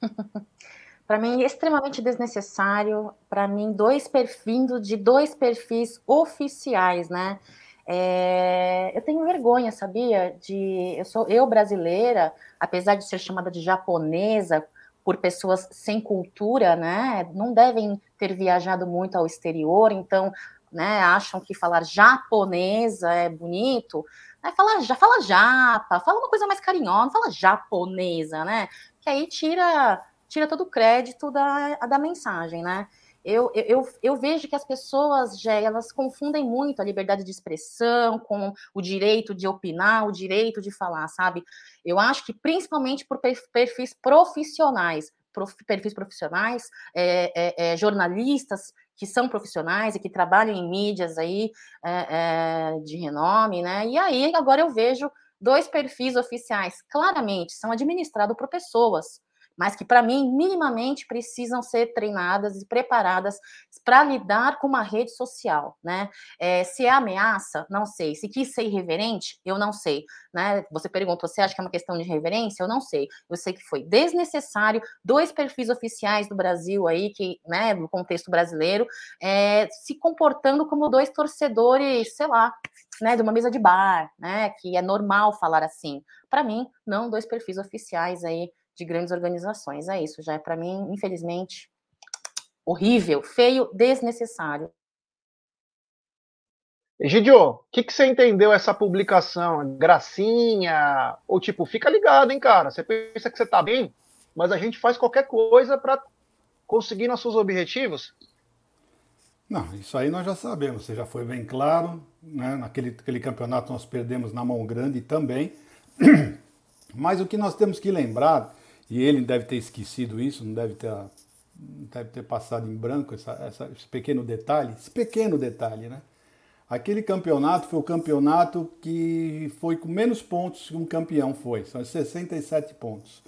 para 1.12 1.20
mim 1.20 1.42
extremamente 1.42 2.00
desnecessário, 2.00 3.12
para 3.28 3.46
mim 3.46 3.70
dois 3.70 4.08
perfis 4.08 4.80
de 4.80 4.96
dois 4.96 5.34
perfis 5.34 6.00
oficiais, 6.06 7.10
né? 7.10 7.38
É, 7.86 8.96
eu 8.96 9.02
tenho 9.02 9.22
vergonha, 9.22 9.70
sabia? 9.70 10.34
De 10.40 10.94
eu 10.96 11.04
sou 11.04 11.28
eu 11.28 11.46
brasileira, 11.46 12.32
apesar 12.58 12.94
de 12.94 13.06
ser 13.06 13.18
chamada 13.18 13.50
de 13.50 13.60
japonesa 13.60 14.64
por 15.04 15.18
pessoas 15.18 15.68
sem 15.70 16.00
cultura, 16.00 16.76
né? 16.76 17.28
Não 17.34 17.52
devem 17.52 18.00
ter 18.16 18.34
viajado 18.34 18.86
muito 18.86 19.14
ao 19.14 19.26
exterior, 19.26 19.92
então, 19.92 20.32
né? 20.72 21.00
Acham 21.00 21.42
que 21.42 21.54
falar 21.54 21.84
japonesa 21.84 23.12
é 23.12 23.28
bonito. 23.28 24.02
Né, 24.42 24.50
fala, 24.56 24.80
já 24.80 24.96
fala 24.96 25.20
japa, 25.20 26.00
fala 26.00 26.20
uma 26.20 26.30
coisa 26.30 26.46
mais 26.46 26.58
carinhosa, 26.58 27.10
fala 27.10 27.30
japonesa, 27.30 28.46
né? 28.46 28.66
Que 29.02 29.10
aí 29.10 29.26
tira 29.26 30.02
tira 30.32 30.48
todo 30.48 30.62
o 30.62 30.70
crédito 30.70 31.30
da, 31.30 31.76
da 31.76 31.98
mensagem, 31.98 32.62
né? 32.62 32.88
Eu, 33.22 33.52
eu, 33.54 33.88
eu 34.02 34.16
vejo 34.16 34.48
que 34.48 34.56
as 34.56 34.64
pessoas, 34.64 35.38
já 35.38 35.52
elas 35.52 35.92
confundem 35.92 36.42
muito 36.42 36.80
a 36.80 36.84
liberdade 36.84 37.22
de 37.22 37.30
expressão 37.30 38.18
com 38.18 38.52
o 38.74 38.80
direito 38.80 39.34
de 39.34 39.46
opinar, 39.46 40.08
o 40.08 40.10
direito 40.10 40.60
de 40.60 40.72
falar, 40.72 41.06
sabe? 41.08 41.44
Eu 41.84 41.98
acho 41.98 42.24
que 42.24 42.32
principalmente 42.32 43.04
por 43.04 43.20
perfis 43.52 43.94
profissionais, 43.94 45.12
perfis 45.66 45.94
profissionais, 45.94 46.68
é, 46.96 47.32
é, 47.36 47.72
é, 47.72 47.76
jornalistas 47.76 48.72
que 48.96 49.06
são 49.06 49.28
profissionais 49.28 49.94
e 49.94 50.00
que 50.00 50.10
trabalham 50.10 50.56
em 50.56 50.68
mídias 50.68 51.18
aí 51.18 51.52
é, 51.84 52.06
é, 52.10 52.80
de 52.80 52.96
renome, 52.96 53.62
né? 53.62 53.86
E 53.86 53.98
aí 53.98 54.34
agora 54.34 54.62
eu 54.62 54.70
vejo 54.70 55.10
dois 55.38 55.68
perfis 55.68 56.16
oficiais, 56.16 56.82
claramente, 56.90 57.52
são 57.52 57.70
administrados 57.70 58.36
por 58.36 58.48
pessoas 58.48 59.20
mas 59.62 59.76
que, 59.76 59.84
para 59.84 60.02
mim, 60.02 60.28
minimamente 60.34 61.06
precisam 61.06 61.62
ser 61.62 61.94
treinadas 61.94 62.60
e 62.60 62.66
preparadas 62.66 63.38
para 63.84 64.02
lidar 64.02 64.58
com 64.58 64.66
uma 64.66 64.82
rede 64.82 65.12
social, 65.12 65.78
né? 65.84 66.10
É, 66.40 66.64
se 66.64 66.84
é 66.84 66.90
ameaça, 66.90 67.64
não 67.70 67.86
sei. 67.86 68.16
Se 68.16 68.28
quis 68.28 68.52
ser 68.52 68.64
irreverente, 68.64 69.38
eu 69.44 69.56
não 69.56 69.72
sei, 69.72 70.04
né? 70.34 70.64
Você 70.72 70.88
perguntou, 70.88 71.28
você 71.28 71.40
acha 71.40 71.54
que 71.54 71.60
é 71.60 71.64
uma 71.64 71.70
questão 71.70 71.96
de 71.96 72.02
reverência? 72.02 72.64
Eu 72.64 72.66
não 72.66 72.80
sei. 72.80 73.06
Eu 73.30 73.36
sei 73.36 73.52
que 73.52 73.62
foi 73.62 73.84
desnecessário 73.84 74.82
dois 75.04 75.30
perfis 75.30 75.68
oficiais 75.68 76.28
do 76.28 76.34
Brasil 76.34 76.88
aí, 76.88 77.12
que, 77.12 77.38
né, 77.46 77.72
no 77.72 77.88
contexto 77.88 78.32
brasileiro, 78.32 78.84
é, 79.22 79.68
se 79.84 79.96
comportando 79.96 80.66
como 80.66 80.88
dois 80.88 81.08
torcedores, 81.10 82.16
sei 82.16 82.26
lá, 82.26 82.52
né, 83.00 83.14
de 83.14 83.22
uma 83.22 83.30
mesa 83.30 83.48
de 83.48 83.60
bar, 83.60 84.10
né, 84.18 84.50
que 84.58 84.76
é 84.76 84.82
normal 84.82 85.32
falar 85.38 85.62
assim. 85.62 86.02
Para 86.28 86.42
mim, 86.42 86.66
não 86.84 87.08
dois 87.08 87.24
perfis 87.24 87.58
oficiais 87.58 88.24
aí 88.24 88.50
de 88.76 88.84
grandes 88.84 89.12
organizações. 89.12 89.88
É 89.88 90.02
isso, 90.02 90.22
já 90.22 90.34
é 90.34 90.38
para 90.38 90.56
mim, 90.56 90.88
infelizmente, 90.92 91.70
horrível, 92.64 93.22
feio, 93.22 93.70
desnecessário. 93.72 94.70
Egidio, 97.00 97.36
o 97.36 97.64
que, 97.72 97.82
que 97.82 97.92
você 97.92 98.06
entendeu 98.06 98.52
essa 98.52 98.72
publicação? 98.72 99.76
Gracinha? 99.76 101.16
Ou 101.26 101.40
tipo, 101.40 101.66
fica 101.66 101.90
ligado, 101.90 102.30
hein, 102.30 102.38
cara? 102.38 102.70
Você 102.70 102.84
pensa 102.84 103.28
que 103.28 103.36
você 103.36 103.44
tá 103.44 103.60
bem, 103.60 103.92
mas 104.36 104.52
a 104.52 104.56
gente 104.56 104.78
faz 104.78 104.96
qualquer 104.96 105.26
coisa 105.26 105.76
para 105.76 106.00
conseguir 106.64 107.08
nossos 107.08 107.34
objetivos? 107.34 108.14
Não, 109.50 109.74
isso 109.74 109.98
aí 109.98 110.10
nós 110.10 110.24
já 110.24 110.34
sabemos, 110.34 110.86
você 110.86 110.94
já 110.94 111.04
foi 111.04 111.24
bem 111.24 111.44
claro, 111.44 112.02
né? 112.22 112.54
Naquele 112.54 112.90
aquele 112.90 113.20
campeonato 113.20 113.72
nós 113.72 113.84
perdemos 113.84 114.32
na 114.32 114.44
mão 114.44 114.64
grande 114.64 115.00
também. 115.00 115.52
Mas 116.94 117.20
o 117.20 117.26
que 117.26 117.36
nós 117.36 117.56
temos 117.56 117.80
que 117.80 117.90
lembrar 117.90 118.54
e 118.92 119.02
ele 119.02 119.22
deve 119.22 119.46
ter 119.46 119.56
esquecido 119.56 120.20
isso, 120.20 120.44
não 120.44 120.52
deve 120.52 120.74
ter, 120.74 120.90
não 120.90 121.08
deve 121.90 122.10
ter 122.10 122.22
passado 122.22 122.70
em 122.70 122.76
branco 122.76 123.14
essa, 123.14 123.32
essa, 123.40 123.70
esse 123.74 123.86
pequeno 123.86 124.22
detalhe, 124.22 124.74
esse 124.78 124.90
pequeno 124.90 125.38
detalhe, 125.38 125.88
né? 125.88 126.02
Aquele 126.68 127.00
campeonato 127.00 127.68
foi 127.68 127.78
o 127.78 127.82
campeonato 127.82 128.70
que 128.82 129.50
foi 129.62 129.78
com 129.78 129.88
menos 129.88 130.20
pontos 130.20 130.68
que 130.68 130.76
um 130.76 130.84
campeão 130.84 131.32
foi, 131.32 131.64
são 131.64 131.82
67 131.82 132.74
pontos. 132.74 133.22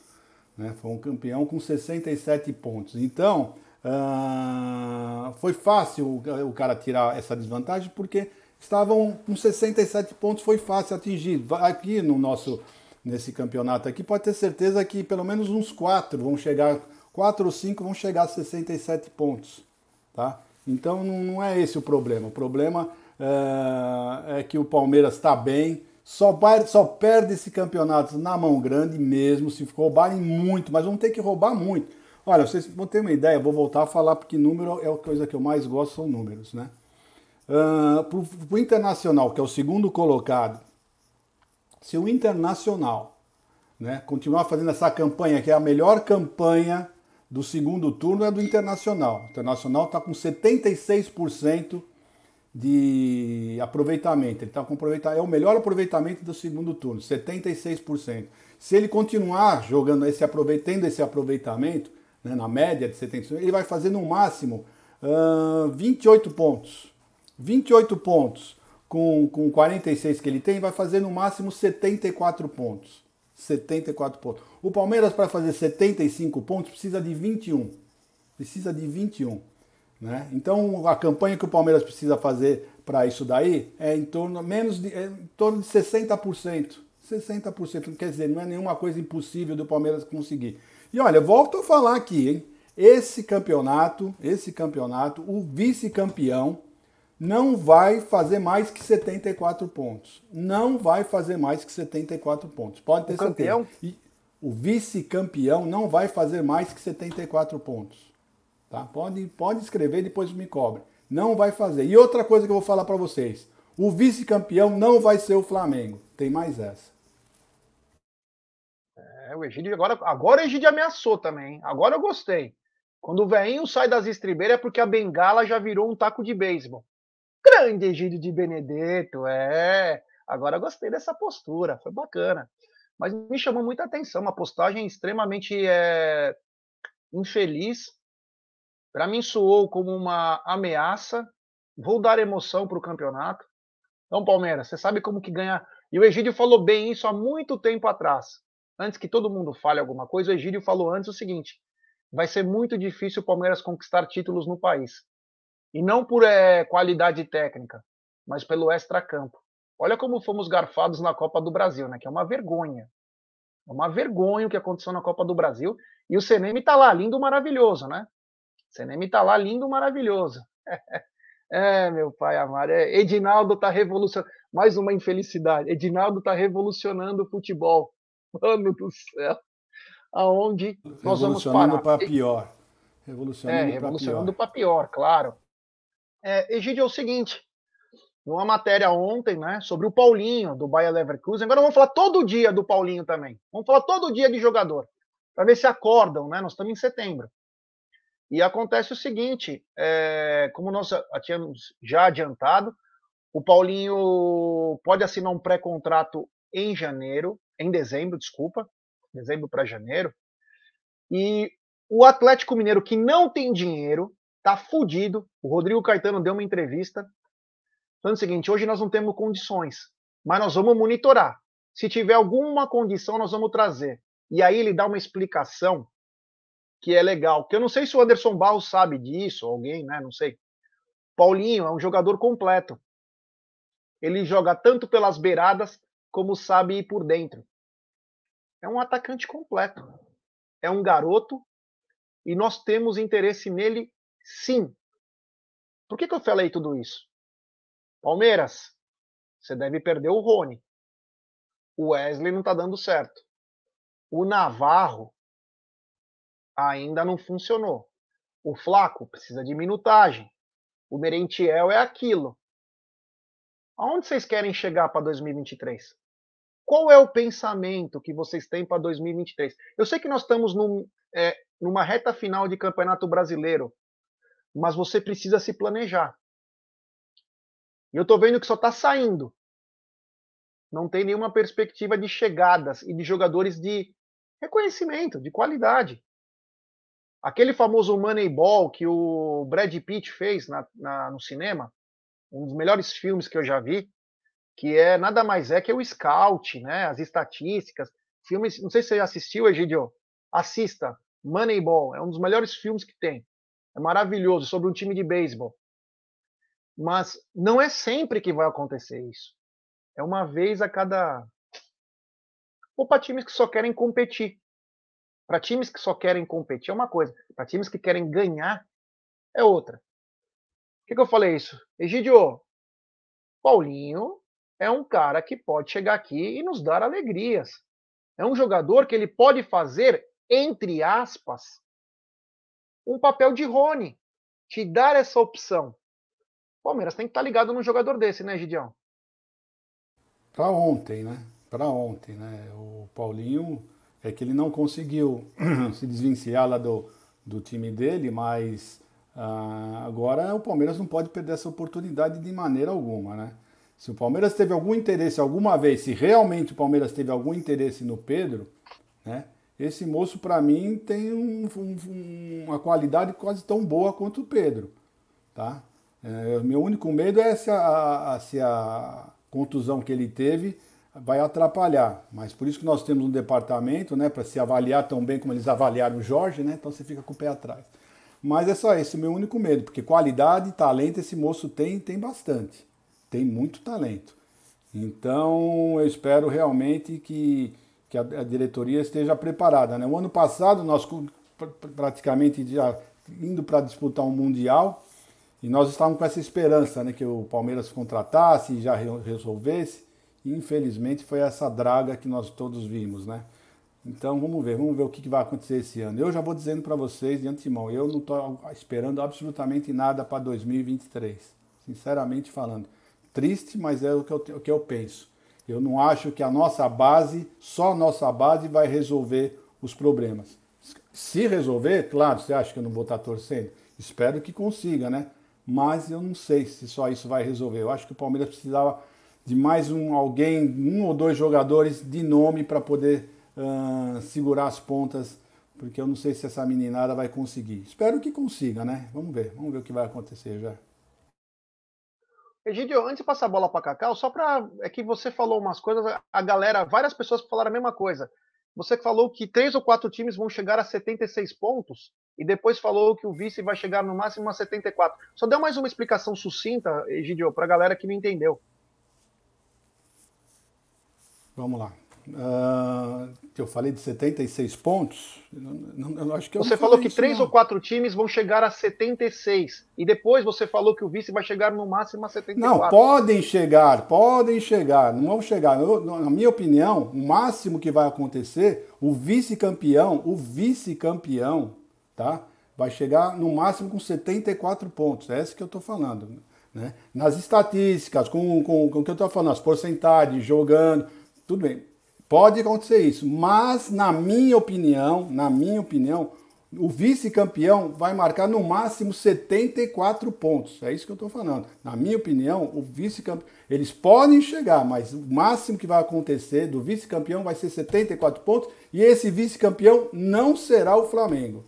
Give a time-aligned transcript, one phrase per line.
[0.54, 0.74] Né?
[0.82, 2.96] Foi um campeão com 67 pontos.
[2.96, 10.58] Então, uh, foi fácil o, cara tirar essa desvantagem porque estavam com 67 pontos, foi
[10.58, 11.42] fácil atingir.
[11.52, 12.60] Aqui no nosso
[13.04, 16.80] nesse campeonato aqui, pode ter certeza que pelo menos uns quatro vão chegar,
[17.12, 19.62] quatro ou cinco vão chegar a 67 pontos,
[20.14, 20.40] tá?
[20.66, 22.28] Então não é esse o problema.
[22.28, 22.88] O problema
[23.20, 28.98] é, é que o Palmeiras está bem, só, só perde esse campeonato na mão grande
[28.98, 31.94] mesmo, se roubarem muito, mas vão ter que roubar muito.
[32.26, 35.26] Olha, vocês vão ter uma ideia, vou voltar a falar porque número é a coisa
[35.26, 36.70] que eu mais gosto, são números, né?
[37.46, 40.58] Uh, para o Internacional, que é o segundo colocado,
[41.84, 43.20] se o Internacional
[43.78, 46.88] né, continuar fazendo essa campanha, que é a melhor campanha
[47.30, 49.24] do segundo turno, é do Internacional.
[49.26, 51.82] O Internacional está com 76%
[52.54, 54.44] de aproveitamento.
[54.44, 58.28] Ele está com aproveitamento, é o melhor aproveitamento do segundo turno, 76%.
[58.58, 60.26] Se ele continuar jogando esse
[60.64, 61.90] tendo esse aproveitamento,
[62.24, 64.64] né, na média de 76%, ele vai fazer no máximo
[65.02, 66.94] uh, 28 pontos.
[67.38, 68.56] 28 pontos
[68.88, 73.04] com, com 46 que ele tem, vai fazer no máximo 74 pontos.
[73.34, 74.42] 74 pontos.
[74.62, 77.70] O Palmeiras, para fazer 75 pontos, precisa de 21.
[78.36, 79.40] Precisa de 21.
[80.00, 80.28] Né?
[80.32, 84.80] Então, a campanha que o Palmeiras precisa fazer para isso daí é em torno, menos
[84.80, 86.76] de, é em torno de 60%.
[87.10, 90.58] 60%, quer dizer, não é nenhuma coisa impossível do Palmeiras conseguir.
[90.92, 92.44] E olha, volto a falar aqui, hein?
[92.76, 96.58] Esse campeonato, esse campeonato, o vice-campeão
[97.18, 100.22] não vai fazer mais que 74 pontos.
[100.32, 102.80] Não vai fazer mais que 74 pontos.
[102.80, 103.50] Pode ter o certeza.
[103.50, 103.68] Campeão?
[103.82, 103.98] E
[104.40, 108.12] o vice-campeão não vai fazer mais que 74 pontos.
[108.68, 108.84] Tá?
[108.84, 110.82] Pode, pode escrever, depois me cobre.
[111.08, 111.84] Não vai fazer.
[111.84, 113.48] E outra coisa que eu vou falar para vocês:
[113.78, 116.00] o vice-campeão não vai ser o Flamengo.
[116.16, 116.92] Tem mais essa.
[119.28, 121.60] É, o Egídio agora, agora o Egídio ameaçou também.
[121.62, 122.54] Agora eu gostei.
[123.00, 126.34] Quando o veinho sai das estribeiras é porque a bengala já virou um taco de
[126.34, 126.84] beisebol.
[127.44, 130.02] Grande Egídio de Benedetto, é.
[130.26, 132.50] Agora gostei dessa postura, foi bacana.
[132.98, 136.34] Mas me chamou muita atenção, uma postagem extremamente é,
[137.12, 137.92] infeliz.
[138.92, 141.28] Para mim soou como uma ameaça.
[141.76, 143.44] Vou dar emoção para o campeonato.
[144.06, 145.66] Então, Palmeiras, você sabe como que ganha.
[145.92, 148.40] E o Egídio falou bem isso há muito tempo atrás.
[148.78, 151.60] Antes que todo mundo fale alguma coisa, o Egídio falou antes o seguinte:
[152.12, 155.04] vai ser muito difícil o Palmeiras conquistar títulos no país.
[155.74, 157.84] E não por é, qualidade técnica,
[158.24, 159.36] mas pelo extra-campo.
[159.76, 161.98] Olha como fomos garfados na Copa do Brasil, né?
[162.00, 162.88] Que é uma vergonha.
[163.68, 165.76] É uma vergonha o que aconteceu na Copa do Brasil.
[166.08, 168.06] E o CNM tá lá, lindo, maravilhoso, né?
[168.70, 170.40] O CNM tá lá, lindo, maravilhoso.
[171.50, 172.70] é, meu pai amado.
[172.70, 174.30] É, Edinaldo tá revolucionando.
[174.52, 175.68] Mais uma infelicidade.
[175.68, 177.92] Edinaldo tá revolucionando o futebol.
[178.40, 179.36] Mano do céu.
[180.12, 181.66] Aonde nós vamos parar?
[181.66, 182.52] Revolucionando para pior.
[183.04, 184.84] Revolucionando, é, revolucionando para pior.
[184.84, 185.34] pior, claro.
[186.26, 187.44] É, Egídio, é o seguinte,
[188.24, 192.50] numa matéria ontem, né, sobre o Paulinho, do Bayer Leverkusen, agora vamos falar todo dia
[192.50, 194.88] do Paulinho também, vamos falar todo dia de jogador,
[195.34, 197.28] para ver se acordam, né, nós estamos em setembro.
[198.30, 200.88] E acontece o seguinte, é, como nós
[201.22, 202.74] tínhamos já adiantado,
[203.30, 208.66] o Paulinho pode assinar um pré-contrato em janeiro, em dezembro, desculpa,
[209.12, 210.10] dezembro para janeiro,
[211.10, 211.50] e
[211.86, 214.10] o Atlético Mineiro, que não tem dinheiro,
[214.44, 215.28] tá fudido.
[215.42, 217.04] O Rodrigo Caetano deu uma entrevista
[218.00, 219.90] falando o seguinte: hoje nós não temos condições,
[220.24, 221.40] mas nós vamos monitorar.
[221.74, 224.00] Se tiver alguma condição, nós vamos trazer.
[224.30, 225.88] E aí ele dá uma explicação
[226.80, 230.00] que é legal, que eu não sei se o Anderson Barros sabe disso, alguém, né?
[230.00, 230.38] Não sei.
[231.16, 232.78] Paulinho é um jogador completo.
[234.02, 235.80] Ele joga tanto pelas beiradas
[236.10, 237.42] como sabe ir por dentro.
[238.60, 239.82] É um atacante completo.
[240.60, 241.42] É um garoto
[242.26, 243.90] e nós temos interesse nele
[244.24, 244.74] Sim.
[245.88, 247.06] Por que, que eu falei tudo isso?
[248.02, 248.74] Palmeiras,
[249.38, 250.62] você deve perder o Rony.
[251.76, 253.22] O Wesley não está dando certo.
[254.10, 255.14] O Navarro
[256.56, 257.88] ainda não funcionou.
[258.42, 260.30] O Flaco precisa de minutagem.
[260.88, 262.38] O Merentiel é aquilo.
[263.76, 265.94] Aonde vocês querem chegar para 2023?
[266.64, 269.54] Qual é o pensamento que vocês têm para 2023?
[269.76, 273.74] Eu sei que nós estamos num, é, numa reta final de campeonato brasileiro
[274.54, 276.16] mas você precisa se planejar.
[277.92, 279.34] E eu estou vendo que só está saindo.
[280.70, 283.94] Não tem nenhuma perspectiva de chegadas e de jogadores de
[284.40, 286.02] reconhecimento, de qualidade.
[287.22, 291.72] Aquele famoso Moneyball que o Brad Pitt fez na, na, no cinema,
[292.30, 293.88] um dos melhores filmes que eu já vi,
[294.56, 296.86] que é nada mais é que o Scout, né?
[296.86, 297.90] As estatísticas,
[298.26, 298.60] filmes.
[298.62, 299.92] Não sei se você assistiu, Egidio.
[300.32, 300.96] Assista.
[301.24, 303.24] Moneyball é um dos melhores filmes que tem
[303.76, 305.54] é maravilhoso, sobre um time de beisebol.
[306.76, 309.34] Mas não é sempre que vai acontecer isso.
[309.96, 311.26] É uma vez a cada.
[312.76, 314.40] Ou para times que só querem competir.
[315.26, 317.14] Para times que só querem competir é uma coisa.
[317.34, 318.66] Para times que querem ganhar
[319.34, 319.78] é outra.
[319.78, 321.58] Por que, que eu falei isso?
[321.78, 322.40] Egidio,
[323.42, 324.20] Paulinho
[324.58, 327.50] é um cara que pode chegar aqui e nos dar alegrias.
[328.18, 331.60] É um jogador que ele pode fazer, entre aspas,
[332.86, 333.96] um papel de Rony,
[334.48, 335.74] te dar essa opção.
[336.60, 338.72] O Palmeiras tem que estar tá ligado num jogador desse, né, Gidião?
[340.32, 341.24] Para ontem, né?
[341.48, 342.50] Para ontem, né?
[342.54, 343.62] O Paulinho
[344.02, 345.24] é que ele não conseguiu
[345.74, 346.90] se desvencilhar lá do,
[347.24, 348.80] do time dele, mas
[349.16, 353.32] ah, agora o Palmeiras não pode perder essa oportunidade de maneira alguma, né?
[353.76, 357.84] Se o Palmeiras teve algum interesse alguma vez, se realmente o Palmeiras teve algum interesse
[357.84, 358.48] no Pedro,
[359.04, 359.24] né?
[359.58, 364.70] Esse moço, para mim, tem um, um, uma qualidade quase tão boa quanto o Pedro.
[365.34, 365.62] Tá?
[366.02, 370.58] É, meu único medo é se a, a, se a contusão que ele teve
[370.94, 372.06] vai atrapalhar.
[372.12, 375.32] Mas por isso que nós temos um departamento né, para se avaliar tão bem como
[375.32, 377.64] eles avaliaram o Jorge, né, então você fica com o pé atrás.
[378.22, 381.78] Mas é só esse o meu único medo, porque qualidade e talento esse moço tem,
[381.78, 382.66] tem bastante.
[383.10, 384.14] Tem muito talento.
[384.74, 387.52] Então eu espero realmente que,
[387.94, 389.78] que a, a diretoria esteja preparada.
[389.78, 389.86] Né?
[389.86, 390.86] O ano passado nós
[391.76, 392.76] praticamente já
[393.20, 394.84] indo para disputar um Mundial
[395.40, 399.84] e nós estávamos com essa esperança né, que o Palmeiras contratasse e já resolvesse.
[400.24, 403.22] E infelizmente foi essa draga que nós todos vimos, né?
[403.86, 406.00] Então vamos ver, vamos ver o que vai acontecer esse ano.
[406.00, 410.24] Eu já vou dizendo para vocês de antemão, eu não estou esperando absolutamente nada para
[410.24, 411.18] 2023,
[411.66, 412.66] sinceramente falando.
[413.12, 415.13] Triste, mas é o que, eu, o que eu penso.
[415.48, 420.38] Eu não acho que a nossa base, só a nossa base, vai resolver os problemas.
[420.92, 423.50] Se resolver, claro, você acha que eu não vou estar torcendo?
[423.78, 425.08] Espero que consiga, né?
[425.46, 427.58] Mas eu não sei se só isso vai resolver.
[427.58, 428.80] Eu acho que o Palmeiras precisava
[429.24, 434.60] de mais um alguém, um ou dois jogadores de nome para poder uh, segurar as
[434.60, 435.18] pontas,
[435.58, 437.62] porque eu não sei se essa meninada vai conseguir.
[437.66, 438.88] Espero que consiga, né?
[438.92, 440.54] Vamos ver, vamos ver o que vai acontecer já.
[442.44, 444.46] Egidio, antes de passar a bola para Cacau, só para.
[444.60, 448.10] É que você falou umas coisas, a galera, várias pessoas falaram a mesma coisa.
[448.54, 452.94] Você falou que três ou quatro times vão chegar a 76 pontos e depois falou
[452.94, 454.96] que o vice vai chegar no máximo a 74.
[455.14, 458.40] Só deu mais uma explicação sucinta, Egidio, para a galera que não entendeu.
[461.34, 461.72] Vamos lá.
[462.08, 465.20] Uh, eu falei de 76 pontos.
[465.32, 469.64] Não, não, acho que você falou que três ou quatro times vão chegar a 76.
[469.76, 472.62] E depois você falou que o vice vai chegar no máximo a 74.
[472.62, 474.92] Não, podem chegar, podem chegar.
[474.92, 475.58] Não vão chegar.
[475.58, 481.54] Eu, na minha opinião, o máximo que vai acontecer, o vice-campeão, o vice-campeão,
[481.96, 482.22] tá?
[482.56, 485.08] Vai chegar no máximo com 74 pontos.
[485.10, 486.22] É isso que eu estou falando.
[486.52, 486.74] Né?
[486.94, 490.86] Nas estatísticas, com, com, com o que eu estou falando, as porcentagens, jogando,
[491.26, 491.73] tudo bem
[492.08, 496.12] Pode acontecer isso, mas na minha opinião, na minha opinião,
[496.58, 500.62] o vice-campeão vai marcar no máximo 74 pontos.
[500.62, 501.46] É isso que eu estou falando.
[501.62, 503.26] Na minha opinião, o vice-campeão.
[503.48, 508.48] Eles podem chegar, mas o máximo que vai acontecer do vice-campeão vai ser 74 pontos.
[508.72, 511.44] E esse vice-campeão não será o Flamengo.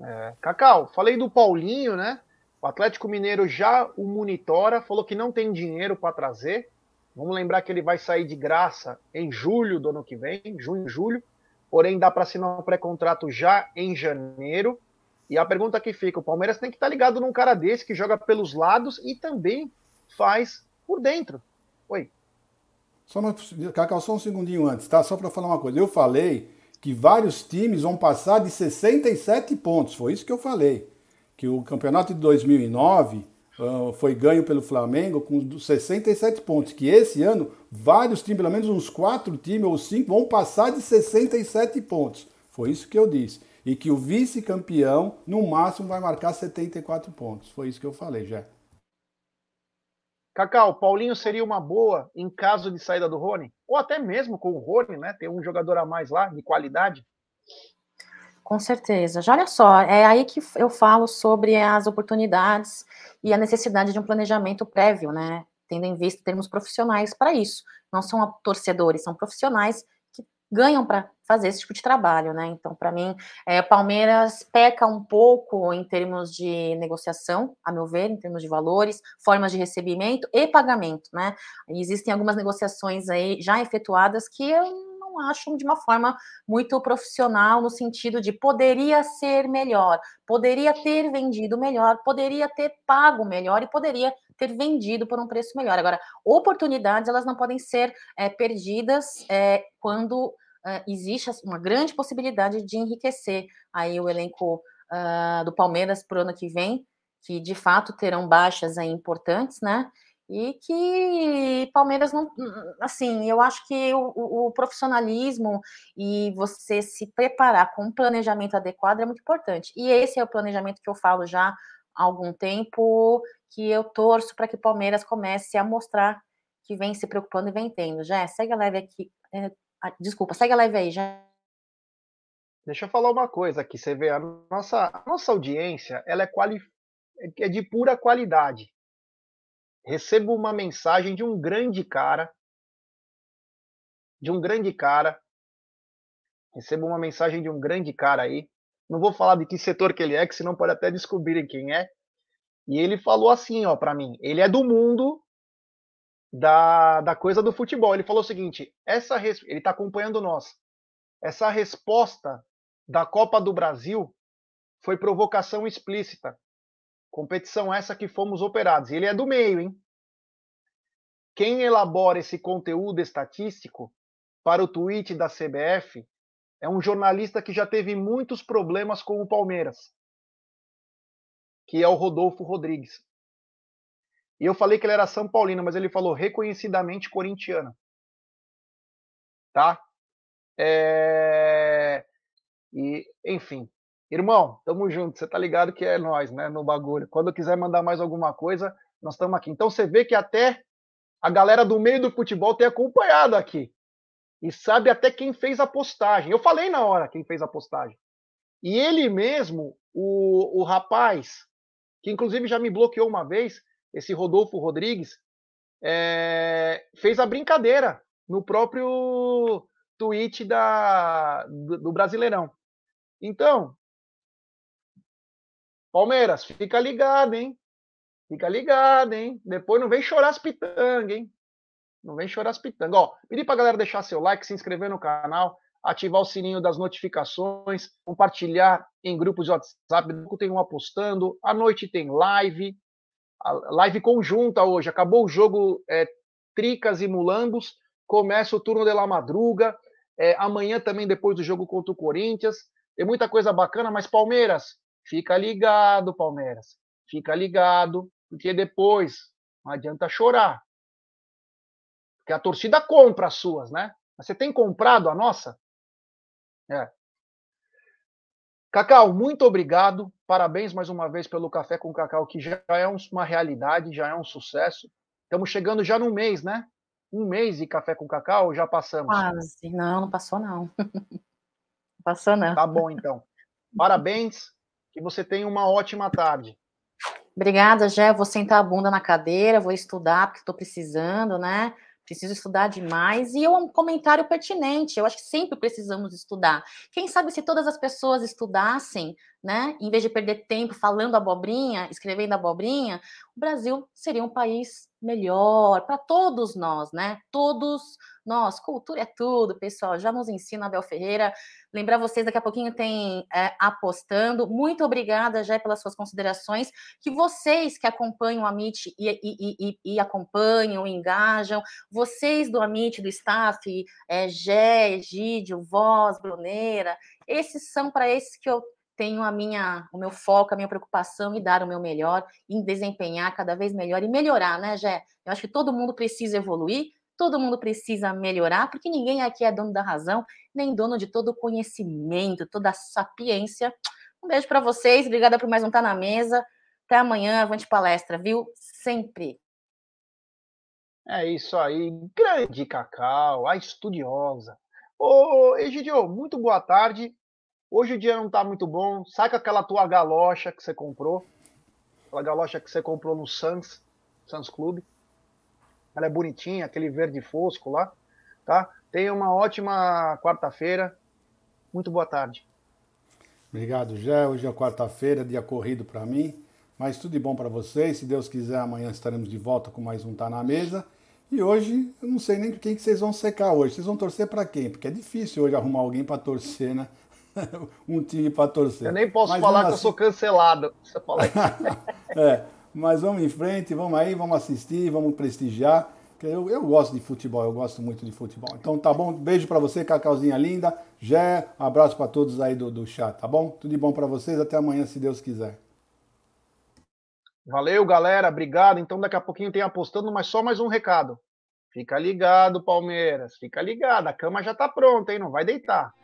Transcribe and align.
É, 0.00 0.32
Cacau, 0.40 0.90
falei 0.94 1.16
do 1.16 1.30
Paulinho, 1.30 1.94
né? 1.94 2.20
O 2.60 2.66
Atlético 2.66 3.08
Mineiro 3.08 3.46
já 3.48 3.88
o 3.96 4.04
monitora, 4.04 4.82
falou 4.82 5.04
que 5.04 5.14
não 5.14 5.30
tem 5.32 5.52
dinheiro 5.52 5.96
para 5.96 6.12
trazer. 6.12 6.68
Vamos 7.14 7.34
lembrar 7.34 7.62
que 7.62 7.72
ele 7.72 7.82
vai 7.82 7.98
sair 7.98 8.24
de 8.24 8.36
graça 8.36 8.98
em 9.12 9.30
julho 9.30 9.80
do 9.80 9.90
ano 9.90 10.04
que 10.04 10.16
vem, 10.16 10.56
junho, 10.58 10.88
julho. 10.88 11.22
Porém, 11.70 11.98
dá 11.98 12.10
para 12.10 12.22
assinar 12.22 12.58
um 12.58 12.62
pré-contrato 12.62 13.30
já 13.30 13.68
em 13.76 13.94
janeiro. 13.94 14.78
E 15.28 15.38
a 15.38 15.44
pergunta 15.44 15.80
que 15.80 15.92
fica: 15.92 16.18
o 16.18 16.22
Palmeiras 16.22 16.58
tem 16.58 16.70
que 16.70 16.76
estar 16.76 16.86
tá 16.86 16.90
ligado 16.90 17.20
num 17.20 17.32
cara 17.32 17.54
desse 17.54 17.86
que 17.86 17.94
joga 17.94 18.16
pelos 18.16 18.54
lados 18.54 18.98
e 19.04 19.14
também 19.14 19.70
faz 20.16 20.64
por 20.86 21.00
dentro. 21.00 21.40
Oi. 21.88 22.10
Só 23.06 23.20
uma, 23.20 23.34
Cacau, 23.72 24.00
só 24.00 24.14
um 24.14 24.18
segundinho 24.18 24.66
antes, 24.66 24.86
tá? 24.86 25.02
Só 25.02 25.16
para 25.16 25.30
falar 25.30 25.48
uma 25.48 25.58
coisa. 25.58 25.78
Eu 25.78 25.88
falei 25.88 26.50
que 26.80 26.94
vários 26.94 27.42
times 27.42 27.82
vão 27.82 27.96
passar 27.96 28.38
de 28.38 28.50
67 28.50 29.54
pontos. 29.56 29.94
Foi 29.94 30.12
isso 30.12 30.24
que 30.24 30.32
eu 30.32 30.38
falei. 30.38 30.88
Que 31.36 31.46
o 31.48 31.62
campeonato 31.62 32.14
de 32.14 32.20
2009 32.20 33.18
uh, 33.18 33.24
foi 33.94 34.14
ganho 34.14 34.44
pelo 34.44 34.62
Flamengo 34.62 35.20
com 35.20 35.58
67 35.58 36.40
pontos. 36.42 36.72
Que 36.72 36.88
esse 36.88 37.22
ano, 37.22 37.50
vários 37.70 38.22
times, 38.22 38.38
pelo 38.38 38.50
menos 38.50 38.68
uns 38.68 38.88
quatro 38.88 39.36
times 39.36 39.64
ou 39.64 39.76
cinco, 39.76 40.08
vão 40.08 40.26
passar 40.26 40.70
de 40.70 40.80
67 40.80 41.80
pontos. 41.82 42.26
Foi 42.50 42.70
isso 42.70 42.88
que 42.88 42.98
eu 42.98 43.06
disse. 43.06 43.40
E 43.64 43.76
que 43.76 43.90
o 43.90 43.96
vice-campeão, 43.96 45.16
no 45.26 45.46
máximo, 45.46 45.88
vai 45.88 46.00
marcar 46.00 46.32
74 46.32 47.12
pontos. 47.12 47.50
Foi 47.50 47.68
isso 47.68 47.80
que 47.80 47.86
eu 47.86 47.92
falei, 47.92 48.26
já. 48.26 48.44
Cacau, 50.34 50.76
Paulinho 50.76 51.14
seria 51.14 51.44
uma 51.44 51.60
boa 51.60 52.10
em 52.14 52.30
caso 52.30 52.70
de 52.70 52.78
saída 52.78 53.08
do 53.08 53.18
Rony? 53.18 53.52
Ou 53.68 53.76
até 53.76 53.98
mesmo 53.98 54.38
com 54.38 54.52
o 54.52 54.58
Rony, 54.58 54.96
né? 54.96 55.12
Ter 55.12 55.28
um 55.28 55.42
jogador 55.42 55.76
a 55.76 55.84
mais 55.84 56.08
lá, 56.08 56.28
de 56.28 56.42
qualidade? 56.42 57.04
Com 58.50 58.58
certeza. 58.58 59.22
Já 59.22 59.34
olha 59.34 59.46
só, 59.46 59.80
é 59.82 60.04
aí 60.04 60.24
que 60.24 60.40
eu 60.56 60.68
falo 60.68 61.06
sobre 61.06 61.54
as 61.54 61.86
oportunidades 61.86 62.84
e 63.22 63.32
a 63.32 63.38
necessidade 63.38 63.92
de 63.92 63.98
um 64.00 64.02
planejamento 64.02 64.66
prévio, 64.66 65.12
né? 65.12 65.44
Tendo 65.68 65.84
em 65.86 65.94
vista 65.94 66.20
termos 66.24 66.48
profissionais 66.48 67.14
para 67.16 67.32
isso. 67.32 67.62
Não 67.92 68.02
são 68.02 68.34
torcedores, 68.42 69.04
são 69.04 69.14
profissionais 69.14 69.84
que 70.12 70.24
ganham 70.50 70.84
para 70.84 71.08
fazer 71.28 71.46
esse 71.46 71.60
tipo 71.60 71.72
de 71.72 71.80
trabalho, 71.80 72.34
né? 72.34 72.46
Então, 72.48 72.74
para 72.74 72.90
mim, 72.90 73.14
é, 73.46 73.62
Palmeiras 73.62 74.42
peca 74.52 74.84
um 74.84 75.04
pouco 75.04 75.72
em 75.72 75.84
termos 75.84 76.34
de 76.34 76.74
negociação, 76.74 77.56
a 77.64 77.70
meu 77.70 77.86
ver, 77.86 78.10
em 78.10 78.16
termos 78.18 78.42
de 78.42 78.48
valores, 78.48 79.00
formas 79.24 79.52
de 79.52 79.58
recebimento 79.58 80.26
e 80.34 80.48
pagamento, 80.48 81.08
né? 81.12 81.36
Existem 81.68 82.12
algumas 82.12 82.34
negociações 82.34 83.08
aí 83.08 83.40
já 83.40 83.60
efetuadas 83.62 84.28
que 84.28 84.42
eu 84.50 84.64
não 85.10 85.28
acham 85.28 85.56
de 85.56 85.64
uma 85.64 85.76
forma 85.76 86.16
muito 86.46 86.80
profissional, 86.80 87.60
no 87.60 87.70
sentido 87.70 88.20
de 88.20 88.32
poderia 88.32 89.02
ser 89.02 89.48
melhor, 89.48 89.98
poderia 90.26 90.72
ter 90.72 91.10
vendido 91.10 91.58
melhor, 91.58 91.98
poderia 92.04 92.48
ter 92.48 92.72
pago 92.86 93.24
melhor 93.24 93.62
e 93.62 93.70
poderia 93.70 94.12
ter 94.36 94.56
vendido 94.56 95.06
por 95.06 95.18
um 95.18 95.26
preço 95.26 95.56
melhor. 95.56 95.78
Agora, 95.78 96.00
oportunidades, 96.24 97.08
elas 97.08 97.26
não 97.26 97.36
podem 97.36 97.58
ser 97.58 97.92
é, 98.16 98.28
perdidas 98.28 99.24
é, 99.28 99.64
quando 99.78 100.32
é, 100.66 100.82
existe 100.86 101.30
uma 101.44 101.58
grande 101.58 101.94
possibilidade 101.94 102.62
de 102.62 102.76
enriquecer 102.78 103.46
aí 103.72 104.00
o 104.00 104.08
elenco 104.08 104.62
uh, 104.92 105.44
do 105.44 105.52
Palmeiras 105.52 106.02
para 106.02 106.18
o 106.18 106.22
ano 106.22 106.34
que 106.34 106.48
vem, 106.48 106.84
que 107.22 107.40
de 107.40 107.54
fato 107.54 107.96
terão 107.96 108.28
baixas 108.28 108.76
aí 108.78 108.88
importantes, 108.88 109.58
né? 109.62 109.90
E 110.30 110.54
que 110.62 111.70
Palmeiras 111.72 112.12
não, 112.12 112.30
assim, 112.80 113.28
eu 113.28 113.40
acho 113.40 113.66
que 113.66 113.92
o, 113.92 114.46
o, 114.46 114.52
profissionalismo 114.52 115.60
e 115.96 116.32
você 116.36 116.80
se 116.80 117.08
preparar 117.08 117.74
com 117.74 117.86
um 117.86 117.92
planejamento 117.92 118.54
adequado 118.54 119.00
é 119.00 119.04
muito 119.04 119.20
importante. 119.20 119.72
E 119.76 119.90
esse 119.90 120.20
é 120.20 120.22
o 120.22 120.28
planejamento 120.28 120.80
que 120.80 120.88
eu 120.88 120.94
falo 120.94 121.26
já 121.26 121.48
há 121.48 122.04
algum 122.04 122.32
tempo, 122.32 123.20
que 123.50 123.68
eu 123.68 123.82
torço 123.82 124.36
para 124.36 124.46
que 124.46 124.56
Palmeiras 124.56 125.02
comece 125.02 125.58
a 125.58 125.64
mostrar 125.64 126.22
que 126.62 126.76
vem 126.76 126.94
se 126.94 127.08
preocupando 127.08 127.48
e 127.48 127.52
vem 127.52 127.68
tendo. 127.68 128.04
Já 128.04 128.24
segue 128.28 128.52
a 128.52 128.56
live 128.56 128.78
aqui. 128.78 129.10
É, 129.34 129.50
desculpa, 129.98 130.32
segue 130.32 130.52
a 130.52 130.56
live 130.56 130.76
aí, 130.76 130.90
já. 130.92 131.20
Deixa 132.64 132.84
eu 132.84 132.88
falar 132.88 133.10
uma 133.10 133.26
coisa 133.26 133.62
aqui, 133.62 133.76
você 133.76 133.96
vê, 133.96 134.10
a 134.10 134.20
nossa, 134.20 134.90
a 134.94 135.02
nossa 135.06 135.32
audiência, 135.32 136.04
ela 136.06 136.22
é, 136.22 136.26
quali, 136.26 136.60
é 137.40 137.48
de 137.48 137.62
pura 137.62 137.96
qualidade 137.96 138.70
recebo 139.90 140.32
uma 140.32 140.52
mensagem 140.52 141.16
de 141.16 141.24
um 141.24 141.38
grande 141.40 141.82
cara, 141.82 142.32
de 144.22 144.30
um 144.30 144.40
grande 144.40 144.72
cara, 144.72 145.20
recebo 146.54 146.86
uma 146.86 146.98
mensagem 146.98 147.42
de 147.42 147.50
um 147.50 147.58
grande 147.58 147.92
cara 147.92 148.22
aí, 148.22 148.48
não 148.88 149.00
vou 149.00 149.12
falar 149.12 149.34
de 149.34 149.46
que 149.46 149.58
setor 149.58 149.92
que 149.92 150.00
ele 150.00 150.14
é, 150.14 150.26
que 150.28 150.34
senão 150.34 150.54
pode 150.54 150.72
até 150.72 150.92
descobrirem 150.92 151.44
quem 151.44 151.74
é, 151.74 151.88
e 152.68 152.78
ele 152.78 152.98
falou 152.98 153.30
assim, 153.30 153.66
ó, 153.66 153.74
para 153.74 153.92
mim, 153.92 154.16
ele 154.20 154.40
é 154.40 154.48
do 154.48 154.62
mundo 154.62 155.20
da, 156.32 157.00
da 157.00 157.16
coisa 157.16 157.42
do 157.42 157.52
futebol. 157.52 157.92
Ele 157.92 158.04
falou 158.04 158.20
o 158.20 158.24
seguinte: 158.24 158.72
essa 158.86 159.16
ele 159.16 159.58
está 159.58 159.70
acompanhando 159.70 160.20
nós. 160.20 160.54
Essa 161.20 161.50
resposta 161.50 162.44
da 162.88 163.04
Copa 163.04 163.40
do 163.40 163.52
Brasil 163.52 164.14
foi 164.84 164.96
provocação 164.96 165.66
explícita. 165.66 166.38
Competição 167.10 167.72
essa 167.72 167.96
que 167.96 168.06
fomos 168.06 168.40
operados. 168.40 168.90
Ele 168.90 169.06
é 169.06 169.14
do 169.14 169.26
meio, 169.26 169.60
hein? 169.60 169.82
Quem 171.34 171.62
elabora 171.62 172.18
esse 172.18 172.38
conteúdo 172.38 173.00
estatístico 173.00 173.92
para 174.44 174.62
o 174.62 174.68
tweet 174.68 175.14
da 175.14 175.28
CBF 175.28 176.06
é 176.60 176.68
um 176.68 176.80
jornalista 176.80 177.40
que 177.40 177.52
já 177.52 177.66
teve 177.66 177.96
muitos 177.96 178.42
problemas 178.42 179.02
com 179.02 179.20
o 179.20 179.26
Palmeiras, 179.26 179.94
que 181.66 181.82
é 181.82 181.88
o 181.88 181.94
Rodolfo 181.94 182.44
Rodrigues. 182.44 183.02
E 184.38 184.44
eu 184.44 184.54
falei 184.54 184.78
que 184.78 184.86
ele 184.86 184.92
era 184.92 185.06
São 185.06 185.28
Paulino, 185.28 185.62
mas 185.62 185.74
ele 185.74 185.88
falou 185.88 186.14
reconhecidamente 186.14 187.10
corintiano. 187.10 187.76
Tá? 189.52 189.82
É... 190.58 192.06
E, 192.72 193.06
enfim. 193.24 193.68
Irmão, 194.10 194.58
tamo 194.64 194.90
junto. 194.90 195.18
Você 195.18 195.26
tá 195.26 195.38
ligado 195.38 195.72
que 195.72 195.84
é 195.84 195.96
nós, 195.96 196.30
né? 196.32 196.48
No 196.48 196.64
bagulho. 196.64 197.06
Quando 197.08 197.32
quiser 197.32 197.56
mandar 197.56 197.82
mais 197.82 198.00
alguma 198.00 198.32
coisa, 198.32 198.74
nós 199.00 199.14
estamos 199.14 199.36
aqui. 199.36 199.50
Então 199.50 199.70
você 199.70 199.86
vê 199.86 200.04
que 200.04 200.14
até 200.14 200.62
a 201.22 201.30
galera 201.30 201.64
do 201.64 201.78
meio 201.78 202.00
do 202.02 202.10
futebol 202.10 202.54
tem 202.54 202.66
acompanhado 202.66 203.36
aqui 203.36 203.72
e 204.42 204.50
sabe 204.50 204.90
até 204.90 205.10
quem 205.10 205.32
fez 205.32 205.60
a 205.60 205.66
postagem. 205.66 206.32
Eu 206.32 206.38
falei 206.38 206.70
na 206.70 206.84
hora 206.84 207.08
quem 207.08 207.24
fez 207.24 207.42
a 207.42 207.48
postagem. 207.48 207.96
E 208.62 208.78
ele 208.78 209.08
mesmo, 209.08 209.76
o, 209.94 210.60
o 210.60 210.64
rapaz, 210.64 211.46
que 212.02 212.10
inclusive 212.10 212.48
já 212.48 212.58
me 212.58 212.70
bloqueou 212.70 213.08
uma 213.08 213.24
vez, 213.24 213.62
esse 213.92 214.12
Rodolfo 214.12 214.58
Rodrigues, 214.58 215.18
é, 215.82 216.86
fez 216.96 217.18
a 217.18 217.26
brincadeira 217.26 218.02
no 218.28 218.42
próprio 218.42 219.66
tweet 219.98 220.44
da, 220.44 221.46
do, 221.46 221.78
do 221.78 221.92
Brasileirão. 221.92 222.50
Então, 223.20 223.76
Palmeiras, 225.92 226.44
fica 226.44 226.78
ligado, 226.78 227.34
hein? 227.34 227.58
Fica 228.28 228.48
ligado, 228.48 229.12
hein? 229.12 229.40
Depois 229.44 229.80
não 229.80 229.88
vem 229.88 230.00
chorar 230.00 230.28
as 230.28 230.38
pitangas, 230.38 231.10
hein? 231.10 231.30
Não 232.02 232.14
vem 232.14 232.28
chorar 232.28 232.50
as 232.50 232.58
pitangas. 232.58 233.00
Ó, 233.00 233.14
pedir 233.28 233.44
pra 233.44 233.56
galera 233.56 233.76
deixar 233.76 234.02
seu 234.02 234.20
like, 234.20 234.46
se 234.46 234.54
inscrever 234.54 234.88
no 234.88 234.98
canal, 234.98 235.58
ativar 235.82 236.20
o 236.20 236.24
sininho 236.24 236.60
das 236.60 236.78
notificações, 236.78 237.90
compartilhar 238.04 238.86
em 239.02 239.16
grupos 239.18 239.46
de 239.46 239.50
WhatsApp. 239.50 240.38
Tem 240.38 240.50
um 240.50 240.58
apostando. 240.58 241.38
À 241.42 241.52
noite 241.52 241.88
tem 241.88 242.10
live. 242.10 242.76
live 243.44 244.00
conjunta 244.00 244.62
hoje. 244.62 244.88
Acabou 244.88 245.24
o 245.24 245.28
jogo 245.28 245.82
é, 245.90 246.06
Tricas 246.54 247.00
e 247.02 247.08
Mulambos. 247.08 247.74
Começa 248.06 248.54
o 248.54 248.60
turno 248.60 248.84
de 248.84 248.92
la 248.92 249.06
madruga. 249.06 249.76
É, 250.18 250.36
amanhã 250.38 250.78
também, 250.78 251.06
depois 251.06 251.36
do 251.36 251.42
jogo 251.42 251.66
contra 251.66 251.92
o 251.92 251.96
Corinthians. 251.96 252.56
Tem 252.96 253.06
muita 253.06 253.28
coisa 253.28 253.52
bacana, 253.52 253.90
mas 253.90 254.06
Palmeiras, 254.06 254.76
fica 255.10 255.36
ligado, 255.36 256.14
Palmeiras. 256.14 256.78
Fica 257.08 257.34
ligado, 257.34 258.08
porque 258.30 258.54
depois 258.54 259.28
não 259.64 259.72
adianta 259.72 260.08
chorar. 260.08 260.62
Porque 262.20 262.32
a 262.32 262.38
torcida 262.38 262.80
compra 262.80 263.26
as 263.26 263.34
suas, 263.34 263.72
né? 263.72 263.92
Você 264.16 264.34
tem 264.34 264.52
comprado 264.52 265.10
a 265.10 265.14
nossa? 265.14 265.58
É. 266.70 266.88
Cacau, 268.70 269.12
muito 269.12 269.44
obrigado. 269.44 270.12
Parabéns 270.28 270.72
mais 270.72 270.88
uma 270.88 271.08
vez 271.08 271.26
pelo 271.26 271.50
Café 271.50 271.76
com 271.76 271.92
Cacau, 271.92 272.24
que 272.24 272.38
já 272.38 272.62
é 272.68 272.86
uma 272.86 273.24
realidade, 273.24 273.92
já 273.92 274.08
é 274.08 274.14
um 274.14 274.22
sucesso. 274.22 274.88
Estamos 275.24 275.50
chegando 275.50 275.82
já 275.82 275.98
no 275.98 276.12
mês, 276.12 276.44
né? 276.44 276.68
Um 277.12 277.26
mês 277.26 277.56
de 277.56 277.66
Café 277.66 277.96
com 277.96 278.06
Cacau, 278.06 278.54
já 278.54 278.64
passamos? 278.68 279.12
Quase. 279.12 279.70
Não, 279.70 280.02
não 280.02 280.10
passou, 280.10 280.38
não. 280.38 280.70
não 280.78 282.02
passou, 282.04 282.36
não. 282.36 282.54
Tá 282.54 282.64
bom, 282.64 282.88
então. 282.88 283.24
Parabéns. 283.76 284.52
Que 284.92 285.00
você 285.00 285.24
tenha 285.24 285.46
uma 285.46 285.68
ótima 285.68 286.10
tarde. 286.10 286.56
Obrigada, 287.34 287.88
Jé. 287.88 288.12
Vou 288.12 288.26
sentar 288.26 288.60
a 288.60 288.62
bunda 288.62 288.90
na 288.90 289.00
cadeira, 289.00 289.60
vou 289.60 289.72
estudar, 289.72 290.26
porque 290.26 290.40
estou 290.40 290.54
precisando, 290.54 291.38
né? 291.38 291.74
preciso 292.10 292.32
estudar 292.32 292.66
demais, 292.66 293.34
e 293.34 293.44
é 293.44 293.48
um 293.48 293.68
comentário 293.68 294.24
pertinente, 294.24 294.98
eu 294.98 295.06
acho 295.06 295.16
que 295.16 295.22
sempre 295.22 295.56
precisamos 295.56 296.12
estudar. 296.12 296.64
Quem 296.90 297.06
sabe 297.06 297.30
se 297.30 297.40
todas 297.40 297.68
as 297.68 297.78
pessoas 297.78 298.24
estudassem, 298.24 299.14
né, 299.42 299.76
em 299.80 299.90
vez 299.90 300.02
de 300.02 300.08
perder 300.08 300.46
tempo 300.46 300.74
falando 300.74 301.14
abobrinha, 301.14 301.88
escrevendo 301.90 302.34
abobrinha, 302.34 303.00
o 303.36 303.40
Brasil 303.40 303.88
seria 303.94 304.22
um 304.22 304.28
país 304.28 304.88
melhor 305.00 305.86
para 305.86 305.96
todos 305.96 306.54
nós, 306.54 306.92
né? 306.92 307.18
Todos 307.30 307.96
nós. 308.24 308.60
Cultura 308.60 309.00
é 309.00 309.06
tudo, 309.06 309.58
pessoal. 309.58 309.98
Já 309.98 310.12
nos 310.12 310.28
ensina 310.28 310.66
Abel 310.66 310.82
Ferreira. 310.82 311.32
Lembrar 311.72 311.96
vocês, 311.96 312.26
daqui 312.26 312.36
a 312.36 312.42
pouquinho 312.42 312.74
tem 312.74 313.26
é, 313.34 313.54
apostando. 313.58 314.46
Muito 314.46 314.84
obrigada, 314.84 315.42
já 315.42 315.58
pelas 315.58 315.80
suas 315.80 315.94
considerações. 315.94 316.70
Que 317.00 317.10
vocês 317.10 317.78
que 317.78 317.86
acompanham 317.86 318.42
o 318.42 318.46
Amit 318.46 318.94
e, 318.98 319.08
e, 319.08 319.70
e, 319.70 319.94
e, 319.94 320.00
acompanham, 320.00 320.86
engajam, 320.86 321.62
vocês 321.90 322.50
do 322.50 322.60
Amit, 322.60 323.00
do 323.00 323.08
staff, 323.08 323.84
é, 324.08 324.28
Gé, 324.28 324.92
Egídio, 324.92 325.62
Voz, 325.62 326.20
Bruneira, 326.20 326.96
esses 327.26 327.72
são 327.72 327.90
para 327.90 328.08
esses 328.08 328.36
que 328.36 328.50
eu 328.50 328.62
tenho 329.00 329.22
a 329.22 329.32
minha, 329.32 329.88
o 329.94 329.96
meu 329.96 330.10
foco, 330.10 330.52
a 330.52 330.56
minha 330.56 330.68
preocupação 330.68 331.34
em 331.34 331.42
dar 331.42 331.62
o 331.62 331.66
meu 331.66 331.80
melhor, 331.80 332.22
em 332.46 332.62
desempenhar 332.62 333.34
cada 333.34 333.54
vez 333.54 333.72
melhor 333.72 334.02
e 334.02 334.08
melhorar, 334.08 334.60
né, 334.60 334.76
Gé? 334.76 335.02
Eu 335.24 335.32
acho 335.32 335.40
que 335.40 335.48
todo 335.48 335.72
mundo 335.72 335.94
precisa 335.94 336.36
evoluir, 336.36 336.88
todo 337.16 337.40
mundo 337.40 337.58
precisa 337.58 338.12
melhorar, 338.12 338.70
porque 338.70 338.90
ninguém 338.90 339.22
aqui 339.22 339.42
é 339.42 339.50
dono 339.50 339.72
da 339.72 339.80
razão, 339.80 340.22
nem 340.54 340.74
dono 340.74 340.98
de 340.98 341.06
todo 341.06 341.28
o 341.28 341.34
conhecimento, 341.34 342.46
toda 342.46 342.68
a 342.68 342.74
sapiência. 342.74 343.72
Um 344.22 344.28
beijo 344.28 344.46
para 344.46 344.60
vocês, 344.60 345.06
obrigada 345.06 345.38
por 345.38 345.48
mais 345.48 345.64
um 345.64 345.70
Tá 345.70 345.80
na 345.80 345.94
Mesa. 345.94 346.44
Até 346.84 346.96
amanhã, 346.98 347.40
avante 347.40 347.66
palestra, 347.66 348.18
viu? 348.18 348.52
Sempre. 348.54 349.40
É 351.08 351.24
isso 351.24 351.56
aí, 351.56 351.90
grande 352.14 352.66
Cacau, 352.66 353.48
a 353.48 353.56
estudiosa. 353.56 354.58
Ô, 354.98 355.56
Egidio, 355.56 356.06
muito 356.06 356.36
boa 356.36 356.60
tarde. 356.60 357.14
Hoje 357.70 357.94
o 357.94 357.98
dia 357.98 358.16
não 358.16 358.28
tá 358.28 358.42
muito 358.42 358.66
bom. 358.66 359.04
Saca 359.04 359.36
aquela 359.36 359.62
tua 359.62 359.86
galocha 359.86 360.50
que 360.50 360.60
você 360.60 360.74
comprou. 360.74 361.24
Aquela 362.08 362.22
galocha 362.22 362.58
que 362.58 362.68
você 362.68 362.82
comprou 362.82 363.14
no 363.14 363.28
Suns, 363.28 363.80
Suns 364.26 364.50
Clube. 364.50 364.82
Ela 365.94 366.06
é 366.06 366.10
bonitinha, 366.10 366.64
aquele 366.64 366.90
verde 366.90 367.20
fosco 367.20 367.70
lá, 367.70 367.92
tá? 368.44 368.68
Tenha 368.90 369.14
uma 369.14 369.32
ótima 369.32 370.18
quarta-feira. 370.20 370.96
Muito 371.72 371.92
boa 371.92 372.04
tarde. 372.04 372.44
Obrigado, 373.52 373.96
Jé. 373.96 374.26
Hoje 374.26 374.46
é 374.46 374.52
quarta-feira, 374.52 375.24
dia 375.24 375.40
corrido 375.40 375.84
para 375.84 376.04
mim. 376.04 376.44
Mas 376.76 376.98
tudo 376.98 377.12
de 377.12 377.20
bom 377.20 377.36
para 377.36 377.48
vocês. 377.48 377.98
Se 377.98 378.04
Deus 378.04 378.28
quiser, 378.28 378.58
amanhã 378.58 378.90
estaremos 378.90 379.28
de 379.28 379.38
volta 379.38 379.70
com 379.70 379.80
mais 379.80 380.04
um 380.04 380.14
Tá 380.14 380.28
na 380.28 380.42
Mesa. 380.42 380.84
E 381.30 381.40
hoje, 381.40 381.94
eu 382.02 382.08
não 382.08 382.18
sei 382.18 382.38
nem 382.38 382.50
quem 382.50 382.74
que 382.74 382.82
vocês 382.82 382.98
vão 382.98 383.12
secar 383.12 383.52
hoje. 383.52 383.74
Vocês 383.74 383.86
vão 383.86 383.96
torcer 383.96 384.26
para 384.26 384.44
quem? 384.44 384.70
Porque 384.70 384.88
é 384.88 384.90
difícil 384.90 385.44
hoje 385.44 385.54
arrumar 385.54 385.80
alguém 385.80 386.02
para 386.02 386.18
torcer, 386.18 386.74
né? 386.74 386.88
um 387.88 388.02
time 388.02 388.30
para 388.30 388.48
torcer. 388.48 388.88
Eu 388.88 388.92
nem 388.92 389.10
posso 389.10 389.32
mas 389.32 389.40
falar 389.40 389.66
que 389.66 389.72
eu 389.72 389.76
sou 389.76 389.92
cancelado. 389.92 390.74
Você 390.82 391.00
fala 391.00 391.22
é, 392.16 392.44
mas 392.74 393.02
vamos 393.02 393.22
em 393.22 393.28
frente, 393.28 393.74
vamos 393.74 393.98
aí, 393.98 394.14
vamos 394.14 394.36
assistir, 394.36 394.90
vamos 394.90 395.14
prestigiar. 395.14 395.88
Eu, 396.22 396.50
eu 396.50 396.62
gosto 396.62 396.92
de 396.92 397.00
futebol, 397.00 397.44
eu 397.44 397.52
gosto 397.52 397.80
muito 397.80 398.04
de 398.04 398.12
futebol. 398.12 398.54
Então 398.54 398.78
tá 398.78 398.92
bom, 398.92 399.12
beijo 399.12 399.48
para 399.48 399.58
você, 399.58 399.84
Cacauzinha 399.84 400.36
linda. 400.36 400.76
Jé, 400.98 401.48
um 401.58 401.64
abraço 401.64 401.96
para 401.96 402.08
todos 402.08 402.40
aí 402.40 402.54
do, 402.54 402.70
do 402.70 402.86
chat, 402.86 403.18
tá 403.18 403.26
bom? 403.26 403.50
Tudo 403.50 403.70
de 403.70 403.78
bom 403.78 403.90
para 403.90 404.06
vocês, 404.06 404.38
até 404.38 404.56
amanhã, 404.56 404.84
se 404.84 404.98
Deus 404.98 405.20
quiser. 405.20 405.58
Valeu, 407.46 407.84
galera, 407.86 408.28
obrigado. 408.28 408.78
Então 408.78 409.00
daqui 409.00 409.16
a 409.16 409.20
pouquinho 409.20 409.50
tem 409.50 409.62
apostando, 409.62 410.12
mas 410.12 410.26
só 410.26 410.42
mais 410.42 410.60
um 410.60 410.68
recado. 410.68 411.18
Fica 411.72 411.98
ligado, 411.98 412.62
Palmeiras, 412.62 413.36
fica 413.36 413.62
ligado, 413.62 414.08
a 414.08 414.12
cama 414.12 414.42
já 414.42 414.52
tá 414.52 414.68
pronta, 414.68 415.12
hein? 415.12 415.20
Não 415.20 415.30
vai 415.30 415.44
deitar. 415.44 415.94